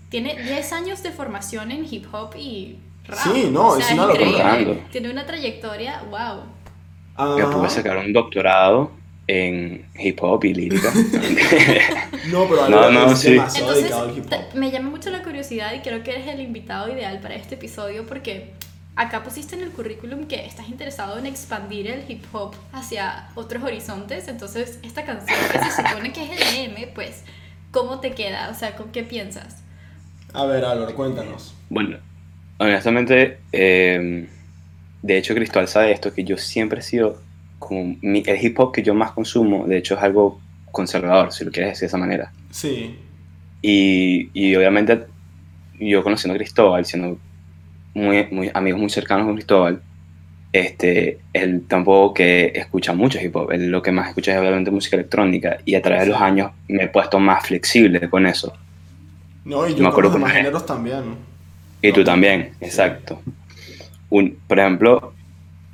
tiene 0.10 0.42
10 0.42 0.72
años 0.74 1.04
de 1.04 1.12
formación 1.12 1.72
en 1.72 1.86
hip 1.90 2.06
hop 2.14 2.36
y 2.38 2.78
Sí, 3.14 3.50
no, 3.52 3.78
es 3.78 3.90
una 3.92 4.06
locura. 4.08 4.58
Tiene 4.92 5.10
una 5.10 5.26
trayectoria, 5.26 6.04
wow. 6.10 6.44
Ah, 7.16 7.36
Yo 7.40 7.50
pude 7.50 7.70
sacar 7.70 7.98
un 7.98 8.14
doctorado 8.14 8.92
en 9.28 9.86
hip 9.98 10.20
hop 10.22 10.44
y 10.46 10.54
lírica. 10.54 10.92
No, 12.28 12.46
pero 12.50 12.68
No, 12.70 12.92
no, 12.92 13.12
es 13.12 13.20
sí. 13.20 13.34
Entonces, 13.36 13.76
dedicado 13.76 14.10
al 14.10 14.18
hip 14.18 14.26
hop. 14.32 14.56
me 14.56 14.72
llama 14.72 14.90
mucho 14.90 15.10
la 15.10 15.24
curiosidad 15.24 15.74
y 15.74 15.80
creo 15.80 16.04
que 16.04 16.12
eres 16.12 16.28
el 16.28 16.42
invitado 16.42 16.92
ideal 16.92 17.20
para 17.20 17.36
este 17.36 17.56
episodio 17.56 18.06
porque 18.06 18.52
acá 18.98 19.24
pusiste 19.24 19.56
en 19.56 19.62
el 19.62 19.70
currículum 19.72 20.26
que 20.26 20.46
estás 20.46 20.68
interesado 20.68 21.18
en 21.18 21.26
expandir 21.26 21.88
el 21.88 22.04
hip 22.10 22.26
hop 22.34 22.56
hacia 22.74 23.30
otros 23.36 23.64
horizontes. 23.64 24.28
Entonces, 24.28 24.80
esta 24.84 25.06
canción 25.06 25.38
que 25.52 25.60
se 25.60 25.72
supone 25.72 26.12
que 26.12 26.24
es 26.24 26.42
EDM, 26.42 26.94
pues, 26.94 27.24
¿cómo 27.72 28.00
te 28.00 28.12
queda? 28.12 28.50
O 28.50 28.56
sea, 28.56 28.76
¿con 28.76 28.92
qué 28.92 29.04
piensas? 29.04 29.64
A 30.34 30.46
ver, 30.46 30.66
Álvaro, 30.66 30.94
cuéntanos. 30.96 31.54
Bueno, 31.70 31.98
honestamente, 32.60 33.40
eh, 33.52 34.28
de 35.02 35.18
hecho 35.18 35.36
Cristóbal 35.36 35.68
sabe 35.68 35.92
esto, 35.92 36.14
que 36.14 36.24
yo 36.24 36.38
siempre 36.38 36.80
he 36.80 36.84
sido, 36.84 37.22
como 37.60 37.96
mi- 38.02 38.24
el 38.26 38.44
hip 38.44 38.60
hop 38.60 38.74
que 38.74 38.84
yo 38.84 38.94
más 38.94 39.12
consumo, 39.12 39.68
de 39.68 39.78
hecho 39.78 39.96
es 39.96 40.02
algo 40.04 40.42
conservador, 40.72 41.32
si 41.34 41.46
lo 41.46 41.52
quieres 41.52 41.72
decir 41.72 41.82
de 41.82 41.88
esa 41.88 41.98
manera. 41.98 42.32
Sí, 42.52 42.96
Y, 43.62 44.30
y 44.34 44.56
obviamente 44.56 45.06
yo 45.80 46.04
conociendo 46.04 46.36
a 46.36 46.38
Cristóbal, 46.38 46.86
siendo 46.86 47.20
muy, 47.94 48.28
muy 48.32 48.52
amigos 48.54 48.80
muy 48.82 48.90
cercanos 48.90 49.26
con 49.26 49.36
Cristóbal, 49.36 49.82
este, 50.54 51.20
él 51.34 51.66
tampoco 51.68 52.14
que 52.16 52.52
escucha 52.56 52.94
mucho 52.94 53.20
hip 53.22 53.36
hop, 53.36 53.52
él 53.52 53.70
lo 53.70 53.82
que 53.82 53.92
más 53.92 54.10
escucha 54.10 54.34
es 54.34 54.40
obviamente 54.40 54.72
música 54.72 54.96
electrónica 54.98 55.58
y 55.66 55.76
a 55.76 55.82
través 55.82 56.04
de 56.06 56.12
los 56.12 56.22
años 56.22 56.52
me 56.68 56.84
he 56.84 56.88
puesto 56.90 57.20
más 57.20 57.46
flexible 57.46 58.10
con 58.10 58.26
eso. 58.28 58.54
no, 59.46 59.68
y 59.68 59.72
Me 59.72 59.76
yo 59.76 59.78
con 59.80 59.90
acuerdo 59.90 60.12
los 60.12 60.20
me- 60.20 60.34
géneros 60.34 60.66
también. 60.66 61.04
Y 61.82 61.92
tú 61.92 62.04
también, 62.04 62.52
exacto. 62.60 63.22
Un, 64.10 64.38
por 64.48 64.60
ejemplo, 64.60 65.14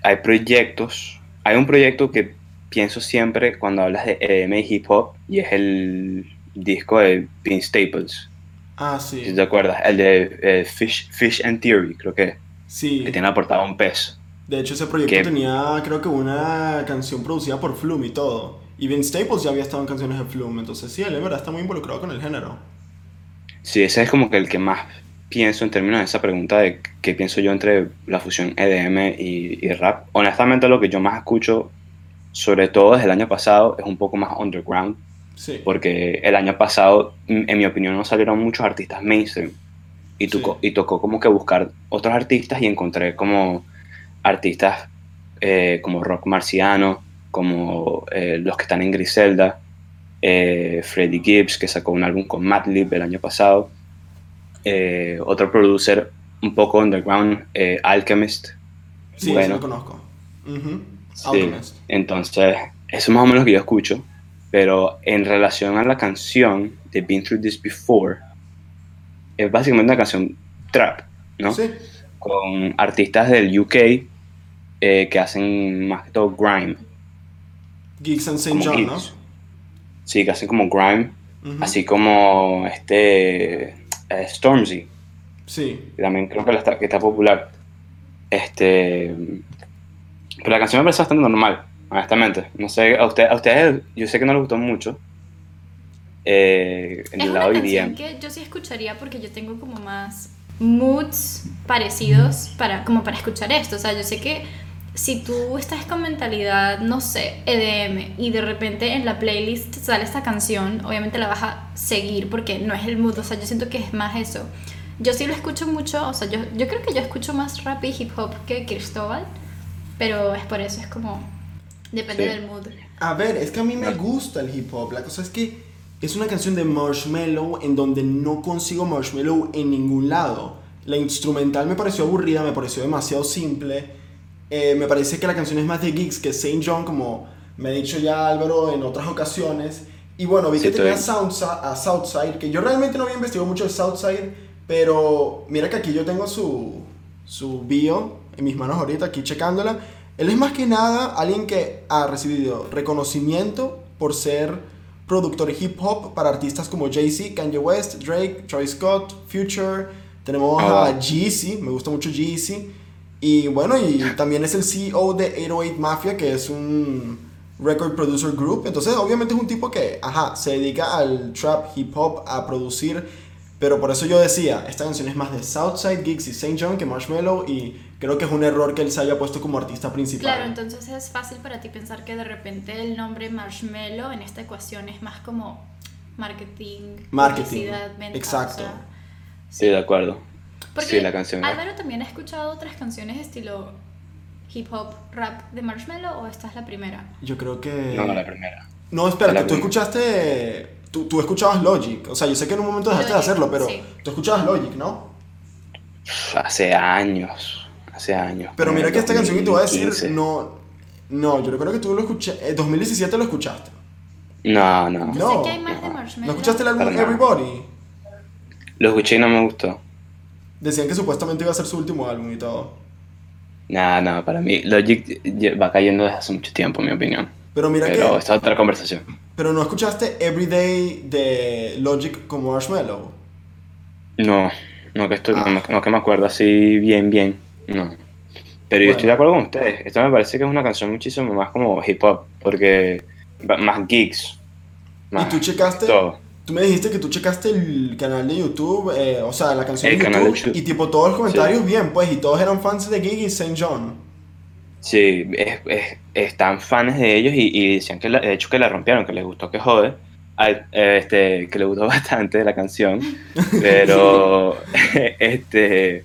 hay 0.04 0.18
proyectos, 0.18 1.20
hay 1.44 1.56
un 1.56 1.66
proyecto 1.66 2.12
que 2.12 2.36
pienso 2.70 3.00
siempre 3.00 3.58
cuando 3.58 3.84
hablas 3.84 4.06
de 4.06 4.18
EDM 4.20 4.54
y 4.60 4.76
hip 4.76 4.86
hop 4.90 5.14
y 5.30 5.40
es 5.40 5.52
el 5.52 6.26
disco 6.56 7.00
de 7.00 7.28
Vince 7.44 7.68
Staples, 7.68 8.30
Ah, 8.76 9.00
si 9.00 9.24
sí. 9.24 9.34
te 9.36 9.42
acuerdas, 9.42 9.78
el 9.86 9.98
de 9.98 10.40
eh, 10.42 10.66
Fish, 10.66 11.10
Fish 11.12 11.42
and 11.46 11.62
Theory, 11.62 11.96
creo 11.96 12.14
que, 12.16 12.36
Sí. 12.68 13.04
que 13.06 13.12
tiene 13.12 13.28
la 13.28 13.34
portada 13.34 13.64
un 13.64 13.78
pez. 13.78 14.18
De 14.48 14.60
hecho, 14.60 14.74
ese 14.74 14.88
proyecto 14.88 15.30
tenía, 15.30 15.80
creo 15.86 16.02
que 16.02 16.08
una 16.10 16.84
canción 16.88 17.24
producida 17.24 17.60
por 17.60 17.78
Flume 17.78 18.08
y 18.08 18.10
todo. 18.10 18.62
Y 18.80 18.88
Vince 18.88 19.10
Staples 19.10 19.44
ya 19.44 19.52
había 19.52 19.62
estado 19.62 19.84
en 19.84 19.88
canciones 19.88 20.18
de 20.18 20.26
Flume, 20.26 20.60
entonces 20.62 20.92
sí, 20.92 21.04
él 21.04 21.16
en 21.16 21.24
verdad 21.24 21.40
está 21.40 21.52
muy 21.52 21.62
involucrado 21.62 22.02
con 22.02 22.10
el 22.12 22.20
género. 22.20 22.58
Sí, 23.62 23.84
ese 23.84 24.02
es 24.02 24.10
como 24.10 24.30
que 24.30 24.38
el 24.38 24.50
que 24.50 24.58
más 24.60 24.80
pienso 25.34 25.64
en 25.64 25.72
términos 25.72 26.00
de 26.00 26.06
esa 26.06 26.22
pregunta 26.22 26.60
de 26.60 26.80
qué 27.02 27.16
pienso 27.16 27.42
yo 27.42 27.52
entre 27.52 27.88
la 28.06 28.20
fusión 28.20 28.54
EDM 28.56 29.16
y, 29.18 29.66
y 29.66 29.74
rap. 29.74 30.08
Honestamente, 30.12 30.68
lo 30.68 30.80
que 30.80 30.90
yo 30.90 31.00
más 31.00 31.18
escucho, 31.18 31.72
sobre 32.32 32.68
todo 32.68 32.94
desde 32.94 33.06
el 33.06 33.12
año 33.12 33.28
pasado, 33.28 33.76
es 33.80 33.86
un 33.86 33.98
poco 33.98 34.18
más 34.18 34.38
underground. 34.38 34.96
Sí. 35.36 35.60
porque 35.64 36.22
el 36.24 36.36
año 36.36 36.58
pasado, 36.58 37.16
en 37.28 37.58
mi 37.58 37.66
opinión, 37.66 37.98
no 37.98 38.06
salieron 38.06 38.40
muchos 38.40 38.66
artistas 38.66 39.02
mainstream. 39.02 39.52
Y 40.20 40.28
tocó, 40.28 40.60
y 40.62 40.72
tocó 40.72 41.02
como 41.02 41.20
que 41.20 41.28
buscar 41.28 41.72
otros 41.90 42.14
artistas 42.14 42.62
y 42.62 42.68
encontré 42.68 43.16
como 43.16 43.66
artistas 44.22 44.88
eh, 45.42 45.80
como 45.82 46.04
Rock 46.04 46.28
Marciano, 46.28 47.04
como 47.32 48.06
eh, 48.12 48.38
los 48.38 48.56
que 48.56 48.64
están 48.64 48.84
en 48.84 48.92
Griselda, 48.92 49.60
eh, 50.22 50.82
Freddie 50.84 51.22
Gibbs, 51.22 51.58
que 51.58 51.68
sacó 51.68 51.92
un 51.92 52.04
álbum 52.04 52.26
con 52.26 52.46
Madlib 52.46 52.94
el 52.94 53.02
año 53.02 53.20
pasado, 53.20 53.70
eh, 54.64 55.20
otro 55.26 55.52
producer 55.52 56.12
un 56.42 56.54
poco 56.56 56.80
underground, 56.80 57.46
eh, 57.54 57.80
Alchemist. 57.84 58.48
Sí, 59.18 59.28
sí 59.28 59.32
Bueno. 59.32 59.56
lo 59.56 59.62
conozco. 59.62 60.02
Sí, 61.14 61.28
Alchemist. 61.28 61.78
entonces, 61.88 62.56
eso 62.90 62.98
es 62.98 63.10
más 63.10 63.24
o 63.24 63.26
menos 63.28 63.42
lo 63.42 63.46
que 63.46 63.52
yo 63.54 63.60
escucho. 63.60 64.04
Pero 64.52 65.00
en 65.04 65.26
relación 65.26 65.78
a 65.78 65.84
la 65.84 65.98
canción 65.98 66.74
de 66.92 67.02
Been 67.02 67.24
Through 67.24 67.42
This 67.42 67.60
Before, 67.62 68.18
es 69.38 69.52
básicamente 69.52 69.92
una 69.92 69.98
canción 69.98 70.36
trap, 70.72 71.02
¿no? 71.40 71.52
Sí. 71.54 71.72
Con 72.20 72.76
artistas 72.78 73.30
del 73.30 73.58
UK 73.60 73.76
eh, 74.86 75.08
que 75.10 75.20
hacen 75.20 75.88
más 75.88 76.04
que 76.04 76.12
todo 76.12 76.30
grime. 76.36 76.76
Geeks 78.02 78.28
and 78.28 78.38
St. 78.38 78.60
John, 78.64 78.80
hits. 78.80 79.14
Sí, 80.06 80.24
que 80.24 80.32
hacen 80.32 80.48
como 80.48 80.70
grime, 80.70 81.10
¿no? 81.42 81.64
Así 81.64 81.84
como 81.84 82.68
este 82.72 83.76
eh, 84.10 84.26
Stormzy, 84.28 84.88
Sí. 85.46 85.80
que 85.96 86.02
también 86.02 86.28
creo 86.28 86.46
que, 86.46 86.52
la 86.54 86.60
está, 86.60 86.78
que 86.80 86.86
está 86.86 87.00
popular. 87.00 87.52
Este, 88.30 89.14
pero 90.38 90.50
la 90.52 90.60
canción 90.60 90.82
me 90.82 90.86
parece 90.86 91.02
bastante 91.04 91.22
normal, 91.22 91.64
honestamente. 91.90 92.46
No 92.58 92.70
sé, 92.70 92.98
a, 92.98 93.06
usted, 93.06 93.26
a 93.26 93.36
ustedes, 93.36 93.82
yo 93.96 94.08
sé 94.08 94.20
que 94.20 94.26
no 94.26 94.34
les 94.34 94.40
gustó 94.42 94.58
mucho. 94.58 94.98
Eh, 96.26 97.04
en 97.12 97.20
Es 97.20 97.26
el 97.26 97.32
una 97.32 97.40
lado 97.42 97.54
canción 97.54 97.86
EDM. 97.92 97.96
que 97.96 98.18
yo 98.22 98.30
sí 98.30 98.42
escucharía 98.42 98.98
porque 98.98 99.20
yo 99.20 99.30
tengo 99.32 99.60
como 99.60 99.76
más 99.80 100.32
moods 100.60 101.46
parecidos 101.68 102.54
para, 102.58 102.86
como 102.86 103.04
para 103.04 103.18
escuchar 103.18 103.52
esto. 103.52 103.76
O 103.76 103.80
sea, 103.80 103.94
yo 103.94 104.04
sé 104.04 104.22
que 104.22 104.44
si 104.96 105.22
tú 105.22 105.58
estás 105.58 105.86
con 105.86 106.02
mentalidad, 106.04 106.80
no 106.80 107.02
sé, 107.02 107.42
EDM, 107.46 108.14
y 108.20 108.30
de 108.30 108.42
repente 108.42 108.94
en 108.94 109.06
la 109.06 109.18
playlist 109.20 109.74
sale 109.76 110.04
esta 110.04 110.22
canción, 110.22 110.86
obviamente 110.86 111.18
la 111.18 111.28
vas 111.28 111.44
a 111.44 111.70
seguir 111.74 112.30
porque 112.30 112.60
no 112.60 112.74
es 112.74 112.86
el 112.86 112.98
mood. 112.98 113.18
O 113.18 113.24
sea, 113.24 113.40
yo 113.40 113.46
siento 113.48 113.70
que 113.70 113.80
es 113.80 113.94
más 113.94 114.16
eso. 114.16 114.46
Yo 115.00 115.14
sí 115.14 115.26
lo 115.26 115.34
escucho 115.34 115.66
mucho, 115.68 116.08
o 116.08 116.14
sea, 116.14 116.30
yo, 116.30 116.40
yo 116.56 116.68
creo 116.68 116.82
que 116.84 116.94
yo 116.94 117.00
escucho 117.02 117.34
más 117.34 117.64
rap 117.64 117.84
y 117.84 117.96
hip 117.98 118.12
hop 118.18 118.32
que 118.46 118.66
Cristóbal, 118.66 119.26
pero 119.98 120.36
es 120.36 120.46
por 120.46 120.62
eso, 120.62 120.80
es 120.82 120.88
como, 120.88 121.22
depende 121.92 122.24
Sí. 122.24 122.30
del 122.30 122.46
mood. 122.48 122.68
A 123.00 123.16
ver, 123.16 123.38
es 123.38 123.50
que 123.50 123.60
a 123.60 123.64
mí 123.64 123.76
me 123.76 123.94
gusta 123.96 124.42
el 124.42 124.56
hip 124.56 124.72
hop. 124.74 124.92
La 124.94 125.04
cosa 125.04 125.24
es 125.24 125.30
que 125.30 125.64
es 126.02 126.16
una 126.16 126.28
canción 126.28 126.54
de 126.54 126.64
Marshmello 126.64 127.62
en 127.64 127.76
donde 127.76 128.04
no 128.04 128.42
consigo 128.44 128.86
Marshmello 128.86 129.50
en 129.54 129.72
ningún 129.72 130.08
lado. 130.10 130.58
La 130.86 130.98
instrumental 130.98 131.66
me 131.66 131.76
pareció 131.76 132.04
aburrida, 132.04 132.44
me 132.44 132.52
pareció 132.52 132.84
demasiado 132.84 133.24
simple. 133.24 134.03
Eh, 134.50 134.76
me 134.76 134.88
parece 134.88 135.20
que 135.20 135.28
la 135.28 135.36
canción 135.36 135.58
es 135.60 135.66
más 135.66 135.82
de 135.82 135.92
Geeks 135.92 136.20
que 136.20 136.30
St. 136.30 136.62
John, 136.64 136.86
como 136.86 137.28
me 137.58 137.70
ha 137.70 137.72
dicho 137.72 137.98
ya 138.00 138.28
Álvaro 138.28 138.74
en 138.74 138.84
otras 138.84 139.08
ocasiones. 139.08 139.84
Y 140.18 140.26
bueno, 140.26 140.52
vi 140.52 140.60
Sí, 140.60 140.66
que 140.66 140.72
tenía 140.72 140.96
Soundsa- 140.98 141.60
a 141.64 141.76
Southside, 141.76 142.38
que 142.38 142.52
yo 142.52 142.62
realmente 142.62 142.98
no 142.98 143.06
había 143.06 143.16
investigado 143.16 143.48
mucho 143.48 143.64
de 143.64 143.70
Southside, 143.72 144.34
pero 144.68 145.46
mira 145.50 145.70
que 145.70 145.76
aquí 145.78 145.92
yo 145.94 146.06
tengo 146.06 146.28
su, 146.28 146.82
su 147.26 147.62
bio 147.62 148.18
en 148.38 148.44
mis 148.46 148.56
manos 148.56 148.78
ahorita, 148.78 149.06
aquí 149.06 149.24
checándola. 149.24 149.80
Él 150.18 150.30
es 150.30 150.38
más 150.38 150.54
que 150.54 150.68
nada 150.68 151.06
alguien 151.16 151.48
que 151.48 151.84
ha 151.90 152.06
recibido 152.06 152.68
reconocimiento 152.72 153.80
por 153.98 154.14
ser 154.14 154.60
productor 155.08 155.48
de 155.48 155.58
hip 155.60 155.78
hop 155.82 156.14
para 156.14 156.30
artistas 156.30 156.70
como 156.70 156.92
Jay-Z, 156.92 157.34
Kanye 157.36 157.58
West, 157.58 157.96
Drake, 158.04 158.46
Travis 158.48 158.72
Scott, 158.72 159.14
Future. 159.28 159.88
Tenemos 160.24 160.62
Ah. 160.64 160.86
a 160.86 161.00
Jeezy, 161.00 161.58
me 161.58 161.72
gusta 161.72 161.90
mucho 161.90 162.10
Jeezy. 162.10 162.72
Y 163.26 163.48
bueno, 163.48 163.78
y 163.78 164.00
también 164.18 164.44
es 164.44 164.54
el 164.54 164.66
CEO 164.66 165.14
de 165.14 165.28
808 165.28 165.76
Mafia, 165.80 166.18
que 166.18 166.34
es 166.34 166.50
un 166.50 167.18
record 167.58 167.96
producer 167.96 168.34
group. 168.34 168.68
Entonces, 168.68 168.94
obviamente 168.96 169.34
es 169.34 169.40
un 169.40 169.48
tipo 169.48 169.72
que, 169.72 169.98
ajá, 170.02 170.36
se 170.36 170.52
dedica 170.52 170.98
al 170.98 171.32
trap, 171.32 171.68
hip 171.78 171.96
hop, 171.96 172.26
a 172.28 172.46
producir. 172.46 173.08
Pero 173.60 173.80
por 173.80 173.92
eso 173.92 174.06
yo 174.06 174.20
decía, 174.20 174.66
esta 174.68 174.84
canción 174.84 175.08
es 175.08 175.16
más 175.16 175.32
de 175.32 175.42
Southside, 175.42 176.04
Gigs 176.04 176.28
y 176.28 176.32
St. 176.32 176.58
John 176.60 176.78
que 176.78 176.86
Marshmello. 176.86 177.46
Y 177.48 177.80
creo 177.98 178.18
que 178.18 178.26
es 178.26 178.32
un 178.32 178.44
error 178.44 178.76
que 178.76 178.82
él 178.82 178.92
se 178.92 179.00
haya 179.00 179.18
puesto 179.18 179.40
como 179.40 179.58
artista 179.58 179.94
principal. 179.94 180.24
Claro, 180.24 180.44
entonces 180.44 180.86
es 180.90 181.10
fácil 181.10 181.38
para 181.38 181.62
ti 181.62 181.70
pensar 181.70 182.04
que 182.04 182.18
de 182.18 182.26
repente 182.26 182.74
el 182.82 182.98
nombre 182.98 183.30
Marshmallow 183.30 184.12
en 184.12 184.22
esta 184.22 184.42
ecuación 184.42 184.90
es 184.90 185.02
más 185.02 185.22
como 185.22 185.64
marketing, 186.18 186.98
Marketing, 187.12 187.46
publicidad, 187.46 187.98
venta, 187.98 188.18
exacto. 188.18 188.64
o 188.64 188.66
sea, 188.66 188.82
Sí, 189.50 189.68
de 189.68 189.78
acuerdo. 189.78 190.33
Porque 190.74 190.90
Sí, 190.90 191.02
la 191.02 191.12
canción. 191.12 191.44
Álvaro 191.44 191.74
también 191.76 192.02
ha 192.02 192.06
escuchado 192.06 192.52
otras 192.52 192.76
canciones 192.76 193.18
estilo 193.20 193.72
hip 194.54 194.72
hop, 194.72 194.94
rap 195.12 195.52
de 195.52 195.62
Marshmallow 195.62 196.20
o 196.24 196.28
esta 196.28 196.48
es 196.48 196.56
la 196.56 196.66
primera. 196.66 197.04
Yo 197.22 197.38
creo 197.38 197.60
que... 197.60 197.94
No, 197.96 198.06
no, 198.06 198.14
la 198.14 198.26
primera. 198.26 198.68
No, 198.92 199.08
espera, 199.08 199.34
La 199.34 199.40
que 199.42 199.46
tú 199.48 199.56
primera. 199.56 199.70
escuchaste... 199.70 200.70
Tú, 200.92 201.06
tú 201.08 201.20
escuchabas 201.20 201.64
Logic. 201.64 202.08
O 202.10 202.16
sea, 202.16 202.28
yo 202.28 202.36
sé 202.36 202.48
que 202.48 202.54
en 202.54 202.60
un 202.60 202.68
momento 202.68 202.92
dejaste 202.92 203.10
de 203.12 203.16
Logic, 203.18 203.30
hacerlo, 203.30 203.50
pero 203.52 203.68
sí. 203.68 203.82
tú 204.04 204.12
escuchabas 204.12 204.46
Logic, 204.46 204.76
¿no? 204.76 205.08
Hace 206.36 206.74
años. 206.74 207.68
Hace 207.94 208.14
años. 208.14 208.54
Pero 208.56 208.72
mira 208.74 208.92
que 208.92 209.00
esta 209.00 209.14
canción 209.14 209.38
que 209.38 209.44
te 209.44 209.50
voy 209.50 209.60
a 209.60 209.64
decir, 209.64 209.86
2015. 209.88 210.14
no. 210.14 210.62
No, 211.10 211.44
yo 211.44 211.52
recuerdo 211.52 211.74
que 211.74 211.80
tú 211.80 211.94
lo 211.94 212.02
escuchaste. 212.02 212.50
En 212.50 212.56
2017 212.56 213.18
lo 213.18 213.24
escuchaste. 213.24 213.72
No, 214.46 214.90
no. 214.90 215.06
No. 215.14 215.44
Sé 215.44 215.44
que 215.44 215.50
hay 215.52 215.60
más 215.60 215.82
de 215.82 215.88
¿No 215.88 215.94
Marshmello. 215.94 216.32
escuchaste 216.32 216.62
el 216.64 216.70
álbum. 216.70 216.88
Everybody? 216.88 217.62
Lo 218.80 218.90
escuché 218.90 219.16
y 219.16 219.20
no 219.20 219.30
me 219.30 219.42
gustó. 219.46 219.80
Decían 220.64 220.88
que 220.88 220.96
supuestamente 220.96 221.44
iba 221.44 221.52
a 221.52 221.54
ser 221.54 221.66
su 221.66 221.78
último 221.78 222.08
álbum 222.08 222.32
y 222.32 222.38
todo. 222.38 222.72
Nada, 223.68 224.02
no, 224.02 224.24
para 224.24 224.40
mí 224.40 224.62
Logic 224.64 225.22
va 225.62 225.72
cayendo 225.72 226.06
desde 226.06 226.18
hace 226.18 226.34
mucho 226.34 226.54
tiempo, 226.54 226.82
en 226.82 226.88
mi 226.88 226.94
opinión. 226.94 227.30
Pero 227.54 227.70
mira 227.70 227.88
Pero 227.88 228.12
que. 228.14 228.18
esta 228.20 228.34
es 228.36 228.40
otra 228.40 228.56
conversación. 228.56 229.02
Pero 229.36 229.52
no 229.52 229.62
escuchaste 229.62 230.18
Everyday 230.26 231.02
de 231.06 231.76
Logic 231.80 232.26
con 232.28 232.46
Marshmallow. 232.46 233.12
No, 234.18 234.50
no 234.94 235.10
que, 235.10 235.16
estoy, 235.16 235.36
Ah. 235.38 235.62
no, 235.70 235.82
que 235.82 235.90
me 235.90 235.98
acuerdo 235.98 236.26
así 236.26 236.80
bien, 236.80 237.10
bien. 237.10 237.38
No. 237.68 237.94
Pero 238.70 238.86
yo 238.86 238.92
estoy 238.92 239.08
de 239.08 239.12
acuerdo 239.12 239.34
con 239.34 239.44
ustedes. 239.44 239.86
Esta 239.86 240.04
me 240.04 240.12
parece 240.12 240.38
que 240.38 240.46
es 240.46 240.50
una 240.50 240.64
canción 240.64 240.92
muchísimo 240.92 241.34
más 241.34 241.50
como 241.52 241.82
hip 241.86 242.02
hop. 242.04 242.22
Porque 242.40 243.04
más 243.60 243.82
gigs. 243.88 244.40
Y 245.12 245.24
tú 245.26 245.40
checaste. 245.40 245.86
todo. 245.88 246.20
Tú 246.46 246.54
me 246.54 246.62
dijiste 246.62 246.90
que 246.90 247.00
tú 247.00 247.10
checaste 247.10 247.50
el 247.50 247.96
canal 247.98 248.28
de 248.28 248.36
YouTube, 248.38 248.92
eh, 248.98 249.22
o 249.22 249.32
sea, 249.32 249.56
la 249.56 249.66
canción 249.66 249.92
El 249.94 249.98
de 250.00 250.04
canal 250.04 250.20
de 250.24 250.26
YouTube, 250.30 250.46
YouTube. 250.48 250.58
y 250.58 250.62
tipo 250.64 250.90
todos 250.90 251.10
los 251.10 251.18
comentarios 251.18 251.66
bien, 251.66 251.92
pues, 251.94 252.12
y 252.12 252.18
todos 252.18 252.42
eran 252.42 252.62
fans 252.62 252.90
de 252.90 253.00
Gigi 253.00 253.22
y 253.22 253.26
St. 253.26 253.54
John. 253.58 253.94
Sí, 254.82 255.26
es, 255.38 255.60
es- 255.66 255.98
están 256.14 256.60
fans 256.60 257.00
de 257.00 257.16
ellos 257.16 257.34
y, 257.34 257.50
y 257.58 257.76
decían 257.76 257.98
que 258.00 258.10
la- 258.10 258.20
de 258.20 258.34
hecho 258.34 258.50
que 258.50 258.60
la 258.60 258.68
rompieron, 258.68 259.06
que 259.06 259.14
les 259.14 259.24
gustó 259.24 259.50
que 259.50 259.60
jode. 259.60 259.94
Eh, 260.40 260.98
Este, 261.00 261.48
que 261.50 261.60
les 261.60 261.68
gustó 261.68 261.88
bastante 261.88 262.44
la 262.44 262.54
canción. 262.54 263.00
Pero 263.62 264.58
este 265.20 266.04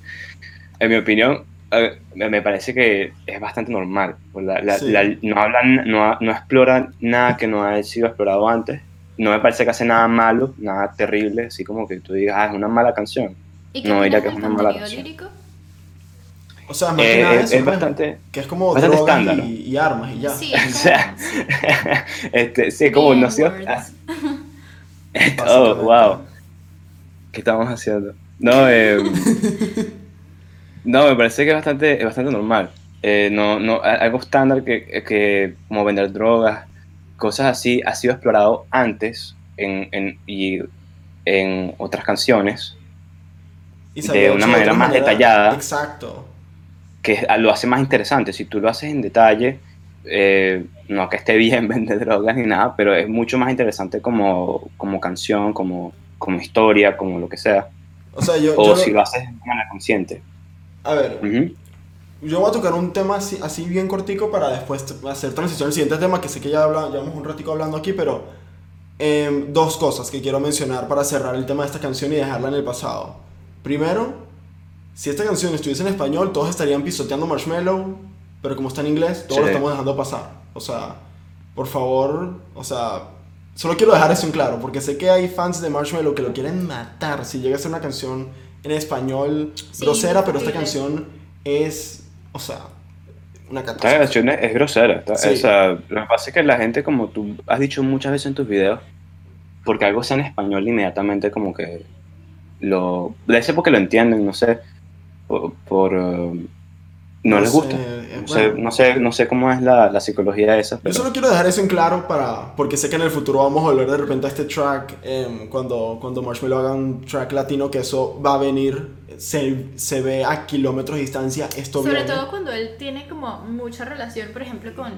en 0.80 0.88
mi 0.90 0.94
opinión, 0.96 1.42
eh, 1.72 1.98
me 2.14 2.40
parece 2.40 2.72
que 2.72 3.12
es 3.26 3.40
bastante 3.40 3.72
normal. 3.72 4.14
Pues 4.32 4.46
la- 4.46 4.60
la- 4.62 4.78
Sí. 4.78 4.90
la- 4.92 5.16
no, 5.22 5.36
hablan, 5.40 5.88
no, 5.90 6.16
no 6.20 6.30
explora 6.30 6.90
nada 7.00 7.36
que 7.36 7.48
no 7.48 7.64
haya 7.64 7.82
sido 7.82 8.06
explorado 8.06 8.48
antes. 8.48 8.80
No 9.18 9.30
me 9.32 9.40
parece 9.40 9.64
que 9.64 9.70
hace 9.70 9.84
nada 9.84 10.08
malo, 10.08 10.54
nada 10.58 10.94
terrible, 10.96 11.46
así 11.46 11.64
como 11.64 11.86
que 11.88 12.00
tú 12.00 12.14
digas, 12.14 12.36
ah, 12.38 12.46
es 12.46 12.54
una 12.54 12.68
mala 12.68 12.94
canción. 12.94 13.36
¿Y 13.72 13.82
qué 13.82 13.88
No, 13.88 14.02
diría 14.02 14.22
que 14.22 14.28
es 14.28 14.34
una 14.34 14.48
mala 14.48 14.74
canción. 14.74 15.04
lírico? 15.04 15.26
O 16.68 16.74
sea, 16.74 16.92
más 16.92 17.10
que 17.10 17.20
Eh, 17.20 17.22
nada 17.22 17.40
es, 17.40 17.44
eso, 17.46 17.56
es 17.56 17.62
pues, 17.64 17.64
bastante... 17.64 18.18
que 18.30 18.40
es 18.40 18.46
como 18.46 18.72
bastante 18.74 18.96
drogas 18.96 19.18
estándar. 19.18 19.38
y, 19.46 19.62
y 19.62 19.76
armas 19.76 20.12
y 20.12 20.20
ya. 20.20 20.30
Sí, 20.30 20.52
O 20.68 20.70
sea, 20.72 21.16
este, 22.32 22.70
sí, 22.70 22.92
como 22.92 23.14
no 23.14 23.30
sido... 23.30 23.50
Words. 23.50 23.92
Oh, 25.46 25.74
wow. 25.76 26.20
¿Qué 27.32 27.40
estamos 27.40 27.68
haciendo? 27.68 28.14
No, 28.38 28.68
eh, 28.68 28.98
no, 30.84 31.06
me 31.08 31.16
parece 31.16 31.44
que 31.44 31.50
es 31.50 31.56
bastante, 31.56 31.98
es 31.98 32.04
bastante 32.04 32.30
normal. 32.30 32.70
Eh, 33.02 33.30
no, 33.32 33.58
no, 33.60 33.80
algo 33.82 34.18
estándar 34.18 34.64
que, 34.64 35.02
que 35.06 35.54
como 35.68 35.84
vender 35.84 36.12
drogas, 36.12 36.66
cosas 37.18 37.46
así, 37.46 37.82
ha 37.84 37.94
sido 37.94 38.14
explorado 38.14 38.64
antes 38.70 39.36
en, 39.58 39.88
en, 39.92 40.18
y 40.26 40.60
en 41.26 41.74
otras 41.76 42.04
canciones, 42.04 42.74
Y 43.94 44.00
de 44.00 44.30
una 44.30 44.46
manera 44.46 44.72
más 44.72 44.90
detallada. 44.92 45.52
Exacto. 45.54 46.24
que 47.02 47.26
lo 47.38 47.50
hace 47.50 47.66
más 47.66 47.80
interesante. 47.80 48.32
Si 48.32 48.44
tú 48.46 48.60
lo 48.60 48.68
haces 48.70 48.90
en 48.90 49.02
detalle, 49.02 49.58
eh, 50.04 50.64
no 50.88 51.08
que 51.10 51.16
esté 51.16 51.36
bien 51.36 51.68
vender 51.74 51.98
drogas 52.00 52.34
ni 52.36 52.46
nada, 52.46 52.74
pero 52.76 52.94
es 52.94 53.08
mucho 53.08 53.36
más 53.38 53.50
interesante 53.50 54.00
como, 54.00 54.70
como 54.78 54.98
canción, 55.00 55.52
como, 55.52 55.92
como 56.18 56.40
historia, 56.40 56.96
como 56.96 57.18
lo 57.18 57.28
que 57.28 57.36
sea. 57.36 57.68
O 58.14 58.22
sea, 58.22 58.36
yo, 58.38 58.54
O 58.56 58.68
yo- 58.68 58.76
si 58.76 58.90
lo 58.90 59.00
haces 59.02 59.22
de 59.26 59.32
manera 59.46 59.68
consciente. 59.70 60.22
a 60.84 60.94
ver, 60.94 61.18
Ujú. 61.22 61.54
Yo 62.22 62.40
voy 62.40 62.48
a 62.48 62.52
tocar 62.52 62.72
un 62.74 62.92
tema 62.92 63.16
así, 63.16 63.38
así 63.42 63.64
bien 63.64 63.86
cortico 63.88 64.30
para 64.30 64.48
después 64.48 64.84
hacer 65.08 65.34
transición 65.34 65.68
al 65.68 65.72
siguiente 65.72 65.96
tema, 65.98 66.20
que 66.20 66.28
sé 66.28 66.40
que 66.40 66.50
ya 66.50 66.64
habla, 66.64 66.88
llevamos 66.90 67.14
un 67.14 67.24
ratico 67.24 67.52
hablando 67.52 67.76
aquí, 67.76 67.92
pero 67.92 68.24
em, 68.98 69.52
dos 69.52 69.76
cosas 69.76 70.10
que 70.10 70.20
quiero 70.20 70.40
mencionar 70.40 70.88
para 70.88 71.04
cerrar 71.04 71.34
el 71.36 71.46
tema 71.46 71.62
de 71.62 71.68
esta 71.68 71.78
canción 71.80 72.12
y 72.12 72.16
dejarla 72.16 72.48
en 72.48 72.54
el 72.54 72.64
pasado. 72.64 73.16
Primero, 73.62 74.14
si 74.94 75.10
esta 75.10 75.24
canción 75.24 75.54
estuviese 75.54 75.82
en 75.82 75.88
español, 75.88 76.32
todos 76.32 76.50
estarían 76.50 76.82
pisoteando 76.82 77.26
Marshmallow, 77.26 77.96
pero 78.42 78.56
como 78.56 78.68
está 78.68 78.80
en 78.80 78.88
inglés, 78.88 79.26
todos 79.28 79.40
lo 79.40 79.46
Sí. 79.46 79.50
estamos 79.52 79.70
dejando 79.70 79.96
pasar. 79.96 80.30
O 80.54 80.60
sea, 80.60 80.96
por 81.54 81.66
favor, 81.68 82.32
o 82.56 82.64
sea, 82.64 83.02
solo 83.54 83.76
quiero 83.76 83.92
dejar 83.92 84.10
eso 84.10 84.26
en 84.26 84.32
claro, 84.32 84.58
porque 84.60 84.80
sé 84.80 84.96
que 84.98 85.08
hay 85.10 85.28
fans 85.28 85.60
de 85.60 85.70
Marshmallow 85.70 86.14
que 86.14 86.22
lo 86.22 86.32
quieren 86.32 86.66
matar 86.66 87.24
si 87.24 87.38
llega 87.40 87.54
a 87.56 87.58
ser 87.60 87.68
una 87.70 87.80
canción 87.80 88.28
en 88.64 88.70
español 88.72 89.52
Sí, 89.70 89.84
grosera, 89.84 90.24
pero 90.24 90.38
esta 90.38 90.52
canción 90.52 91.06
es, 91.44 92.04
o 92.38 92.40
sea, 92.40 92.58
una 93.50 93.60
Esta 93.60 94.02
es, 94.02 94.14
es 94.16 94.54
grosera. 94.54 94.94
está- 94.94 95.16
Sí. 95.16 95.30
o 95.30 95.36
sea, 95.36 95.68
lo 95.88 96.00
que 96.02 96.06
pasa 96.08 96.30
es 96.30 96.34
que 96.34 96.42
la 96.42 96.56
gente, 96.56 96.82
como 96.82 97.08
tú 97.08 97.36
has 97.46 97.58
dicho 97.60 97.82
muchas 97.82 98.12
veces 98.12 98.26
en 98.26 98.34
tus 98.34 98.46
videos, 98.48 98.80
porque 99.64 99.84
algo 99.84 100.02
sea 100.02 100.16
en 100.18 100.24
español, 100.26 100.66
inmediatamente 100.68 101.30
como 101.30 101.52
que 101.52 101.82
lo... 102.60 103.14
Debe 103.26 103.42
ser 103.42 103.54
porque 103.54 103.70
lo 103.70 103.78
entienden, 103.78 104.24
no 104.24 104.32
sé, 104.32 104.60
por... 105.26 105.52
por, 105.68 105.92
eh, 105.94 106.46
no, 107.24 107.36
No 107.36 107.40
les 107.42 107.50
sé, 107.50 107.56
gusta. 107.56 107.76
eh, 107.76 108.04
No, 108.20 108.26
bueno. 108.26 108.28
sé, 108.28 108.52
no, 108.62 108.70
sé, 108.70 109.00
no 109.00 109.12
sé 109.12 109.28
cómo 109.28 109.50
es 109.52 109.60
la, 109.62 109.90
la 109.90 110.00
psicología 110.00 110.52
de 110.54 110.60
esa, 110.60 110.76
Yo 110.76 110.82
pero... 110.84 110.94
solo 110.94 111.12
quiero 111.12 111.28
dejar 111.28 111.46
eso 111.46 111.60
en 111.60 111.66
claro 111.68 112.06
para, 112.08 112.54
porque 112.56 112.76
sé 112.76 112.88
que 112.88 112.96
en 112.96 113.02
el 113.02 113.10
futuro 113.10 113.40
vamos 113.42 113.60
a 113.64 113.70
volver 113.72 113.90
de 113.90 113.96
repente 113.96 114.26
a 114.26 114.30
este 114.30 114.44
track, 114.44 114.98
em, 115.02 115.48
cuando, 115.48 115.98
cuando 116.00 116.22
Marshmello 116.22 116.58
haga 116.58 116.72
un 116.72 117.04
track 117.04 117.32
latino, 117.32 117.70
que 117.70 117.78
eso 117.78 118.20
va 118.24 118.34
a 118.34 118.38
venir, 118.38 118.88
se, 119.16 119.66
se 119.76 120.00
ve 120.00 120.24
a 120.24 120.46
kilómetros 120.46 120.96
de 120.96 121.02
distancia, 121.02 121.48
esto 121.56 121.80
Sobre 121.82 121.94
viene. 122.02 122.08
todo 122.10 122.28
cuando 122.30 122.52
él 122.52 122.76
tiene 122.78 123.08
como 123.08 123.38
mucha 123.40 123.84
relación, 123.84 124.28
por 124.32 124.42
ejemplo, 124.42 124.74
con 124.76 124.92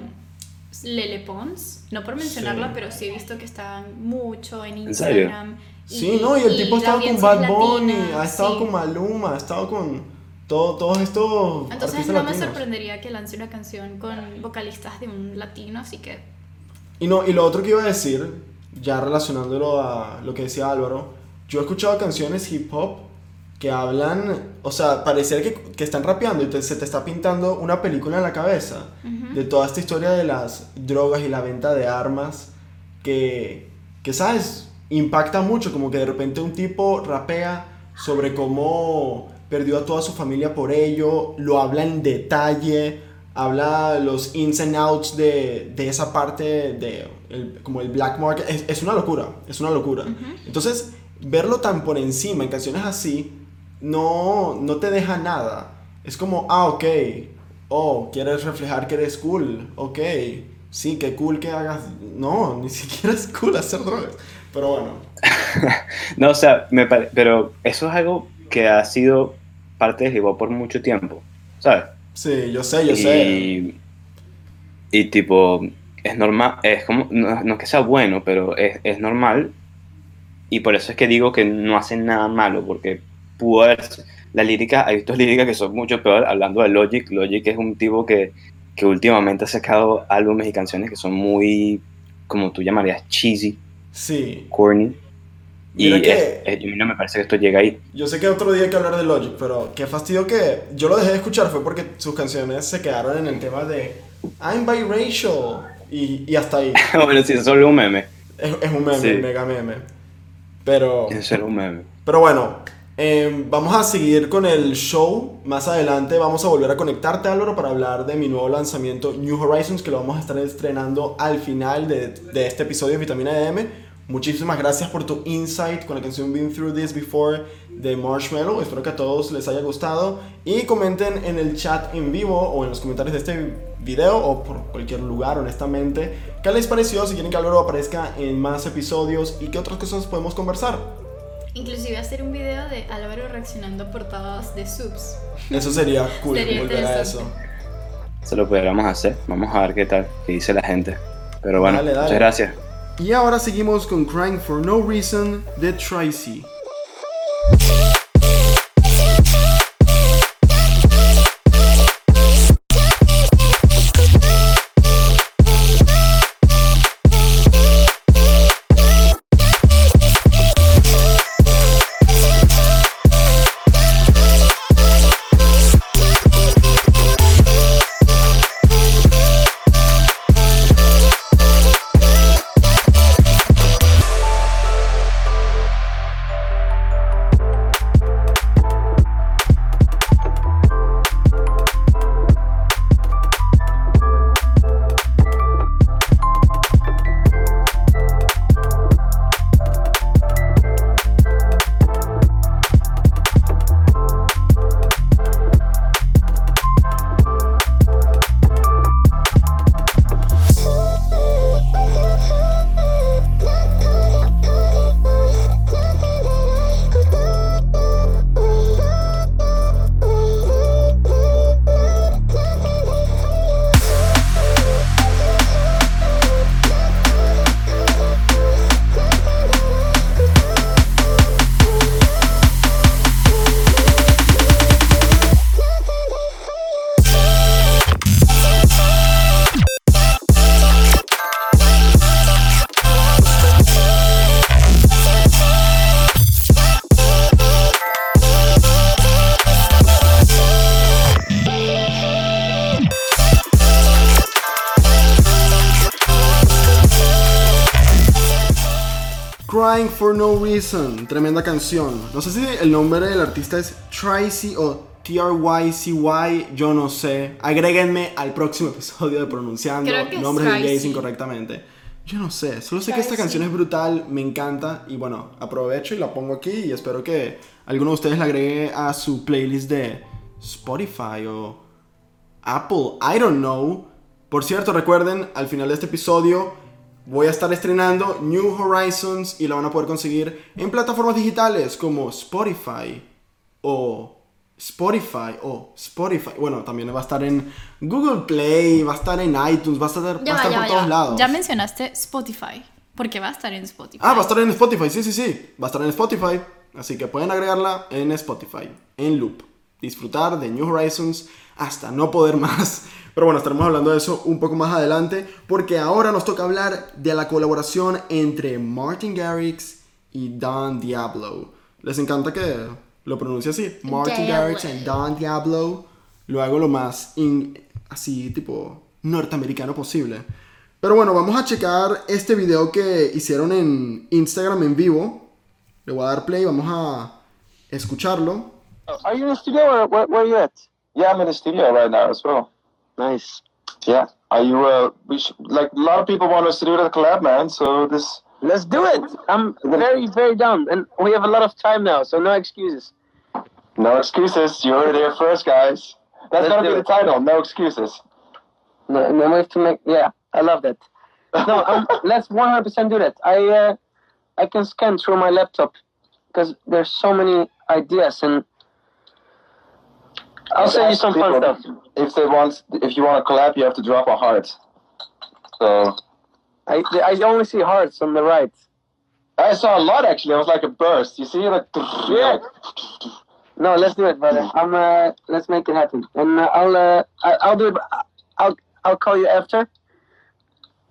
Lele 0.83 1.19
Pons. 1.19 1.85
No 1.91 2.03
por 2.03 2.15
mencionarla, 2.15 2.67
Sí. 2.67 2.71
pero 2.75 2.91
sí 2.91 3.05
he 3.07 3.11
visto 3.11 3.37
que 3.37 3.45
están 3.45 3.85
mucho 4.03 4.63
en 4.63 4.77
¿En 4.77 4.95
serio? 4.95 5.23
Instagram. 5.23 5.57
Sí, 5.85 6.19
no, 6.21 6.37
y 6.37 6.41
el 6.43 6.55
tipo 6.55 6.75
ha 6.75 6.79
estado 6.79 7.01
con 7.01 7.19
Bad 7.19 7.47
Bunny, 7.47 7.93
ha 8.15 8.23
estado 8.23 8.53
sí. 8.53 8.59
con 8.59 8.71
Maluma, 8.71 9.33
ha 9.33 9.37
estado 9.37 9.69
con 9.69 10.01
todo, 10.51 10.75
todos 10.75 10.97
estos 10.99 11.71
Entonces 11.71 12.05
no 12.07 12.13
me 12.13 12.19
latinos. 12.23 12.45
sorprendería 12.45 12.99
que 12.99 13.09
lance 13.09 13.37
una 13.37 13.49
canción 13.49 13.97
con 13.99 14.41
vocalistas 14.41 14.99
de 14.99 15.07
un 15.07 15.39
latino, 15.39 15.79
así 15.79 15.99
que 15.99 16.19
Y, 16.99 17.07
no, 17.07 17.25
y 17.25 17.31
lo 17.31 17.45
otro 17.45 17.63
que 17.63 17.69
iba 17.69 17.81
a 17.81 17.85
decir, 17.85 18.19
ya 18.81 18.99
relacionándolo 18.99 19.81
a 19.81 20.19
lo 20.25 20.33
que 20.33 20.43
decía 20.43 20.69
Álvaro, 20.69 21.13
yo 21.47 21.59
he 21.59 21.63
escuchado 21.63 21.97
canciones 21.97 22.51
hip 22.51 22.73
hop 22.73 22.97
que 23.59 23.71
hablan, 23.71 24.19
o 24.63 24.71
sea, 24.71 25.03
parecer 25.05 25.41
que, 25.41 25.53
que 25.71 25.83
están 25.85 26.03
rapeando 26.03 26.43
y 26.43 26.47
te- 26.47 26.61
se 26.61 26.75
te 26.75 26.83
está 26.83 27.05
pintando 27.05 27.57
una 27.59 27.81
película 27.81 28.17
en 28.17 28.23
la 28.23 28.33
cabeza 28.33 28.87
de 29.33 29.43
toda 29.45 29.67
esta 29.67 29.79
historia 29.79 30.09
de 30.11 30.25
las 30.25 30.67
drogas 30.75 31.21
y 31.21 31.29
la 31.29 31.39
venta 31.41 31.73
de 31.73 31.87
armas 31.87 32.51
que, 33.03 33.69
que, 34.03 34.11
¿sabes? 34.13 34.67
Impacta 34.89 35.41
mucho, 35.41 35.71
como 35.71 35.89
que 35.89 35.97
de 35.99 36.05
repente 36.05 36.41
un 36.41 36.51
tipo 36.53 36.99
rapea 37.01 37.67
sobre 37.95 38.33
cómo 38.33 39.30
perdió 39.51 39.77
a 39.77 39.85
toda 39.85 40.01
su 40.01 40.13
familia 40.13 40.55
por 40.55 40.71
ello, 40.71 41.35
lo 41.37 41.59
habla 41.61 41.83
en 41.83 42.01
detalle, 42.01 43.01
habla 43.35 43.99
los 43.99 44.33
ins 44.33 44.59
and 44.61 44.75
outs 44.75 45.15
de, 45.15 45.71
de 45.75 45.87
esa 45.89 46.11
parte 46.11 46.43
de 46.73 47.07
el- 47.29 47.59
como 47.61 47.81
el 47.81 47.89
black 47.89 48.17
market, 48.17 48.49
es, 48.49 48.63
es 48.67 48.81
una 48.81 48.93
locura, 48.93 49.27
es 49.47 49.59
una 49.61 49.69
locura. 49.69 50.05
Entonces, 50.47 50.93
verlo 51.19 51.57
tan 51.59 51.83
por 51.83 51.97
encima 51.97 52.43
en 52.45 52.49
canciones 52.49 52.83
así, 52.83 53.31
no, 53.81 54.57
no 54.59 54.77
te 54.77 54.89
deja 54.89 55.17
nada. 55.17 55.71
Es 56.03 56.17
como, 56.17 56.47
ah, 56.49 56.65
ok, 56.67 56.83
oh, 57.69 58.09
quieres 58.11 58.43
reflejar 58.43 58.87
que 58.87 58.95
eres 58.95 59.17
cool, 59.17 59.69
ok, 59.75 59.99
sí, 60.71 60.97
qué 60.97 61.15
cool 61.15 61.39
que 61.39 61.51
hagas, 61.51 61.81
no, 62.15 62.57
ni 62.63 62.69
siquiera 62.69 63.13
es 63.15 63.27
cool 63.27 63.55
hacer 63.57 63.81
drogas, 63.83 64.13
pero 64.53 64.69
bueno, 64.69 64.91
No, 66.17 66.29
o 66.31 66.35
sea, 66.35 66.67
me 66.71 66.85
pare- 66.87 67.09
pero 67.13 67.53
eso 67.63 67.87
es 67.89 67.93
algo 67.95 68.27
que 68.49 68.67
ha 68.67 68.83
sido 68.83 69.35
parte 69.81 70.05
del 70.05 70.15
hip 70.17 70.25
hop 70.25 70.37
por 70.37 70.49
mucho 70.51 70.81
tiempo, 70.81 71.23
¿sabes? 71.59 71.85
sí, 72.13 72.51
yo 72.53 72.63
sé, 72.63 72.85
yo 72.87 72.95
sé. 72.95 73.23
Y, 73.29 73.81
y 74.91 75.05
tipo, 75.05 75.61
es 76.03 76.17
normal, 76.17 76.55
es 76.63 76.83
como, 76.85 77.07
no, 77.11 77.43
no 77.43 77.53
es 77.53 77.59
que 77.59 77.65
sea 77.65 77.81
bueno, 77.81 78.23
pero 78.23 78.55
es, 78.57 78.79
es 78.83 78.99
normal. 78.99 79.51
Y 80.49 80.59
por 80.61 80.75
eso 80.75 80.91
es 80.91 80.97
que 80.97 81.07
digo 81.07 81.31
que 81.31 81.45
no 81.45 81.77
hacen 81.77 82.05
nada 82.05 82.27
malo, 82.27 82.65
porque 82.65 83.01
pudo 83.37 83.63
haber, 83.63 83.79
la 84.33 84.43
lírica, 84.43 84.85
hay 84.85 84.97
visto 84.97 85.15
líricas 85.15 85.47
que 85.47 85.53
son 85.53 85.73
mucho 85.75 86.03
peor, 86.03 86.25
hablando 86.25 86.61
de 86.61 86.69
Logic, 86.69 87.09
Logic 87.11 87.47
es 87.47 87.57
un 87.57 87.75
tipo 87.77 88.05
que, 88.05 88.33
que 88.75 88.85
últimamente 88.85 89.45
ha 89.45 89.47
sacado 89.47 90.05
álbumes 90.09 90.47
y 90.47 90.53
canciones 90.53 90.89
que 90.89 90.95
son 90.95 91.13
muy, 91.13 91.81
como 92.27 92.51
tú 92.51 92.61
llamarías, 92.61 93.07
cheesy, 93.09 93.57
Sí, 93.91 94.45
corny. 94.49 94.95
Y 95.77 95.85
Mira 95.85 96.01
que- 96.01 96.11
es- 96.11 96.39
es- 96.45 96.57
a 96.57 96.65
mí 96.67 96.75
no 96.75 96.85
me 96.85 96.95
parece 96.95 97.19
que 97.19 97.21
esto 97.23 97.35
llega 97.37 97.59
ahí. 97.59 97.79
yo 97.93 98.05
sé 98.07 98.19
que 98.19 98.27
otro 98.27 98.51
día 98.51 98.63
hay 98.63 98.69
que 98.69 98.75
hablar 98.75 98.97
de 98.97 99.03
Logic, 99.03 99.31
pero 99.39 99.71
qué 99.73 99.87
fastidio 99.87 100.27
que 100.27 100.63
yo 100.75 100.89
lo 100.89 100.97
dejé 100.97 101.11
de 101.11 101.15
escuchar 101.17 101.49
fue 101.49 101.63
porque 101.63 101.85
sus 101.97 102.13
canciones 102.13 102.65
se 102.65 102.81
quedaron 102.81 103.17
en 103.17 103.27
el 103.27 103.39
tema 103.39 103.63
de 103.63 103.95
I'm 104.43 104.65
biracial 104.65 105.61
y, 105.89 106.23
y 106.27 106.35
hasta 106.35 106.57
ahí. 106.57 106.73
bueno, 107.05 107.23
sí, 107.23 107.33
es 107.33 107.45
solo 107.45 107.69
un 107.69 107.75
meme. 107.75 108.05
Es, 108.37 108.53
es 108.61 108.71
un 108.71 108.83
meme, 108.83 108.99
Sí. 108.99 109.13
mega 109.21 109.45
meme. 109.45 109.75
Pero, 110.63 111.09
Es 111.09 111.25
solo 111.25 111.45
un 111.47 111.55
meme. 111.55 111.81
pero 112.05 112.19
bueno, 112.19 112.59
Eh, 112.97 113.45
vamos 113.49 113.73
a 113.73 113.83
seguir 113.83 114.29
con 114.29 114.45
el 114.45 114.73
show. 114.75 115.39
Más 115.45 115.67
adelante 115.67 116.19
vamos 116.19 116.43
a 116.45 116.49
volver 116.49 116.69
a 116.69 116.75
conectarte, 116.77 117.29
Álvaro, 117.29 117.55
para 117.55 117.69
hablar 117.69 118.05
de 118.05 118.15
mi 118.15 118.27
nuevo 118.27 118.47
lanzamiento 118.49 119.13
New 119.17 119.41
Horizons, 119.41 119.81
que 119.81 119.89
lo 119.89 119.97
vamos 120.01 120.17
a 120.17 120.19
estar 120.19 120.37
estrenando 120.37 121.15
al 121.17 121.39
final 121.39 121.87
de, 121.87 122.09
de 122.09 122.45
este 122.45 122.63
episodio 122.63 122.93
de 122.93 122.97
Vitamina 122.99 123.47
M. 123.47 123.65
Muchísimas 124.11 124.57
gracias 124.59 124.89
por 124.89 125.05
tu 125.05 125.21
insight 125.23 125.85
con 125.85 125.95
la 125.95 126.01
canción 126.01 126.33
Been 126.33 126.53
Through 126.53 126.75
This 126.75 126.93
Before 126.93 127.43
de 127.69 127.95
Marshmallow. 127.95 128.59
Espero 128.61 128.83
que 128.83 128.89
a 128.89 128.95
todos 128.97 129.31
les 129.31 129.47
haya 129.47 129.61
gustado. 129.61 130.19
Y 130.43 130.63
comenten 130.63 131.23
en 131.23 131.39
el 131.39 131.55
chat 131.55 131.95
en 131.95 132.11
vivo 132.11 132.37
o 132.37 132.65
en 132.65 132.71
los 132.71 132.81
comentarios 132.81 133.13
de 133.13 133.19
este 133.19 133.53
video 133.79 134.17
o 134.17 134.43
por 134.43 134.63
cualquier 134.73 134.99
lugar, 134.99 135.37
honestamente, 135.37 136.17
qué 136.43 136.51
les 136.51 136.67
pareció, 136.67 137.07
si 137.07 137.13
quieren 137.13 137.31
que 137.31 137.37
Álvaro 137.37 137.61
aparezca 137.61 138.13
en 138.17 138.37
más 138.37 138.65
episodios 138.65 139.37
y 139.39 139.47
qué 139.47 139.59
otras 139.59 139.77
cosas 139.77 140.05
podemos 140.07 140.33
conversar. 140.33 140.77
Inclusive 141.53 141.95
hacer 141.95 142.21
un 142.21 142.33
video 142.33 142.67
de 142.67 142.83
Álvaro 142.91 143.29
reaccionando 143.29 143.85
a 143.85 143.91
portadas 143.91 144.53
de 144.55 144.67
subs. 144.67 145.19
Eso 145.49 145.71
sería 145.71 146.09
cool 146.21 146.35
Sería 146.35 146.59
volver 146.63 146.83
a 146.83 147.01
eso. 147.01 147.21
Se 148.23 148.35
lo 148.35 148.45
podríamos 148.45 148.83
hacer. 148.83 149.15
Vamos 149.27 149.55
a 149.55 149.61
ver 149.61 149.73
qué 149.73 149.85
tal, 149.85 150.05
qué 150.25 150.33
dice 150.33 150.53
la 150.53 150.63
gente. 150.63 150.97
Pero 151.41 151.61
bueno, 151.61 151.77
Dale, 151.77 151.91
dale. 151.91 152.03
muchas 152.03 152.19
gracias. 152.19 152.70
Y 153.01 153.13
ahora 153.13 153.39
seguimos 153.39 153.87
con 153.87 154.05
Crying 154.05 154.39
for 154.39 154.63
No 154.63 154.79
Reason 154.87 155.43
de 155.57 155.73
Tracy. 155.73 156.45
For 260.11 260.17
No 260.17 260.43
Reason, 260.43 261.07
tremenda 261.07 261.41
canción. 261.43 262.01
No 262.13 262.21
sé 262.21 262.31
si 262.31 262.45
el 262.61 262.71
nombre 262.71 263.07
del 263.07 263.21
artista 263.21 263.57
es 263.57 263.75
Tracy 263.89 264.55
o 264.57 264.87
T-R-Y-C-Y, 265.03 266.47
yo 266.55 266.73
no 266.73 266.89
sé. 266.89 267.37
Agréguenme 267.41 268.11
al 268.15 268.33
próximo 268.33 268.69
episodio 268.73 269.21
de 269.21 269.25
pronunciando 269.27 269.91
nombres 270.21 270.51
de 270.53 270.59
Tracy. 270.59 270.87
incorrectamente. 270.89 271.63
Yo 272.05 272.17
no 272.17 272.29
sé, 272.31 272.61
solo 272.61 272.81
sé 272.81 272.93
que 272.93 272.99
esta 272.99 273.15
canción 273.15 273.43
es 273.43 273.51
brutal, 273.51 274.05
me 274.09 274.21
encanta 274.21 274.85
y 274.87 274.97
bueno, 274.97 275.31
aprovecho 275.39 275.93
y 275.93 275.99
la 275.99 276.13
pongo 276.13 276.33
aquí 276.33 276.51
y 276.51 276.71
espero 276.71 277.03
que 277.03 277.39
alguno 277.65 277.91
de 277.91 277.95
ustedes 277.95 278.17
la 278.17 278.25
agregue 278.25 278.71
a 278.75 278.93
su 278.93 279.23
playlist 279.23 279.69
de 279.69 280.03
Spotify 280.41 281.25
o 281.27 281.57
Apple, 282.41 282.97
I 283.01 283.19
don't 283.19 283.37
know. 283.37 283.87
Por 284.29 284.43
cierto, 284.43 284.73
recuerden, 284.73 285.29
al 285.35 285.47
final 285.47 285.67
de 285.67 285.75
este 285.75 285.85
episodio 285.85 286.60
voy 287.05 287.27
a 287.27 287.29
estar 287.31 287.51
estrenando 287.51 288.19
New 288.21 288.55
Horizons 288.61 289.39
y 289.39 289.47
la 289.47 289.55
van 289.55 289.65
a 289.65 289.71
poder 289.71 289.87
conseguir 289.87 290.51
en 290.55 290.69
plataformas 290.69 291.15
digitales 291.15 291.77
como 291.77 292.09
Spotify 292.09 293.01
o 293.61 294.17
Spotify 294.57 295.37
o 295.41 295.73
Spotify. 295.75 296.31
Bueno, 296.39 296.63
también 296.63 296.93
va 296.93 296.99
a 296.99 297.03
estar 297.03 297.23
en 297.23 297.51
Google 297.79 298.21
Play, 298.27 298.83
va 298.83 298.93
a 298.93 298.95
estar 298.95 299.19
en 299.19 299.35
iTunes, 299.51 299.81
va 299.81 299.85
a 299.85 299.89
estar, 299.89 300.03
va 300.03 300.21
a 300.21 300.23
Ya 300.23 300.33
va, 300.33 300.39
estar 300.39 300.51
ya 300.51 300.59
por 300.59 300.67
todos 300.67 300.87
lados. 300.87 301.19
Ya 301.19 301.27
mencionaste 301.27 301.91
Spotify. 301.93 302.63
Porque 302.95 303.19
va 303.19 303.29
a 303.29 303.31
estar 303.31 303.51
en 303.53 303.63
Spotify. 303.63 303.99
Ah, 304.03 304.13
va 304.13 304.19
a 304.19 304.21
estar 304.21 304.37
en 304.37 304.49
Spotify, 304.49 304.89
sí, 304.89 305.01
sí, 305.01 305.13
sí. 305.13 305.53
Va 305.61 305.67
a 305.67 305.69
estar 305.69 305.81
en 305.81 305.89
Spotify. 305.89 306.41
Así 306.75 306.97
que 306.97 307.07
pueden 307.07 307.31
agregarla 307.31 307.87
en 307.89 308.11
Spotify, 308.11 308.69
en 308.97 309.19
loop. 309.19 309.41
Disfrutar 309.81 310.39
de 310.39 310.49
New 310.49 310.67
Horizons 310.73 311.27
hasta 311.57 311.91
no 311.91 312.11
poder 312.11 312.37
más. 312.37 312.83
Pero 313.13 313.25
bueno, 313.25 313.39
estaremos 313.39 313.65
hablando 313.65 313.91
de 313.91 313.97
eso 313.97 314.21
un 314.25 314.39
poco 314.39 314.55
más 314.55 314.73
adelante. 314.73 315.27
Porque 315.47 315.79
ahora 315.79 316.11
nos 316.11 316.23
toca 316.25 316.43
hablar 316.43 316.93
de 316.95 317.13
la 317.13 317.27
colaboración 317.27 317.99
entre 318.09 318.57
Martin 318.59 319.13
Garrix 319.15 319.79
y 320.13 320.29
Don 320.29 320.79
Diablo. 320.79 321.51
Les 321.81 321.97
encanta 321.97 322.31
que 322.31 322.67
lo 323.05 323.17
pronuncie 323.17 323.51
así. 323.51 323.77
Martin. 323.83 324.27
Garrix 324.27 324.63
y 324.65 324.83
Don 324.83 325.17
Diablo. 325.17 325.85
Lo 326.27 326.41
hago 326.41 326.59
lo 326.59 326.67
más 326.67 327.13
in- 327.17 327.59
así, 327.89 328.29
tipo, 328.29 328.81
norteamericano 329.01 329.73
posible. 329.75 330.21
Pero 330.79 330.95
bueno, 330.95 331.13
vamos 331.13 331.35
a 331.35 331.43
checar 331.43 332.03
este 332.07 332.33
video 332.35 332.71
que 332.71 333.11
hicieron 333.13 333.51
en 333.51 334.07
Instagram 334.11 334.63
en 334.63 334.75
vivo. 334.75 335.29
Le 335.85 335.93
voy 335.93 336.03
a 336.03 336.07
dar 336.09 336.25
play, 336.25 336.45
vamos 336.45 336.65
a 336.69 337.19
escucharlo. 337.69 338.50
Are 339.05 339.15
you 339.15 339.23
in 339.23 339.29
the 339.29 339.35
studio 339.35 339.61
or 339.61 339.87
where, 339.87 340.07
where 340.07 340.21
are 340.21 340.25
you 340.25 340.37
at? 340.37 340.51
Yeah, 340.95 341.11
I'm 341.11 341.21
in 341.21 341.27
the 341.27 341.33
studio 341.33 341.73
right 341.73 341.89
now 341.89 342.09
as 342.09 342.21
well. 342.23 342.51
Nice. 342.97 343.41
Yeah. 343.85 344.05
Are 344.29 344.43
you? 344.43 344.65
Uh, 344.65 344.91
we 345.07 345.19
should, 345.19 345.35
like 345.39 345.71
a 345.73 345.79
lot 345.79 345.99
of 345.99 346.07
people 346.07 346.27
want 346.27 346.47
us 346.47 346.59
to 346.59 346.65
do 346.65 346.77
the 346.77 346.89
collab, 346.89 347.21
man. 347.21 347.49
So 347.49 347.87
this. 347.87 348.21
Let's 348.41 348.65
do 348.65 348.85
it. 348.85 349.01
I'm 349.29 349.55
very, 349.63 350.07
very 350.07 350.35
down. 350.35 350.67
And 350.71 350.85
we 350.99 351.11
have 351.11 351.23
a 351.23 351.27
lot 351.27 351.43
of 351.43 351.55
time 351.55 351.83
now, 351.83 352.01
so 352.01 352.19
no 352.19 352.31
excuses. 352.31 352.91
No 353.77 353.97
excuses. 353.97 354.65
You 354.65 354.73
heard 354.73 354.95
it 354.95 354.95
here 354.95 355.13
first, 355.15 355.45
guys. 355.45 355.95
That's 356.31 356.49
Let's 356.49 356.55
gonna 356.55 356.69
be 356.69 356.75
the 356.75 356.83
title. 356.83 357.19
No 357.19 357.39
excuses. 357.39 358.01
No, 358.89 359.05
and 359.05 359.19
then 359.19 359.29
we 359.31 359.37
have 359.37 359.49
to 359.49 359.59
make, 359.59 359.79
yeah, 359.85 360.09
I 360.33 360.41
love 360.41 360.63
that. 360.63 360.77
No, 361.47 361.63
um, 361.65 361.87
let's 362.03 362.27
100% 362.27 362.89
do 362.89 362.99
that. 362.99 363.15
I, 363.23 363.37
uh, 363.47 363.75
I 364.37 364.47
can 364.47 364.65
scan 364.65 364.97
through 364.97 365.17
my 365.17 365.29
laptop 365.29 365.73
because 366.27 366.55
there's 366.67 366.89
so 366.89 367.13
many 367.13 367.47
ideas 367.69 368.23
and 368.23 368.43
I'll 370.55 370.69
send 370.69 370.89
you 370.89 370.95
some 370.95 371.13
fun 371.13 371.41
stuff. 371.41 371.59
If 371.95 372.15
they 372.15 372.25
want, 372.25 372.63
if 372.73 372.97
you 372.97 373.03
want 373.03 373.25
to 373.25 373.31
collab, 373.31 373.57
you 373.57 373.63
have 373.63 373.73
to 373.75 373.81
drop 373.81 374.07
a 374.07 374.15
heart. 374.15 374.51
So 375.59 375.95
I, 376.67 376.83
I 377.05 377.19
only 377.23 377.45
see 377.45 377.61
hearts 377.61 378.01
on 378.01 378.13
the 378.13 378.23
right. 378.23 378.51
I 379.37 379.53
saw 379.53 379.77
a 379.77 379.81
lot 379.81 380.05
actually. 380.05 380.35
It 380.35 380.37
was 380.37 380.47
like 380.47 380.63
a 380.63 380.69
burst. 380.69 381.19
You 381.19 381.25
see, 381.25 381.39
like 381.39 381.65
Yeah. 381.75 382.37
No, 383.57 383.75
let's 383.75 383.95
do 383.95 384.05
it, 384.05 384.19
brother. 384.19 384.49
I'm. 384.55 384.73
Uh, 384.73 385.11
let's 385.27 385.47
make 385.47 385.69
it 385.69 385.75
happen, 385.75 386.05
and 386.15 386.39
uh, 386.39 386.49
I'll. 386.53 386.75
Uh, 386.75 387.03
I, 387.23 387.33
I'll 387.41 387.57
do 387.57 387.67
it. 387.67 387.75
I'll. 388.37 388.57
I'll 388.83 388.97
call 388.97 389.17
you 389.17 389.27
after. 389.27 389.69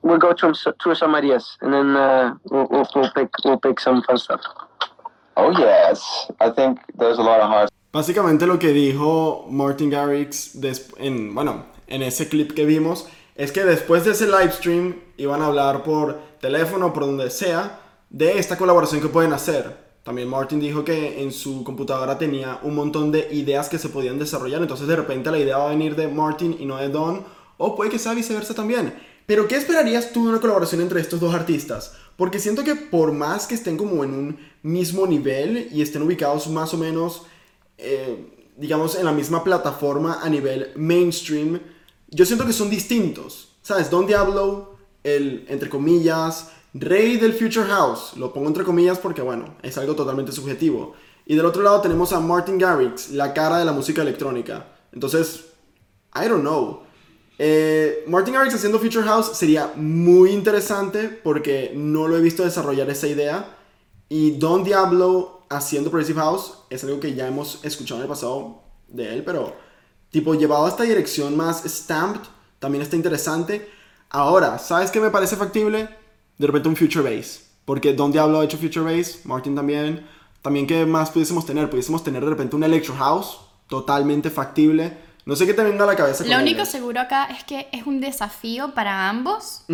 We'll 0.02 0.18
go 0.18 0.32
through 0.34 0.54
through 0.82 0.94
some 0.94 1.14
ideas, 1.14 1.56
and 1.62 1.74
then 1.74 1.96
uh, 1.96 2.34
we'll, 2.44 2.68
we'll 2.70 2.88
we'll 2.94 3.10
pick 3.10 3.30
we'll 3.44 3.58
pick 3.58 3.80
some 3.80 4.02
fun 4.04 4.18
stuff. 4.18 4.40
Oh 5.36 5.50
yes, 5.58 6.30
I 6.40 6.50
think 6.50 6.78
there's 6.96 7.18
a 7.18 7.22
lot 7.22 7.40
of 7.40 7.48
hearts. 7.48 7.72
Básicamente 7.92 8.46
lo 8.46 8.58
que 8.60 8.68
dijo 8.68 9.46
Martin 9.50 9.90
Garrix 9.90 10.52
en, 10.98 11.34
bueno, 11.34 11.66
en 11.88 12.02
ese 12.02 12.28
clip 12.28 12.52
que 12.52 12.64
vimos 12.64 13.06
es 13.34 13.50
que 13.50 13.64
después 13.64 14.04
de 14.04 14.12
ese 14.12 14.26
live 14.26 14.52
stream 14.52 14.94
iban 15.16 15.42
a 15.42 15.46
hablar 15.46 15.82
por 15.82 16.20
teléfono, 16.40 16.92
por 16.92 17.06
donde 17.06 17.30
sea, 17.30 17.80
de 18.08 18.38
esta 18.38 18.56
colaboración 18.56 19.00
que 19.00 19.08
pueden 19.08 19.32
hacer. 19.32 19.90
también 20.04 20.28
Martin 20.28 20.60
dijo 20.60 20.84
que 20.84 21.20
en 21.22 21.32
su 21.32 21.64
computadora 21.64 22.16
tenía 22.16 22.60
un 22.62 22.76
montón 22.76 23.10
de 23.10 23.28
ideas 23.32 23.68
que 23.68 23.78
se 23.78 23.88
podían 23.88 24.18
desarrollar, 24.18 24.62
entonces 24.62 24.86
de 24.86 24.96
repente 24.96 25.30
la 25.30 25.38
idea 25.38 25.58
va 25.58 25.66
a 25.66 25.70
venir 25.70 25.96
de 25.96 26.06
Martin 26.06 26.56
y 26.60 26.66
no 26.66 26.76
de 26.76 26.88
Don, 26.88 27.24
o 27.58 27.74
puede 27.74 27.90
que 27.90 27.98
sea 27.98 28.14
viceversa 28.14 28.54
también. 28.54 28.94
Pero 29.26 29.48
¿qué 29.48 29.56
esperarías 29.56 30.12
tú 30.12 30.24
de 30.24 30.30
una 30.30 30.40
colaboración 30.40 30.80
entre 30.80 31.00
estos 31.00 31.20
dos 31.20 31.34
artistas? 31.34 31.94
Porque 32.16 32.38
siento 32.38 32.62
que 32.62 32.76
por 32.76 33.12
más 33.12 33.46
que 33.46 33.54
estén 33.54 33.76
como 33.76 34.04
en 34.04 34.14
un 34.14 34.38
mismo 34.62 35.06
nivel 35.06 35.68
y 35.72 35.82
estén 35.82 36.02
ubicados 36.02 36.48
más 36.48 36.72
o 36.74 36.78
menos, 36.78 37.26
eh, 37.80 38.52
digamos, 38.56 38.94
en 38.94 39.04
la 39.04 39.12
misma 39.12 39.42
plataforma 39.42 40.20
a 40.22 40.28
nivel 40.28 40.72
mainstream, 40.76 41.60
yo 42.08 42.24
siento 42.24 42.46
que 42.46 42.52
son 42.52 42.70
distintos. 42.70 43.48
¿Sabes? 43.62 43.90
Don 43.90 44.06
Diablo, 44.06 44.76
el, 45.04 45.44
entre 45.48 45.68
comillas, 45.68 46.50
rey 46.74 47.16
del 47.16 47.32
Future 47.34 47.66
House, 47.66 48.16
lo 48.16 48.32
pongo 48.32 48.48
entre 48.48 48.64
comillas 48.64 48.98
porque, 48.98 49.22
bueno, 49.22 49.56
es 49.62 49.76
algo 49.78 49.94
totalmente 49.94 50.32
subjetivo. 50.32 50.94
Y 51.26 51.34
del 51.34 51.46
otro 51.46 51.62
lado 51.62 51.80
tenemos 51.80 52.12
a 52.12 52.20
Martin 52.20 52.58
Garrix, 52.58 53.10
la 53.10 53.32
cara 53.32 53.58
de 53.58 53.64
la 53.64 53.72
música 53.72 54.02
electrónica. 54.02 54.66
Entonces, 54.92 55.44
I 56.14 56.26
don't 56.28 56.40
know. 56.40 56.82
Eh, 57.38 58.04
Martin 58.06 58.34
Garrix 58.34 58.54
haciendo 58.54 58.78
Future 58.78 59.04
House 59.04 59.36
sería 59.36 59.72
muy 59.76 60.30
interesante 60.30 61.08
porque 61.08 61.72
no 61.74 62.08
lo 62.08 62.16
he 62.16 62.20
visto 62.20 62.44
desarrollar 62.44 62.90
esa 62.90 63.06
idea. 63.06 63.56
Y 64.08 64.32
Don 64.32 64.64
Diablo 64.64 65.39
haciendo 65.50 65.90
Progressive 65.90 66.20
House 66.20 66.54
es 66.70 66.82
algo 66.84 67.00
que 67.00 67.14
ya 67.14 67.26
hemos 67.26 67.62
escuchado 67.64 68.00
en 68.00 68.04
el 68.04 68.08
pasado 68.08 68.62
de 68.88 69.12
él, 69.12 69.24
pero 69.24 69.54
tipo 70.10 70.34
llevado 70.34 70.64
a 70.64 70.68
esta 70.68 70.84
dirección 70.84 71.36
más 71.36 71.64
stamped 71.64 72.22
también 72.58 72.82
está 72.82 72.96
interesante. 72.96 73.68
Ahora, 74.08 74.58
¿sabes 74.58 74.90
qué 74.90 75.00
me 75.00 75.10
parece 75.10 75.36
factible? 75.36 75.88
De 76.38 76.46
repente 76.46 76.68
un 76.68 76.76
Future 76.76 77.02
Bass. 77.02 77.48
Porque 77.64 77.92
Don 77.92 78.10
Diablo 78.10 78.40
ha 78.40 78.44
hecho 78.44 78.58
Future 78.58 78.96
Bass, 78.96 79.20
Martin 79.24 79.54
también. 79.54 80.06
También, 80.42 80.66
¿qué 80.66 80.86
más 80.86 81.10
pudiésemos 81.10 81.44
tener? 81.44 81.68
Pudiésemos 81.68 82.02
tener 82.02 82.24
de 82.24 82.30
repente 82.30 82.56
un 82.56 82.64
Electro 82.64 82.94
House, 82.94 83.38
totalmente 83.68 84.30
factible. 84.30 84.96
No 85.26 85.36
sé 85.36 85.46
qué 85.46 85.54
te 85.54 85.62
venga 85.62 85.84
a 85.84 85.86
la 85.86 85.96
cabeza. 85.96 86.24
Lo 86.24 86.38
único 86.38 86.60
ellos. 86.60 86.68
seguro 86.68 87.00
acá 87.00 87.26
es 87.26 87.44
que 87.44 87.68
es 87.72 87.86
un 87.86 88.00
desafío 88.00 88.74
para 88.74 89.08
ambos 89.08 89.64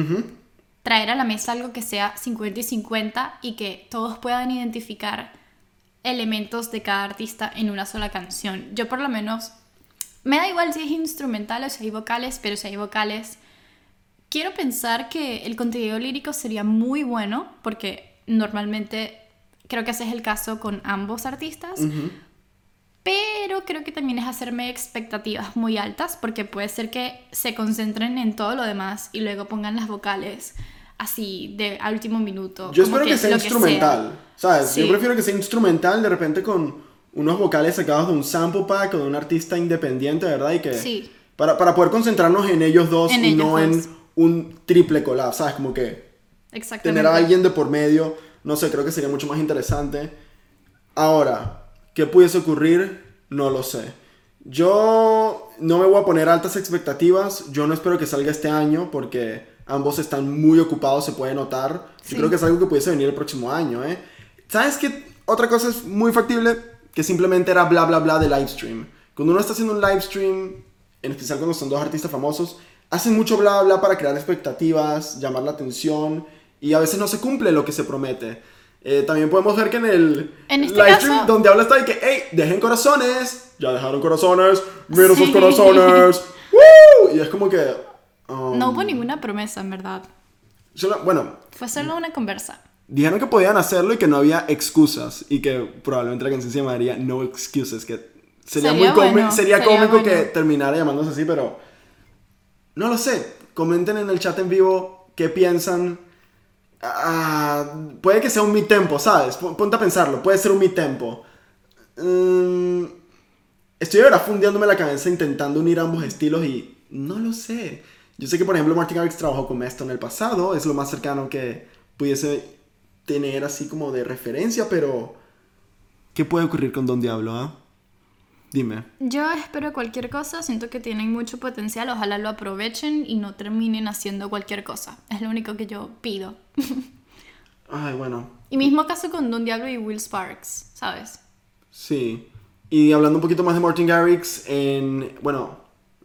traer 0.82 1.10
a 1.10 1.14
la 1.14 1.24
mesa 1.24 1.52
algo 1.52 1.72
que 1.72 1.82
sea 1.82 2.16
50 2.16 2.60
y 2.60 2.62
50 2.62 3.38
y 3.42 3.52
que 3.56 3.88
todos 3.90 4.18
puedan 4.18 4.50
identificar 4.50 5.32
elementos 6.06 6.70
de 6.70 6.82
cada 6.82 7.04
artista 7.04 7.52
en 7.54 7.70
una 7.70 7.84
sola 7.84 8.10
canción. 8.10 8.70
Yo 8.74 8.88
por 8.88 9.00
lo 9.00 9.08
menos, 9.08 9.52
me 10.24 10.36
da 10.36 10.48
igual 10.48 10.72
si 10.72 10.80
es 10.80 10.90
instrumental 10.90 11.64
o 11.64 11.68
si 11.68 11.84
hay 11.84 11.90
vocales, 11.90 12.38
pero 12.42 12.56
si 12.56 12.68
hay 12.68 12.76
vocales, 12.76 13.38
quiero 14.28 14.54
pensar 14.54 15.08
que 15.08 15.44
el 15.46 15.56
contenido 15.56 15.98
lírico 15.98 16.32
sería 16.32 16.64
muy 16.64 17.02
bueno 17.02 17.48
porque 17.62 18.14
normalmente 18.26 19.20
creo 19.68 19.84
que 19.84 19.90
ese 19.90 20.04
es 20.04 20.12
el 20.12 20.22
caso 20.22 20.60
con 20.60 20.80
ambos 20.84 21.26
artistas. 21.26 21.80
Pero 23.02 23.64
creo 23.64 23.84
que 23.84 23.92
también 23.92 24.18
es 24.18 24.26
hacerme 24.26 24.68
expectativas 24.68 25.56
muy 25.56 25.78
altas 25.78 26.16
porque 26.20 26.44
puede 26.44 26.68
ser 26.68 26.90
que 26.90 27.24
se 27.30 27.54
concentren 27.54 28.18
en 28.18 28.34
todo 28.34 28.54
lo 28.54 28.62
demás 28.62 29.10
y 29.12 29.20
luego 29.20 29.46
pongan 29.46 29.76
las 29.76 29.86
vocales 29.86 30.54
así 30.98 31.54
de 31.56 31.78
al 31.80 31.94
último 31.94 32.18
minuto. 32.18 32.72
Yo 32.72 32.84
espero 32.84 33.04
que, 33.04 33.16
sea 33.18 33.32
instrumental. 33.32 34.12
¿Sabes? 34.36 34.70
Sí. 34.70 34.80
Yo 34.82 34.88
prefiero 34.88 35.16
que 35.16 35.22
sea 35.22 35.34
instrumental 35.34 36.02
de 36.02 36.08
repente 36.08 36.42
con 36.42 36.76
unos 37.14 37.38
vocales 37.38 37.74
sacados 37.76 38.08
de 38.08 38.12
un 38.14 38.24
sample 38.24 38.64
pack 38.68 38.94
o 38.94 38.98
de 38.98 39.04
un 39.04 39.14
artista 39.14 39.56
independiente, 39.56 40.26
¿verdad? 40.26 40.52
Y 40.52 40.58
que 40.60 40.74
Sí. 40.74 41.10
para, 41.36 41.56
para 41.56 41.74
poder 41.74 41.90
concentrarnos 41.90 42.48
en 42.50 42.60
ellos 42.62 42.90
dos 42.90 43.10
En 43.12 43.24
y 43.24 43.28
ellos 43.28 43.38
no 43.38 43.50
dos. 43.52 43.60
en 43.62 43.84
un 44.16 44.60
triple 44.66 45.02
collab, 45.02 45.32
¿sabes? 45.32 45.54
Como 45.54 45.72
que 45.72 46.06
Exactamente. 46.52 46.88
tener 47.00 47.06
a 47.06 47.16
alguien 47.16 47.42
de 47.42 47.50
por 47.50 47.70
medio, 47.70 48.16
no 48.44 48.56
sé, 48.56 48.70
creo 48.70 48.84
que 48.84 48.92
sería 48.92 49.08
mucho 49.08 49.26
más 49.26 49.38
interesante. 49.38 50.10
Ahora, 50.94 51.70
¿qué 51.94 52.06
pudiese 52.06 52.38
ocurrir? 52.38 53.04
No 53.30 53.50
lo 53.50 53.62
sé. 53.62 53.92
Yo 54.44 55.50
no 55.58 55.78
me 55.78 55.86
voy 55.86 56.00
a 56.00 56.04
poner 56.04 56.28
altas 56.28 56.56
expectativas. 56.56 57.50
Yo 57.50 57.66
no 57.66 57.74
espero 57.74 57.98
que 57.98 58.06
salga 58.06 58.30
este 58.30 58.48
año 58.48 58.90
porque 58.92 59.46
ambos 59.66 59.98
están 59.98 60.40
muy 60.40 60.58
ocupados, 60.60 61.04
se 61.04 61.12
puede 61.12 61.34
notar. 61.34 61.88
Sí. 62.02 62.12
Yo 62.14 62.18
creo 62.18 62.30
que 62.30 62.36
es 62.36 62.42
algo 62.42 62.58
que 62.58 62.66
pudiese 62.66 62.90
venir 62.90 63.08
el 63.08 63.14
próximo 63.14 63.50
año, 63.52 63.84
¿eh? 63.84 63.98
¿Sabes 64.48 64.76
qué? 64.76 65.06
Otra 65.24 65.48
cosa 65.48 65.68
es 65.68 65.84
muy 65.84 66.12
factible, 66.12 66.56
que 66.94 67.02
simplemente 67.02 67.50
era 67.50 67.64
bla 67.64 67.84
bla 67.84 67.98
bla 67.98 68.18
de 68.18 68.28
live 68.28 68.48
stream. 68.48 68.86
Cuando 69.14 69.32
uno 69.32 69.40
está 69.40 69.52
haciendo 69.52 69.74
un 69.74 69.80
live 69.80 70.00
stream, 70.00 70.62
en 71.02 71.10
especial 71.10 71.38
cuando 71.38 71.54
son 71.54 71.68
dos 71.68 71.80
artistas 71.80 72.10
famosos, 72.10 72.58
hacen 72.90 73.16
mucho 73.16 73.36
bla 73.36 73.62
bla 73.62 73.80
para 73.80 73.98
crear 73.98 74.14
expectativas, 74.16 75.18
llamar 75.20 75.42
la 75.42 75.50
atención 75.52 76.24
y 76.60 76.72
a 76.72 76.78
veces 76.78 76.98
no 76.98 77.08
se 77.08 77.18
cumple 77.18 77.50
lo 77.52 77.64
que 77.64 77.72
se 77.72 77.84
promete. 77.84 78.40
Eh, 78.82 79.02
también 79.04 79.28
podemos 79.28 79.56
ver 79.56 79.68
que 79.68 79.78
en 79.78 79.86
el 79.86 80.34
En 80.48 80.62
este 80.62 80.76
live 80.76 80.88
caso- 80.90 81.00
stream 81.06 81.26
donde 81.26 81.48
habla 81.48 81.62
está 81.64 81.74
de 81.74 81.84
que, 81.84 81.98
hey, 82.00 82.22
dejen 82.30 82.60
corazones, 82.60 83.50
ya 83.58 83.72
dejaron 83.72 84.00
corazones, 84.00 84.62
miren 84.88 85.16
sus 85.16 85.26
Sí. 85.26 85.32
corazones, 85.32 86.22
¡Woo! 86.52 87.16
y 87.16 87.18
es 87.20 87.28
como 87.28 87.48
que... 87.48 87.58
um, 88.28 88.58
No 88.58 88.70
hubo 88.70 88.82
ninguna 88.84 89.20
promesa, 89.20 89.60
en 89.60 89.70
verdad. 89.70 90.02
solo- 90.74 91.00
bueno, 91.04 91.36
Fue 91.52 91.68
solo 91.68 91.96
una 91.96 92.12
conversa. 92.12 92.60
Dijeron 92.88 93.18
que 93.18 93.26
podían 93.26 93.56
hacerlo 93.56 93.94
y 93.94 93.96
que 93.96 94.06
no 94.06 94.16
había 94.16 94.44
excusas 94.48 95.24
y 95.28 95.40
que 95.42 95.58
probablemente 95.60 96.24
la 96.24 96.30
canción 96.30 96.52
se 96.52 96.58
llamaría 96.58 96.96
No 96.96 97.22
Excuses, 97.24 97.84
que 97.84 97.94
sería, 98.44 98.70
Sería 98.70 98.72
muy 98.72 98.88
bueno, 98.94 99.32
sería 99.32 99.56
sería 99.58 99.64
cómico 99.64 99.98
bueno. 100.00 100.04
que 100.04 100.16
terminara 100.26 100.76
llamándose 100.76 101.10
así, 101.10 101.24
pero 101.24 101.58
no 102.76 102.88
lo 102.88 102.96
sé. 102.98 103.34
Comenten 103.54 103.96
en 103.96 104.08
el 104.10 104.20
chat 104.20 104.38
en 104.38 104.48
vivo 104.48 105.10
qué 105.16 105.28
piensan. 105.28 105.98
Ah, 106.82 107.64
puede 108.00 108.20
que 108.20 108.30
sea 108.30 108.42
un 108.42 108.52
mi-tempo, 108.52 108.98
¿sabes? 109.00 109.36
Pon- 109.36 109.56
Ponte 109.56 109.76
a 109.76 109.78
pensarlo, 109.80 110.22
puede 110.22 110.38
ser 110.38 110.52
un 110.52 110.58
mi-tempo. 110.60 111.24
Mm, 111.96 112.84
estoy 113.80 114.00
ahora 114.02 114.18
fundiéndome 114.20 114.66
la 114.66 114.76
cabeza 114.76 115.08
intentando 115.08 115.58
unir 115.60 115.80
ambos 115.80 116.04
estilos 116.04 116.44
y 116.44 116.76
no 116.90 117.18
lo 117.18 117.32
sé. 117.32 117.82
Yo 118.18 118.26
sé 118.26 118.38
que, 118.38 118.44
por 118.44 118.54
ejemplo, 118.54 118.74
Martin 118.74 118.96
Garrix 118.96 119.16
trabajó 119.16 119.46
con 119.46 119.58
Mesto 119.58 119.84
en 119.84 119.90
el 119.90 119.98
pasado, 119.98 120.54
es 120.54 120.64
lo 120.66 120.74
más 120.74 120.90
cercano 120.90 121.28
que 121.28 121.66
pudiese 121.96 122.56
tener 123.04 123.44
así 123.44 123.68
como 123.68 123.92
de 123.92 124.04
referencia, 124.04 124.68
pero 124.68 125.14
¿qué 126.14 126.24
puede 126.24 126.46
ocurrir 126.46 126.72
con 126.72 126.86
Don 126.86 127.00
Diablo, 127.00 127.32
ah? 127.32 127.54
Dime. 128.52 128.84
Yo 129.00 129.30
espero 129.32 129.72
cualquier 129.72 130.08
cosa, 130.08 130.42
siento 130.42 130.70
que 130.70 130.80
tienen 130.80 131.12
mucho 131.12 131.38
potencial, 131.38 131.90
ojalá 131.90 132.16
lo 132.16 132.28
aprovechen 132.30 133.04
y 133.06 133.16
no 133.16 133.34
terminen 133.34 133.86
haciendo 133.86 134.30
cualquier 134.30 134.64
cosa. 134.64 134.98
Es 135.10 135.20
lo 135.20 135.28
único 135.28 135.56
que 135.56 135.66
yo 135.66 135.90
pido. 136.00 136.36
Ay, 137.68 137.94
bueno, 137.96 138.30
Y 138.48 138.56
mismo 138.56 138.86
caso 138.86 139.10
con 139.10 139.30
Don 139.30 139.44
Diablo 139.44 139.68
y 139.68 139.76
Will 139.76 139.98
Sparks, 140.00 140.70
¿sabes? 140.74 141.20
sí. 141.70 142.28
Y 142.68 142.90
hablando 142.90 143.18
un 143.18 143.22
poquito 143.22 143.44
más 143.44 143.54
de 143.54 143.60
Martin 143.60 143.86
Garrix, 143.86 144.42
en, 144.48 145.14
bueno, 145.22 145.56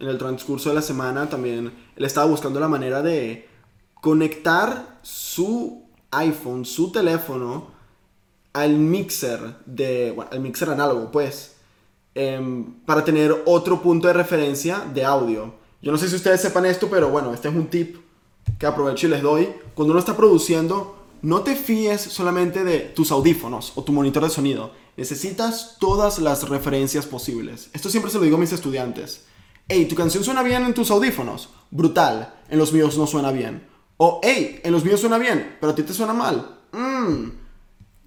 en 0.02 0.10
el 0.10 0.18
transcurso 0.18 0.70
de 0.70 0.76
la 0.76 0.82
semana 0.82 1.30
también 1.30 1.72
él 1.95 2.06
estaba 2.06 2.26
buscando 2.26 2.60
la 2.60 2.68
manera 2.68 3.04
de 3.04 3.47
conectar 3.93 4.99
su 5.04 5.84
iPhone, 6.10 6.66
su 6.66 6.91
teléfono, 6.91 7.68
al 8.52 8.74
mixer 8.74 9.39
de, 9.66 10.12
bueno, 10.12 10.32
al 10.34 10.39
mixer 10.39 10.72
análogo, 10.72 11.12
pues, 11.12 11.56
em, 12.16 12.82
para 12.82 13.06
tener 13.06 13.43
otro 13.45 13.82
punto 13.82 14.08
de 14.08 14.14
referencia 14.14 14.84
de 14.93 15.06
audio. 15.06 15.54
Yo 15.82 15.91
no 15.91 15.97
sé 15.97 16.10
si 16.10 16.16
ustedes 16.16 16.41
sepan 16.41 16.66
esto, 16.66 16.89
pero 16.89 17.10
bueno, 17.10 17.34
este 17.34 17.47
es 17.47 17.56
un 17.56 17.68
tip 17.68 17.97
que 18.60 18.66
aprovecho 18.66 19.08
y 19.08 19.12
les 19.12 19.22
doy. 19.22 19.49
Cuando 19.76 19.93
uno 19.93 19.99
está 19.99 20.18
produciendo, 20.18 20.97
no 21.22 21.41
te 21.41 21.56
fíes 21.56 22.02
solamente 22.02 22.64
de 22.64 22.80
tus 22.80 23.12
audífonos 23.12 23.74
o 23.76 23.84
tu 23.84 23.93
monitor 23.93 24.24
de 24.24 24.30
sonido. 24.30 24.72
Necesitas 24.97 25.78
todas 25.80 26.20
las 26.20 26.49
referencias 26.49 27.06
posibles. 27.06 27.70
Esto 27.74 27.89
siempre 27.89 28.12
se 28.12 28.18
lo 28.18 28.24
digo 28.24 28.38
a 28.38 28.39
mis 28.39 28.52
estudiantes. 28.52 29.26
Hey, 29.68 29.86
¿tu 29.86 29.95
canción 29.95 30.24
suena 30.24 30.43
bien 30.43 30.66
en 30.66 30.74
tus 30.74 30.91
audífonos? 30.91 31.49
Brutal. 31.70 32.34
En 32.49 32.59
los 32.59 32.74
míos 32.74 32.97
no 32.97 33.07
suena 33.07 33.32
bien. 33.32 33.68
O, 33.97 34.20
hey, 34.24 34.59
en 34.64 34.72
los 34.72 34.84
míos 34.84 34.99
suena 34.99 35.18
bien, 35.18 35.57
pero 35.59 35.72
a 35.72 35.76
ti 35.76 35.84
te 35.84 35.93
suena 35.93 36.14
mal. 36.14 36.59
Mmm. 36.72 37.30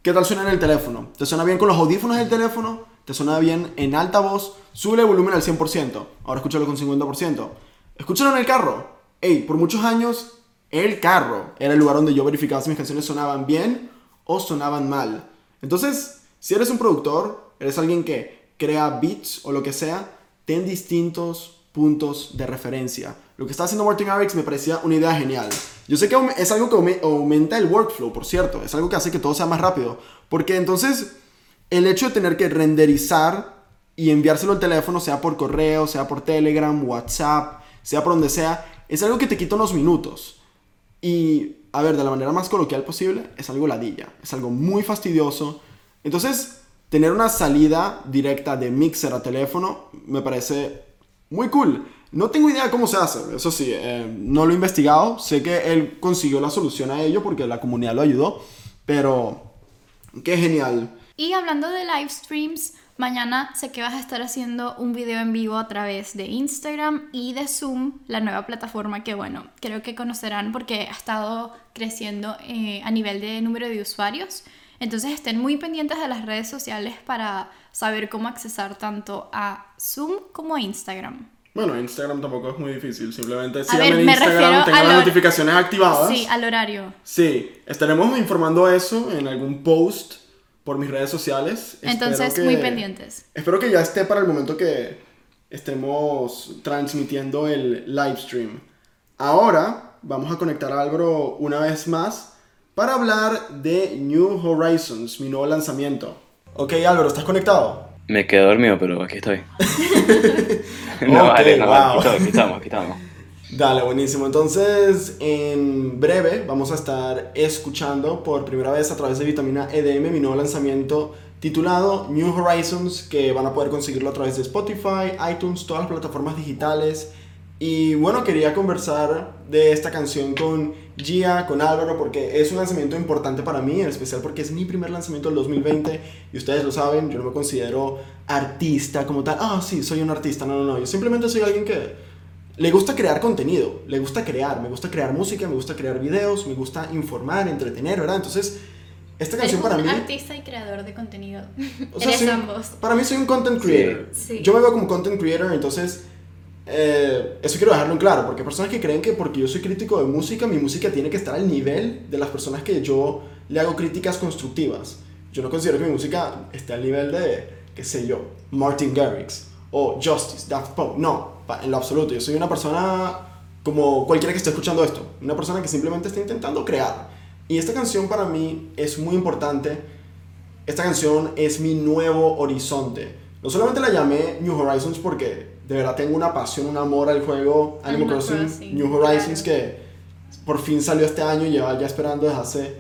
¿Qué 0.03 0.13
tal 0.13 0.25
suena 0.25 0.43
en 0.43 0.49
el 0.49 0.59
teléfono? 0.59 1.09
¿Te 1.17 1.25
suena 1.25 1.45
bien 1.45 1.57
con 1.57 1.69
los 1.69 1.79
audífonos 1.79 2.19
del 2.19 2.29
teléfono? 2.29 2.85
¿Te 3.05 3.15
suena 3.15 3.39
bien 3.39 3.73
en 3.77 3.95
alta 3.95 4.21
voz? 4.21 4.57
Sube 4.73 5.01
el 5.01 5.07
volumen 5.07 5.35
al 5.35 5.43
100%. 5.43 6.07
Ahora 6.25 6.41
escúchalo 6.41 6.67
con 6.67 6.77
50%. 6.77 7.49
Escúchalo 7.97 8.33
en 8.33 8.39
el 8.39 8.47
carro. 8.47 8.87
Ey, 9.21 9.43
por 9.43 9.57
muchos 9.57 9.85
años, 9.85 10.39
el 10.71 11.01
carro 11.01 11.55
era 11.59 11.73
el 11.73 11.79
lugar 11.79 11.97
donde 11.97 12.13
yo 12.13 12.25
verificaba 12.25 12.61
si 12.61 12.69
mis 12.69 12.77
canciones 12.77 13.05
sonaban 13.05 13.47
bien 13.47 13.91
o 14.25 14.41
sonaban 14.41 14.89
mal. 14.89 15.31
Entonces, 15.63 16.23
si 16.39 16.55
eres 16.55 16.69
un 16.69 16.79
productor, 16.79 17.53
eres 17.59 17.79
alguien 17.79 18.05
que 18.05 18.51
crea 18.59 18.99
beats 19.01 19.45
o 19.45 19.53
lo 19.53 19.63
que 19.63 19.73
sea, 19.73 20.14
ten 20.45 20.67
distintos 20.67 21.61
puntos 21.73 22.37
de 22.37 22.47
referencia. 22.47 23.17
Lo 23.37 23.47
que 23.47 23.51
está 23.53 23.65
haciendo 23.65 23.85
Martin 23.85 24.07
Garrix 24.07 24.35
me 24.35 24.43
parecía 24.43 24.79
una 24.85 24.95
idea 24.95 25.15
genial. 25.15 25.49
Yo 25.89 25.97
sé 25.97 26.09
que 26.09 26.17
es 26.37 26.53
algo 26.53 26.71
que 26.71 26.77
aume- 26.77 27.01
aumenta 27.03 27.59
el 27.59 27.67
workflow, 27.67 28.13
por 28.13 28.25
cierto. 28.25 28.63
Es 28.63 28.75
algo 28.75 28.89
que 28.89 28.97
hace 28.97 29.11
que 29.11 29.19
todo 29.19 29.35
sea 29.35 29.47
más 29.47 29.61
rápido. 29.61 29.99
Porque 30.29 30.57
entonces, 30.57 31.17
el 31.71 31.87
hecho 31.87 32.09
de 32.09 32.15
tener 32.15 32.37
que 32.37 32.49
renderizar 32.49 33.65
y 33.97 34.11
enviárselo 34.11 34.53
al 34.53 34.61
teléfono, 34.61 35.01
sea 35.01 35.21
por 35.21 35.37
correo, 35.37 35.87
sea 35.87 36.07
por 36.07 36.21
Telegram, 36.21 36.89
WhatsApp, 36.89 37.63
sea 37.83 38.05
por 38.05 38.13
donde 38.13 38.29
sea, 38.29 38.85
es 38.89 39.03
algo 39.03 39.19
que 39.19 39.27
te 39.27 39.37
quita 39.37 39.57
unos 39.57 39.75
minutos. 39.75 40.41
Y, 41.01 41.57
a 41.73 41.83
ver, 41.83 41.97
de 41.97 42.05
la 42.05 42.11
manera 42.11 42.33
más 42.33 42.49
coloquial 42.49 42.85
posible, 42.85 43.31
es 43.37 43.51
algo 43.51 43.67
ladilla. 43.67 44.09
Es 44.23 44.33
algo 44.33 44.51
muy 44.51 44.83
fastidioso. 44.85 45.61
Entonces, 46.05 46.61
tener 46.95 47.11
una 47.11 47.29
salida 47.29 48.03
directa 48.05 48.57
de 48.57 48.71
mixer 48.71 49.13
a 49.15 49.21
teléfono 49.21 49.91
me 50.07 50.23
parece 50.23 50.85
muy 51.29 51.49
cool. 51.49 51.85
No 52.13 52.31
tengo 52.31 52.49
idea 52.49 52.71
cómo 52.71 52.87
se 52.87 52.97
hace, 52.97 53.35
eso 53.35 53.51
sí, 53.51 53.73
eh, 53.73 54.07
no 54.17 54.47
lo 54.47 54.53
he 54.53 54.55
investigado. 54.55 55.19
Sé 55.19 55.43
que 55.43 55.73
él 55.73 55.99
consiguió 55.99 56.41
la 56.41 56.51
solución 56.51 56.93
a 56.93 57.03
ello 57.03 57.21
porque 57.21 57.49
la 57.49 57.59
comunidad 57.59 57.97
lo 57.97 58.03
ayudó, 58.03 58.45
pero 58.87 59.55
qué 60.23 60.37
genial. 60.37 60.97
Y 61.17 61.33
hablando 61.33 61.69
de 61.69 61.85
live 61.85 62.11
streams, 62.11 62.75
mañana 62.97 63.51
sé 63.57 63.73
que 63.73 63.83
vas 63.83 63.95
a 63.95 63.99
estar 63.99 64.23
haciendo 64.23 64.77
un 64.77 64.93
video 64.93 65.19
en 65.19 65.33
vivo 65.33 65.57
a 65.57 65.67
través 65.67 66.17
de 66.17 66.27
Instagram 66.27 67.09
y 67.11 67.33
de 67.33 67.49
Zoom, 67.49 68.03
la 68.07 68.21
nueva 68.21 68.47
plataforma 68.47 69.03
que, 69.03 69.15
bueno, 69.15 69.49
creo 69.61 69.83
que 69.83 69.97
conocerán 69.97 70.53
porque 70.53 70.83
ha 70.83 70.93
estado 70.93 71.53
creciendo 71.73 72.37
eh, 72.47 72.83
a 72.85 72.93
nivel 72.93 73.21
de 73.21 73.41
número 73.41 73.69
de 73.69 73.83
usuarios. 73.83 74.45
Entonces 74.81 75.13
estén 75.13 75.39
muy 75.39 75.57
pendientes 75.57 75.99
de 75.99 76.09
las 76.09 76.27
redes 76.27 76.49
sociales 76.49 76.95
para 77.07 77.51
saber 77.73 78.09
cómo 78.09 78.29
accesar 78.29 78.77
tanto 78.77 79.31
a 79.33 79.73
Zoom 79.81 80.13
como 80.33 80.55
a 80.57 80.61
Instagram. 80.61 81.29
Bueno, 81.55 81.79
Instagram 81.79 82.21
tampoco 82.21 82.51
es 82.51 82.59
muy 82.59 82.75
difícil, 82.75 83.13
simplemente 83.13 83.63
síganme 83.63 84.03
en 84.03 84.09
Instagram, 84.11 84.65
tengan 84.65 84.89
las 84.89 84.99
notificaciones 84.99 85.55
activadas. 85.55 86.09
Sí, 86.09 86.27
al 86.29 86.43
horario. 86.43 86.93
Sí, 87.05 87.63
estaremos 87.67 88.19
informando 88.19 88.69
eso 88.69 89.13
en 89.17 89.29
algún 89.29 89.63
post 89.63 90.15
por 90.65 90.79
mis 90.79 90.91
redes 90.91 91.11
sociales. 91.11 91.79
Entonces, 91.83 92.35
que- 92.35 92.43
muy 92.43 92.57
pendientes. 92.57 93.27
Espero 93.35 93.61
que 93.61 93.71
ya 93.71 93.81
esté 93.81 94.05
para 94.05 94.21
el 94.21 94.27
momento 94.27 94.57
que 94.57 94.99
estemos 95.49 96.57
transmitiendo 96.65 97.47
el 97.47 97.85
live 97.95 98.17
stream. 98.17 98.61
Ahora 99.19 99.93
vamos 100.03 100.33
a 100.35 100.39
conectar 100.39 100.73
a 100.73 100.81
Álvaro 100.81 101.37
una 101.37 101.61
vez 101.61 101.87
más 101.87 102.34
para 102.75 102.95
hablar 102.95 103.49
de 103.63 103.97
New 104.01 104.41
Horizons, 104.45 105.21
mi 105.21 105.29
nuevo 105.29 105.47
lanzamiento. 105.47 106.17
Ok, 106.55 106.73
Álvaro, 106.87 107.09
¿estás 107.09 107.25
conectado? 107.25 107.89
Me 108.09 108.27
quedé 108.27 108.43
dormido, 108.43 108.79
pero 108.79 109.03
aquí 109.03 109.17
estoy. 109.17 109.41
no, 111.07 111.23
Ok, 111.23 111.29
vale, 111.29 111.57
no, 111.57 111.67
wow. 111.67 111.75
aquí, 111.75 111.99
estoy, 111.99 112.17
aquí 112.17 112.29
estamos, 112.29 112.59
aquí 112.59 112.69
estamos. 112.69 112.99
Dale, 113.53 113.83
buenísimo. 113.83 114.27
Entonces, 114.27 115.17
en 115.21 116.01
breve 116.01 116.45
vamos 116.47 116.73
a 116.73 116.75
estar 116.75 117.31
escuchando 117.35 118.25
por 118.25 118.45
primera 118.45 118.73
vez 118.73 118.91
a 118.91 118.97
través 118.97 119.19
de 119.19 119.25
Vitamina 119.25 119.69
EDM 119.73 120.13
mi 120.13 120.19
nuevo 120.19 120.35
lanzamiento 120.35 121.15
titulado 121.39 122.09
New 122.11 122.35
Horizons, 122.35 123.03
que 123.03 123.33
van 123.33 123.47
a 123.47 123.53
poder 123.53 123.71
conseguirlo 123.71 124.11
a 124.11 124.13
través 124.13 124.37
de 124.37 124.43
Spotify, 124.43 125.13
iTunes, 125.31 125.67
todas 125.67 125.83
las 125.85 125.93
plataformas 125.93 126.37
digitales. 126.37 127.13
Y 127.61 127.95
bueno, 127.95 128.25
quería 128.25 128.53
conversar 128.53 129.33
de 129.49 129.73
esta 129.73 129.91
canción 129.91 130.35
con 130.35 130.75
Gia, 130.97 131.47
con 131.47 131.63
Álvaro, 131.63 131.97
porque 131.97 132.41
es 132.41 132.51
un 132.51 132.59
lanzamiento 132.59 132.97
importante 132.97 133.43
para 133.43 133.61
mí, 133.63 133.81
en 133.81 133.89
especial 133.89 134.21
porque 134.23 134.43
es 134.43 134.51
mi 134.51 134.65
primer 134.65 134.91
lanzamiento 134.91 135.29
del 135.29 135.37
2020 135.37 136.01
y 136.33 136.37
ustedes 136.37 136.65
lo 136.65 136.73
saben, 136.73 137.11
yo 137.11 137.19
no 137.19 137.27
me 137.27 137.33
considero 137.33 137.99
artista 138.27 139.07
como 139.07 139.23
tal. 139.23 139.37
Ah, 139.41 139.63
sí, 139.65 139.83
soy 139.83 140.01
un 140.03 140.11
artista. 140.11 140.45
No, 140.47 140.59
no, 140.59 140.65
no. 140.65 140.79
Yo 140.79 140.87
simplemente 140.87 141.29
soy 141.29 141.43
alguien 141.43 141.65
que 141.65 141.95
le 142.57 142.71
gusta 142.71 142.95
crear 142.97 143.21
contenido, 143.21 143.83
le 143.87 143.99
gusta 144.01 144.25
crear, 144.25 144.61
me 144.61 144.69
gusta 144.69 144.91
crear 144.91 145.13
música, 145.13 145.47
me 145.49 145.55
gusta 145.55 145.75
crear 145.77 146.01
videos, 146.01 146.47
me 146.47 146.55
gusta 146.55 146.89
informar, 146.93 147.47
entretener, 147.49 148.01
¿verdad? 148.01 148.17
Entonces, 148.17 148.59
esta 149.19 149.37
Eres 149.37 149.53
canción 149.53 149.63
para 149.63 149.77
un 149.77 149.83
mí... 149.85 149.89
artista 149.89 150.37
y 150.37 150.43
creador 150.43 150.85
de 150.85 150.93
contenido. 150.93 151.43
o 151.93 151.99
sea, 152.01 152.09
Eres 152.09 152.19
soy- 152.21 152.29
ambos. 152.29 152.67
Para 152.81 152.95
mí 152.97 153.05
soy 153.05 153.17
un 153.19 153.27
content 153.27 153.63
creator. 153.63 154.09
Sí. 154.13 154.41
Yo 154.43 154.53
me 154.55 154.61
veo 154.61 154.73
como 154.73 154.89
content 154.89 155.21
creator, 155.21 155.53
entonces... 155.53 156.07
eh, 156.67 157.39
eso 157.43 157.59
quiero 157.59 157.73
dejarlo 157.73 157.93
en 157.93 157.99
claro, 157.99 158.27
porque 158.27 158.43
hay 158.43 158.45
personas 158.45 158.71
que 158.71 158.81
creen 158.81 159.03
que 159.03 159.13
porque 159.13 159.41
yo 159.41 159.49
soy 159.49 159.61
crítico 159.61 159.99
de 159.99 160.05
música, 160.05 160.47
mi 160.47 160.57
música 160.57 160.91
tiene 160.91 161.11
que 161.11 161.17
estar 161.17 161.35
al 161.35 161.47
nivel 161.49 162.11
de 162.11 162.19
las 162.19 162.29
personas 162.31 162.63
que 162.63 162.81
yo 162.83 163.23
le 163.49 163.61
hago 163.61 163.77
críticas 163.77 164.17
constructivas. 164.17 164.99
Yo 165.33 165.43
no 165.43 165.51
considero 165.51 165.79
que 165.79 165.85
mi 165.85 165.91
música 165.91 166.49
esté 166.53 166.73
al 166.73 166.83
nivel 166.83 167.13
de, 167.13 167.49
qué 167.75 167.85
sé 167.85 168.07
yo, 168.07 168.21
Martin 168.51 168.95
Garrix 168.95 169.49
o 169.73 170.01
Justice, 170.03 170.47
Daft 170.49 170.73
Punk. 170.75 170.97
No, 170.97 171.33
en 171.63 171.71
lo 171.71 171.77
absoluto. 171.77 172.15
Yo 172.15 172.21
soy 172.21 172.37
una 172.37 172.49
persona 172.49 173.19
como 173.65 174.07
cualquiera 174.07 174.33
que 174.33 174.39
esté 174.39 174.51
escuchando 174.51 174.85
esto. 174.85 175.05
Una 175.21 175.35
persona 175.35 175.61
que 175.61 175.69
simplemente 175.69 176.09
está 176.09 176.21
intentando 176.21 176.65
crear. 176.65 177.09
Y 177.49 177.59
esta 177.59 177.75
canción 177.75 178.09
para 178.09 178.25
mí 178.25 178.71
es 178.77 178.99
muy 178.99 179.15
importante. 179.15 179.83
Esta 180.67 180.85
canción 180.85 181.33
es 181.37 181.61
mi 181.61 181.75
nuevo 181.75 182.39
horizonte. 182.39 183.17
No 183.43 183.51
solamente 183.51 183.81
la 183.81 183.91
llamé 183.91 184.39
New 184.41 184.59
Horizons 184.59 184.99
porque 184.99 185.54
de 185.69 185.77
verdad 185.77 185.97
tengo 185.97 186.17
una 186.17 186.33
pasión, 186.33 186.67
un 186.67 186.77
amor 186.77 187.09
al 187.09 187.23
juego 187.23 187.81
Animal 187.83 188.09
Crossing, 188.09 188.37
Crossing, 188.37 188.75
New 188.75 188.95
Horizons 188.95 189.43
claro. 189.43 189.61
que 189.61 189.85
por 190.45 190.61
fin 190.61 190.83
salió 190.83 191.07
este 191.07 191.23
año 191.23 191.47
y 191.47 191.51
lleva 191.51 191.79
ya 191.79 191.87
esperando 191.87 192.27
desde 192.27 192.41
hace, 192.41 192.75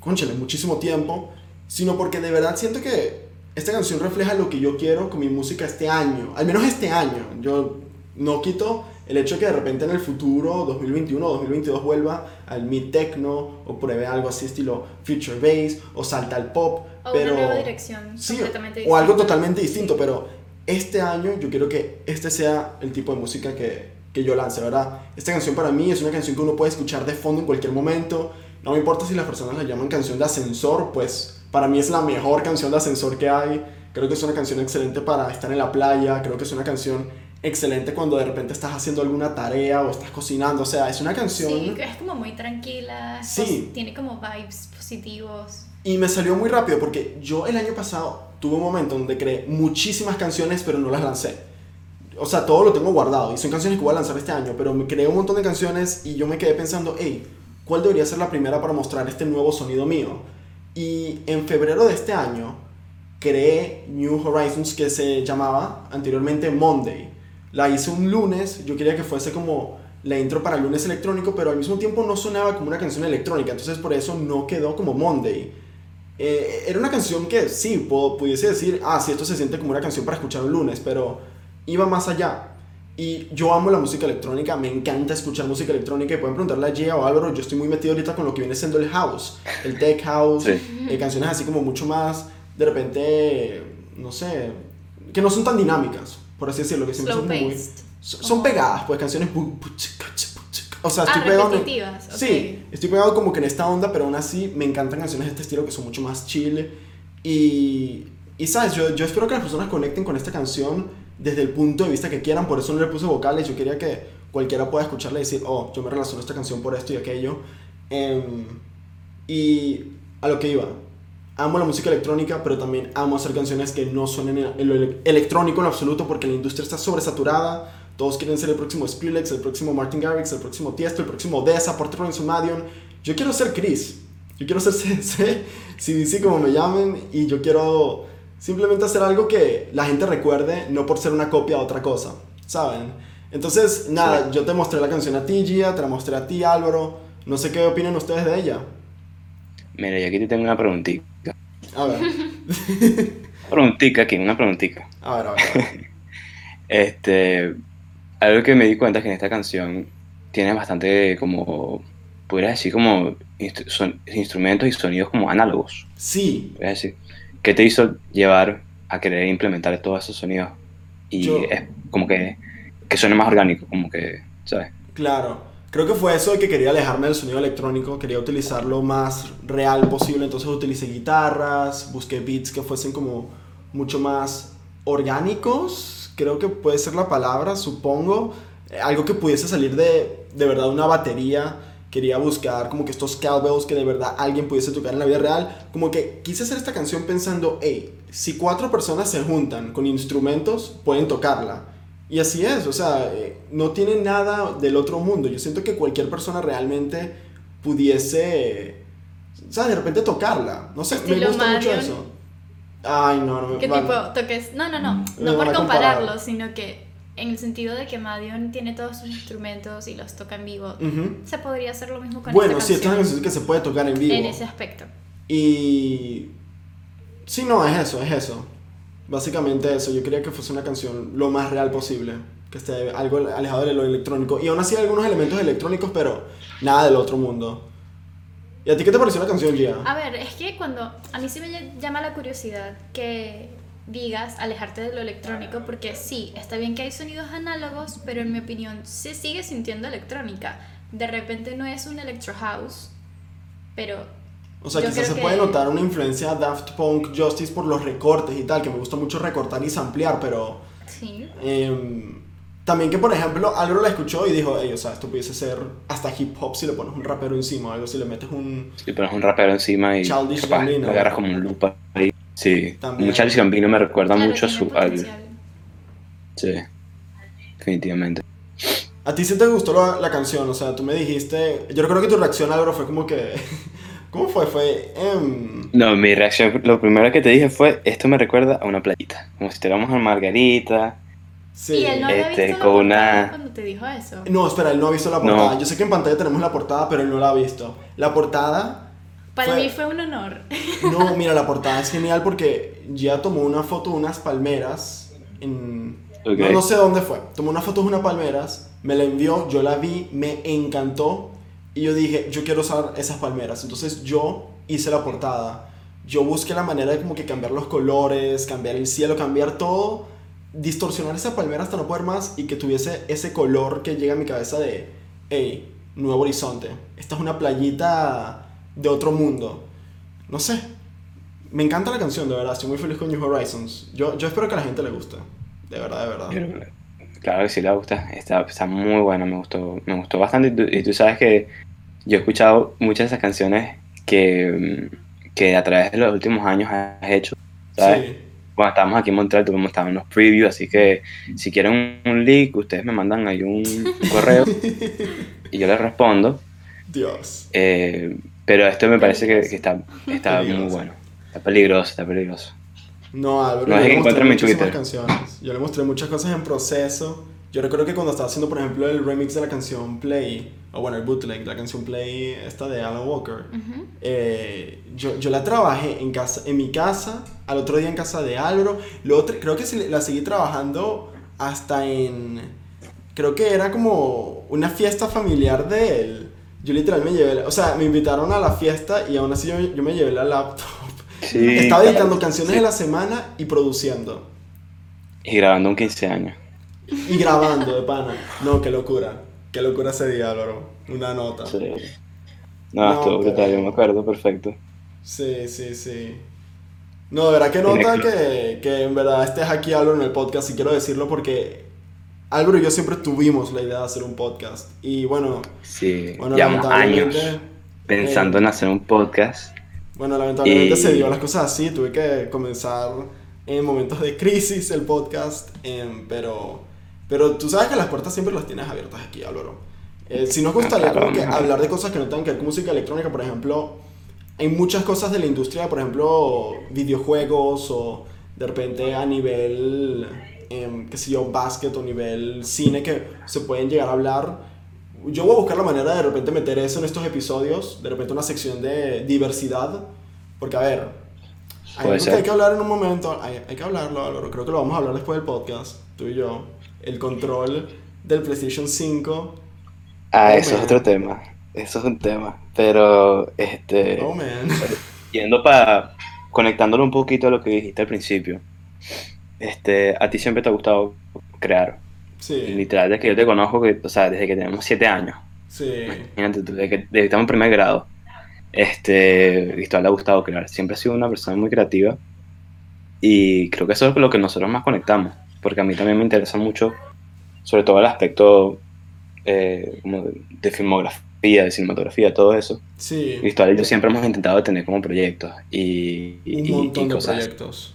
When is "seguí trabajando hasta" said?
380.02-381.86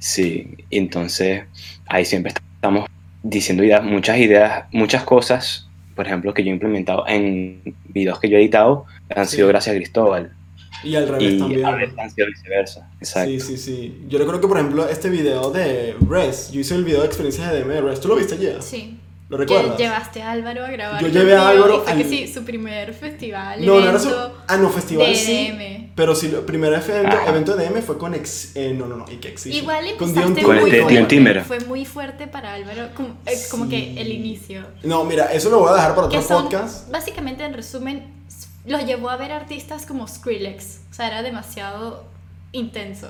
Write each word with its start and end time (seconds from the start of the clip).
Sí, 0.00 0.56
entonces 0.70 1.44
ahí 1.86 2.04
siempre 2.04 2.32
estamos 2.56 2.88
diciendo 3.22 3.62
ideas, 3.62 3.84
muchas 3.84 4.18
ideas, 4.18 4.64
muchas 4.72 5.04
cosas, 5.04 5.68
por 5.94 6.04
ejemplo, 6.08 6.34
que 6.34 6.42
yo 6.42 6.50
he 6.50 6.54
implementado 6.54 7.04
en 7.06 7.62
videos 7.94 8.18
que 8.18 8.28
yo 8.28 8.38
he 8.38 8.40
editado, 8.40 8.86
han 9.14 9.26
Sí. 9.28 9.36
sido 9.36 9.46
gracias 9.46 9.76
a 9.76 9.78
Cristóbal. 9.78 10.32
Y 10.82 10.96
al 10.96 11.08
revés 11.08 11.34
Y 11.34 11.38
también. 11.38 11.64
a 11.64 12.10
sido 12.10 12.26
viceversa. 12.26 12.90
Exacto. 12.98 13.30
Sí, 13.30 13.40
sí, 13.40 13.56
sí. 13.56 14.02
Yo 14.08 14.18
recuerdo 14.18 14.40
que, 14.40 14.48
por 14.48 14.58
ejemplo, 14.58 14.88
este 14.88 15.08
video 15.08 15.50
de 15.50 15.96
Res, 16.08 16.50
yo 16.52 16.60
hice 16.60 16.74
el 16.74 16.84
video 16.84 17.00
de 17.00 17.06
experiencias 17.06 17.50
de 17.52 17.60
DM 17.62 17.68
de 17.74 17.80
Res. 17.82 18.00
¿Tú 18.00 18.08
lo 18.08 18.16
viste 18.16 18.36
ya? 18.38 18.60
Sí. 18.60 18.98
¿Lo 19.28 19.38
Que 19.38 19.44
recuerdas? 19.44 19.78
llevaste 19.78 20.20
a 20.20 20.30
Álvaro 20.32 20.62
a 20.62 20.70
grabar. 20.70 21.00
Yo 21.00 21.08
llevé 21.08 21.34
a 21.34 21.48
Álvaro 21.48 21.80
fue 21.84 21.92
al- 21.92 21.96
que 21.98 22.04
sí, 22.04 22.30
su 22.30 22.44
primer 22.44 22.92
festival. 22.92 23.64
No, 23.64 23.80
no 23.80 23.88
era 23.88 23.98
su... 23.98 24.10
Ah, 24.46 24.58
no, 24.58 24.68
festival 24.68 25.06
de 25.06 25.14
sí. 25.14 25.48
DM. 25.50 25.90
Pero 25.96 26.14
sí, 26.14 26.26
el 26.26 26.40
primer 26.40 26.74
evento, 26.74 27.16
Ajá. 27.16 27.30
evento 27.30 27.56
de 27.56 27.64
DM 27.66 27.80
fue 27.80 27.96
con 27.96 28.12
ex... 28.14 28.54
eh, 28.56 28.74
no, 28.76 28.86
no, 28.86 28.96
no, 28.96 29.06
y 29.10 29.16
que 29.16 29.28
existe. 29.28 29.56
Igual 29.56 29.86
con 29.96 30.12
Dion 30.12 31.08
Timmer. 31.08 31.44
Fue 31.44 31.60
muy 31.60 31.86
fuerte 31.86 32.26
para 32.26 32.52
Álvaro, 32.52 32.88
como, 32.94 33.16
eh, 33.24 33.38
como 33.50 33.70
que 33.70 33.98
el 33.98 34.12
inicio. 34.12 34.64
No, 34.82 35.04
mira, 35.04 35.32
eso 35.32 35.48
lo 35.48 35.60
voy 35.60 35.70
a 35.70 35.74
dejar 35.76 35.94
para 35.94 36.08
otro 36.08 36.20
Que 36.20 36.26
son, 36.26 36.42
podcast. 36.44 36.90
básicamente 36.90 37.42
en 37.42 37.54
resumen, 37.54 38.02
los 38.64 38.84
llevó 38.84 39.10
a 39.10 39.16
ver 39.16 39.32
artistas 39.32 39.86
como 39.86 40.06
Skrillex. 40.06 40.80
O 40.90 40.94
sea, 40.94 41.08
era 41.08 41.22
demasiado 41.22 42.04
intenso. 42.52 43.08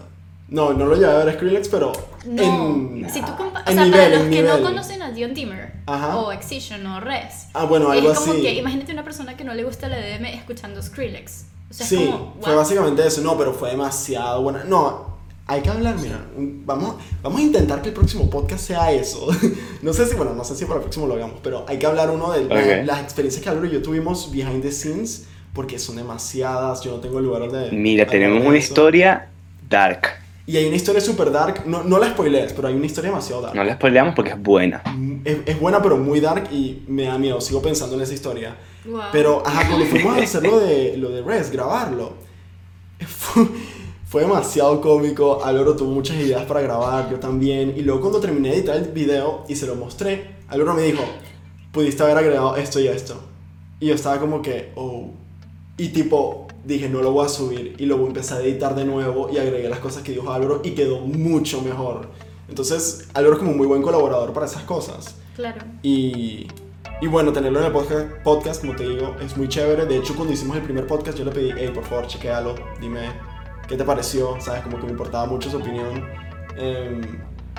No, 0.48 0.72
no 0.74 0.84
lo 0.86 0.94
llevé 0.96 1.10
a 1.10 1.16
ver 1.24 1.28
a 1.30 1.32
Skrillex, 1.34 1.68
pero 1.68 1.92
No, 2.26 2.42
en... 2.42 3.06
si 3.10 3.20
tú 3.22 3.32
compa- 3.38 3.62
o 3.66 3.72
sea, 3.72 3.84
nivel, 3.84 3.90
para 3.92 4.08
los 4.10 4.22
que 4.24 4.28
nivel. 4.28 4.46
no 4.60 4.62
conocen 4.62 5.00
a 5.02 5.10
Dion 5.10 5.32
Timmer 5.32 5.72
Ajá. 5.86 6.18
o 6.18 6.30
Excision 6.30 6.86
o 6.86 7.00
Res, 7.00 7.46
Ah, 7.54 7.64
bueno, 7.64 7.90
algo 7.90 8.12
es 8.12 8.18
como 8.18 8.32
así. 8.34 8.42
que 8.42 8.54
imagínate 8.54 8.92
una 8.92 9.02
persona 9.04 9.34
que 9.36 9.44
no 9.44 9.54
le 9.54 9.64
gusta 9.64 9.88
la 9.88 9.98
EDM 9.98 10.26
escuchando 10.26 10.82
Skrillex. 10.82 11.46
O 11.70 11.74
sea, 11.74 11.86
Sí, 11.86 12.02
es 12.04 12.10
como, 12.10 12.34
fue 12.40 12.50
wow. 12.52 12.58
básicamente 12.60 13.06
eso. 13.06 13.22
No, 13.22 13.38
pero 13.38 13.54
fue 13.54 13.70
demasiado 13.70 14.42
buena. 14.42 14.62
No, 14.64 15.16
hay 15.46 15.62
que 15.62 15.70
hablar, 15.70 15.96
mira. 15.98 16.20
Vamos, 16.36 16.96
vamos 17.22 17.40
a 17.40 17.42
intentar 17.42 17.80
que 17.80 17.88
el 17.88 17.94
próximo 17.94 18.28
podcast 18.28 18.66
sea 18.66 18.92
eso. 18.92 19.26
no 19.82 19.92
sé 19.94 20.06
si, 20.06 20.14
bueno, 20.16 20.34
no 20.34 20.44
sé 20.44 20.54
si 20.54 20.66
para 20.66 20.76
el 20.76 20.82
próximo 20.82 21.06
lo 21.06 21.14
hagamos, 21.14 21.36
pero 21.42 21.64
hay 21.66 21.78
que 21.78 21.86
hablar 21.86 22.10
uno 22.10 22.30
de 22.30 22.44
la- 22.44 22.54
Ok. 22.60 22.86
las 22.86 23.00
experiencias 23.00 23.42
que 23.42 23.48
Álvaro 23.48 23.66
y 23.68 23.70
yo 23.72 23.80
tuvimos 23.80 24.30
behind 24.30 24.60
the 24.60 24.70
scenes, 24.70 25.28
porque 25.52 25.78
son 25.78 25.96
demasiadas. 25.96 26.82
Yo 26.82 26.92
no 26.92 26.98
tengo 26.98 27.20
lugar 27.20 27.40
donde. 27.42 27.70
Mira, 27.72 28.06
tenemos 28.06 28.44
una 28.44 28.58
eso. 28.58 28.68
historia 28.68 29.28
dark. 29.68 30.08
Y 30.44 30.56
hay 30.56 30.66
una 30.66 30.76
historia 30.76 31.00
super 31.00 31.30
dark. 31.30 31.64
No, 31.66 31.84
no 31.84 31.98
la 31.98 32.10
spoilees, 32.10 32.52
pero 32.52 32.68
hay 32.68 32.74
una 32.74 32.86
historia 32.86 33.10
demasiado 33.10 33.42
dark. 33.42 33.54
No 33.54 33.62
la 33.62 33.74
spoileamos 33.74 34.14
porque 34.14 34.32
es 34.32 34.42
buena. 34.42 34.82
Es, 35.24 35.38
es 35.46 35.60
buena, 35.60 35.80
pero 35.80 35.96
muy 35.96 36.20
dark 36.20 36.48
y 36.50 36.82
me 36.88 37.04
da 37.04 37.16
miedo. 37.16 37.40
Sigo 37.40 37.62
pensando 37.62 37.94
en 37.94 38.02
esa 38.02 38.12
historia. 38.12 38.56
Wow. 38.84 39.00
Pero, 39.12 39.42
ajá, 39.46 39.68
cuando 39.68 39.86
fuimos 39.86 40.16
a 40.16 40.22
hacer 40.22 40.42
lo 40.42 40.58
de, 40.58 40.96
lo 40.96 41.10
de 41.10 41.22
Res, 41.22 41.52
grabarlo, 41.52 42.14
fue, 43.06 43.46
fue 44.08 44.22
demasiado 44.22 44.80
cómico. 44.80 45.44
Álvaro 45.44 45.76
tuvo 45.76 45.92
muchas 45.92 46.16
ideas 46.16 46.42
para 46.44 46.60
grabar, 46.60 47.08
yo 47.08 47.20
también. 47.20 47.74
Y 47.76 47.82
luego 47.82 48.00
cuando 48.00 48.18
terminé 48.18 48.50
de 48.50 48.56
editar 48.56 48.76
el 48.76 48.90
video 48.90 49.44
y 49.48 49.54
se 49.54 49.66
lo 49.66 49.76
mostré, 49.76 50.32
Álvaro 50.48 50.74
me 50.74 50.82
dijo, 50.82 51.04
pudiste 51.70 52.02
haber 52.02 52.18
agregado 52.18 52.56
esto 52.56 52.80
y 52.80 52.88
esto. 52.88 53.14
Y 53.78 53.86
yo 53.86 53.94
estaba 53.94 54.18
como 54.18 54.42
que, 54.42 54.72
oh. 54.74 55.12
Y 55.76 55.88
tipo, 55.88 56.48
dije, 56.64 56.88
no 56.88 57.00
lo 57.02 57.12
voy 57.12 57.26
a 57.26 57.28
subir. 57.28 57.74
Y 57.78 57.86
luego 57.86 58.06
empecé 58.06 58.34
a 58.34 58.40
editar 58.40 58.74
de 58.74 58.84
nuevo 58.84 59.30
y 59.32 59.38
agregué 59.38 59.68
las 59.68 59.78
cosas 59.78 60.02
que 60.02 60.12
dijo 60.12 60.30
Álvaro 60.30 60.60
y 60.64 60.72
quedó 60.72 61.00
mucho 61.00 61.62
mejor. 61.62 62.08
Entonces, 62.48 63.08
Álvaro 63.14 63.36
es 63.36 63.38
como 63.40 63.54
muy 63.54 63.66
buen 63.66 63.82
colaborador 63.82 64.32
para 64.32 64.46
esas 64.46 64.62
cosas. 64.62 65.16
Claro. 65.34 65.62
Y, 65.82 66.46
y 67.00 67.06
bueno, 67.06 67.32
tenerlo 67.32 67.60
en 67.60 67.66
el 67.66 67.72
podcast, 67.72 68.06
podcast, 68.22 68.60
como 68.60 68.76
te 68.76 68.88
digo, 68.88 69.16
es 69.20 69.36
muy 69.36 69.48
chévere. 69.48 69.86
De 69.86 69.96
hecho, 69.96 70.14
cuando 70.14 70.34
hicimos 70.34 70.56
el 70.56 70.62
primer 70.62 70.86
podcast, 70.86 71.16
yo 71.16 71.24
le 71.24 71.30
pedí, 71.30 71.50
hey, 71.56 71.70
por 71.74 71.84
favor, 71.84 72.06
chequealo, 72.06 72.54
dime 72.80 73.32
qué 73.72 73.76
te 73.76 73.84
pareció, 73.84 74.38
¿sabes? 74.40 74.62
Como 74.62 74.78
que 74.78 74.84
me 74.84 74.92
importaba 74.92 75.26
mucho 75.26 75.50
su 75.50 75.56
opinión. 75.56 76.04
Em, 76.56 77.00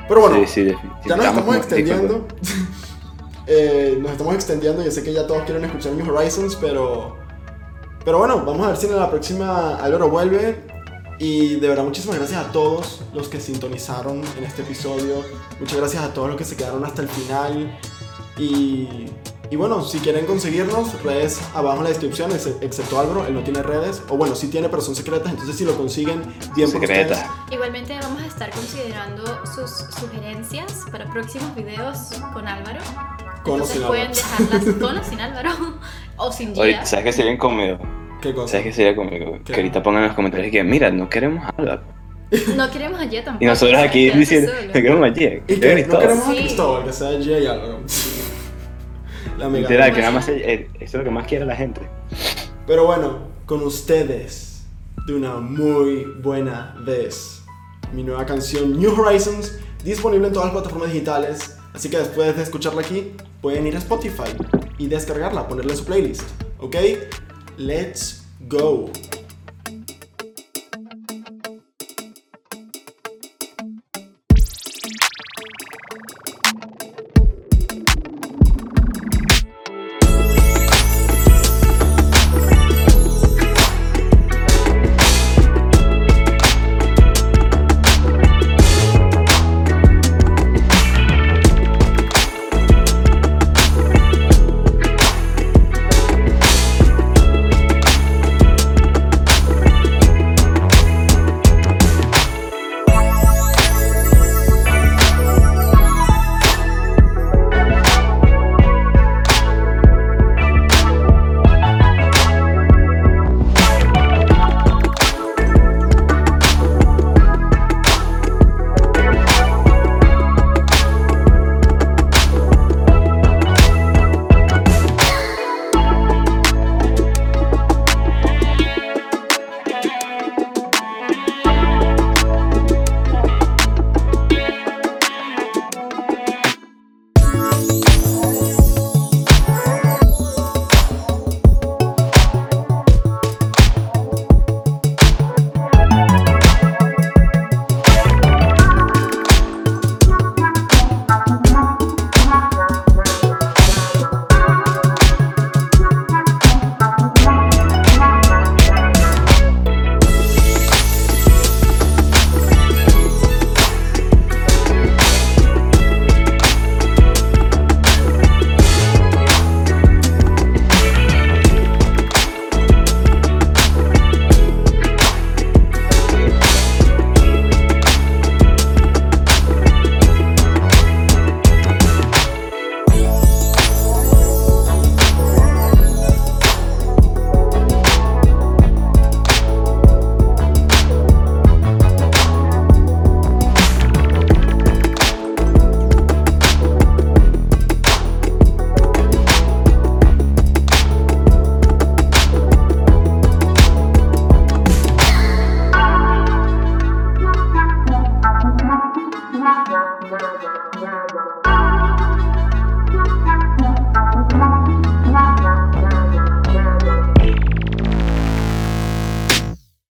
pero 0.07 0.21
bueno, 0.21 0.45
sí, 0.45 0.69
sí, 0.69 0.75
ya 1.07 1.15
nos 1.15 1.25
estamos 1.25 1.55
extendiendo. 1.57 2.27
Eh, 3.45 3.97
nos 3.99 4.11
estamos 4.13 4.35
extendiendo. 4.35 4.81
Yo 4.81 4.89
sé 4.89 5.03
que 5.03 5.11
ya 5.11 5.27
todos 5.27 5.43
quieren 5.43 5.65
escuchar 5.65 5.91
New 5.91 6.15
Horizons, 6.15 6.55
pero. 6.55 7.17
Pero 8.05 8.17
bueno, 8.17 8.43
vamos 8.45 8.65
a 8.65 8.69
ver 8.69 8.77
si 8.77 8.87
en 8.87 8.97
la 8.97 9.09
próxima 9.09 9.75
Álvaro 9.75 10.09
vuelve. 10.09 10.63
Y 11.19 11.55
de 11.55 11.67
verdad, 11.69 11.83
muchísimas 11.83 12.17
gracias 12.17 12.45
a 12.45 12.51
todos 12.51 13.01
los 13.13 13.29
que 13.29 13.39
sintonizaron 13.39 14.21
en 14.37 14.43
este 14.43 14.61
episodio. 14.63 15.23
Muchas 15.59 15.77
gracias 15.77 16.03
a 16.03 16.13
todos 16.13 16.27
los 16.27 16.37
que 16.37 16.43
se 16.43 16.57
quedaron 16.57 16.83
hasta 16.83 17.01
el 17.01 17.07
final. 17.07 17.79
Y, 18.37 19.05
y 19.53 19.55
bueno, 19.55 19.83
si 19.83 19.99
quieren 19.99 20.25
conseguirnos, 20.25 20.99
redes 21.03 21.39
abajo 21.53 21.77
en 21.77 21.83
la 21.83 21.89
descripción, 21.89 22.31
ex- 22.31 22.55
excepto 22.61 22.99
Álvaro, 22.99 23.27
él 23.27 23.35
no 23.35 23.43
tiene 23.43 23.61
redes. 23.61 24.01
O 24.09 24.17
bueno, 24.17 24.33
sí 24.33 24.47
tiene, 24.47 24.67
pero 24.67 24.81
son 24.81 24.95
secretas. 24.95 25.31
Entonces, 25.31 25.55
si 25.55 25.63
lo 25.63 25.77
consiguen, 25.77 26.23
bien 26.55 26.71
por 26.71 26.81
ustedes. 26.81 27.09
Secreta. 27.19 27.45
Igualmente 27.51 27.95
vamos 28.01 28.23
a 28.23 28.25
estar 28.25 28.49
considerando 28.49 29.23
sus 29.45 29.69
sugerencias 29.99 30.85
para 30.91 31.07
próximos 31.11 31.53
videos 31.53 31.97
con 32.33 32.47
Álvaro. 32.47 32.79
Con 33.43 33.61
o 33.61 33.63
Entonces 33.63 33.81
pueden 33.83 34.07
Álvaro. 34.07 34.15
dejarlas 34.49 34.75
con 34.81 34.97
o 34.97 35.03
sin 35.03 35.21
Álvaro 35.21 35.49
o 36.17 36.31
sin 36.31 36.55
Gia. 36.55 36.83
¿sabes 36.83 37.05
qué 37.05 37.13
sería 37.13 37.37
conmigo? 37.37 37.77
¿Qué 38.23 38.33
cosa? 38.33 38.53
¿Sabes 38.53 38.65
qué 38.65 38.73
sería 38.73 38.95
conmigo? 38.95 39.33
¿Qué? 39.45 39.53
Que 39.53 39.55
ahorita 39.59 39.83
pongan 39.83 40.01
en 40.01 40.07
los 40.07 40.15
comentarios 40.15 40.51
que, 40.51 40.63
mira, 40.63 40.89
no 40.89 41.07
queremos 41.09 41.45
a 41.45 41.49
Álvaro. 41.57 41.83
No 42.55 42.71
queremos 42.71 42.99
a 42.99 43.07
Gia 43.07 43.23
tampoco. 43.23 43.43
Y 43.43 43.47
nosotros 43.47 43.79
aquí 43.79 44.09
diciendo, 44.09 44.51
no 44.65 44.73
queremos 44.73 45.07
a 45.11 45.13
Gia. 45.13 45.33
Y 45.35 45.41
que 45.59 45.85
no 45.87 45.99
queremos 45.99 46.27
a 46.27 46.31
Sí. 46.31 46.37
Cristóbal, 46.37 46.85
que 46.85 46.93
sea 46.93 47.09
Jay 47.09 47.43
y 47.43 47.45
Álvaro. 47.45 47.79
La 49.43 49.49
mega 49.49 49.67
Literal, 49.67 49.93
que 49.93 49.99
nada 49.99 50.13
más 50.13 50.29
eso 50.29 50.39
es 50.79 50.93
lo 50.93 51.03
que 51.03 51.09
más 51.09 51.27
quiere 51.27 51.45
la 51.45 51.53
gente. 51.53 51.81
Pero 52.65 52.85
bueno, 52.85 53.27
con 53.45 53.61
ustedes, 53.61 54.63
de 55.05 55.15
una 55.15 55.35
muy 55.35 56.05
buena 56.21 56.73
vez, 56.79 57.43
mi 57.91 58.03
nueva 58.03 58.25
canción 58.25 58.79
New 58.79 58.97
Horizons, 58.97 59.59
disponible 59.83 60.27
en 60.27 60.33
todas 60.33 60.45
las 60.45 60.53
plataformas 60.53 60.93
digitales. 60.93 61.57
Así 61.73 61.89
que 61.89 61.97
después 61.97 62.37
de 62.37 62.41
escucharla 62.41 62.83
aquí, 62.83 63.11
pueden 63.41 63.67
ir 63.67 63.75
a 63.75 63.79
Spotify 63.79 64.31
y 64.77 64.87
descargarla, 64.87 65.45
ponerla 65.45 65.73
en 65.73 65.77
su 65.77 65.83
playlist. 65.83 66.23
¿Ok? 66.59 66.77
Let's 67.57 68.25
go. 68.47 68.91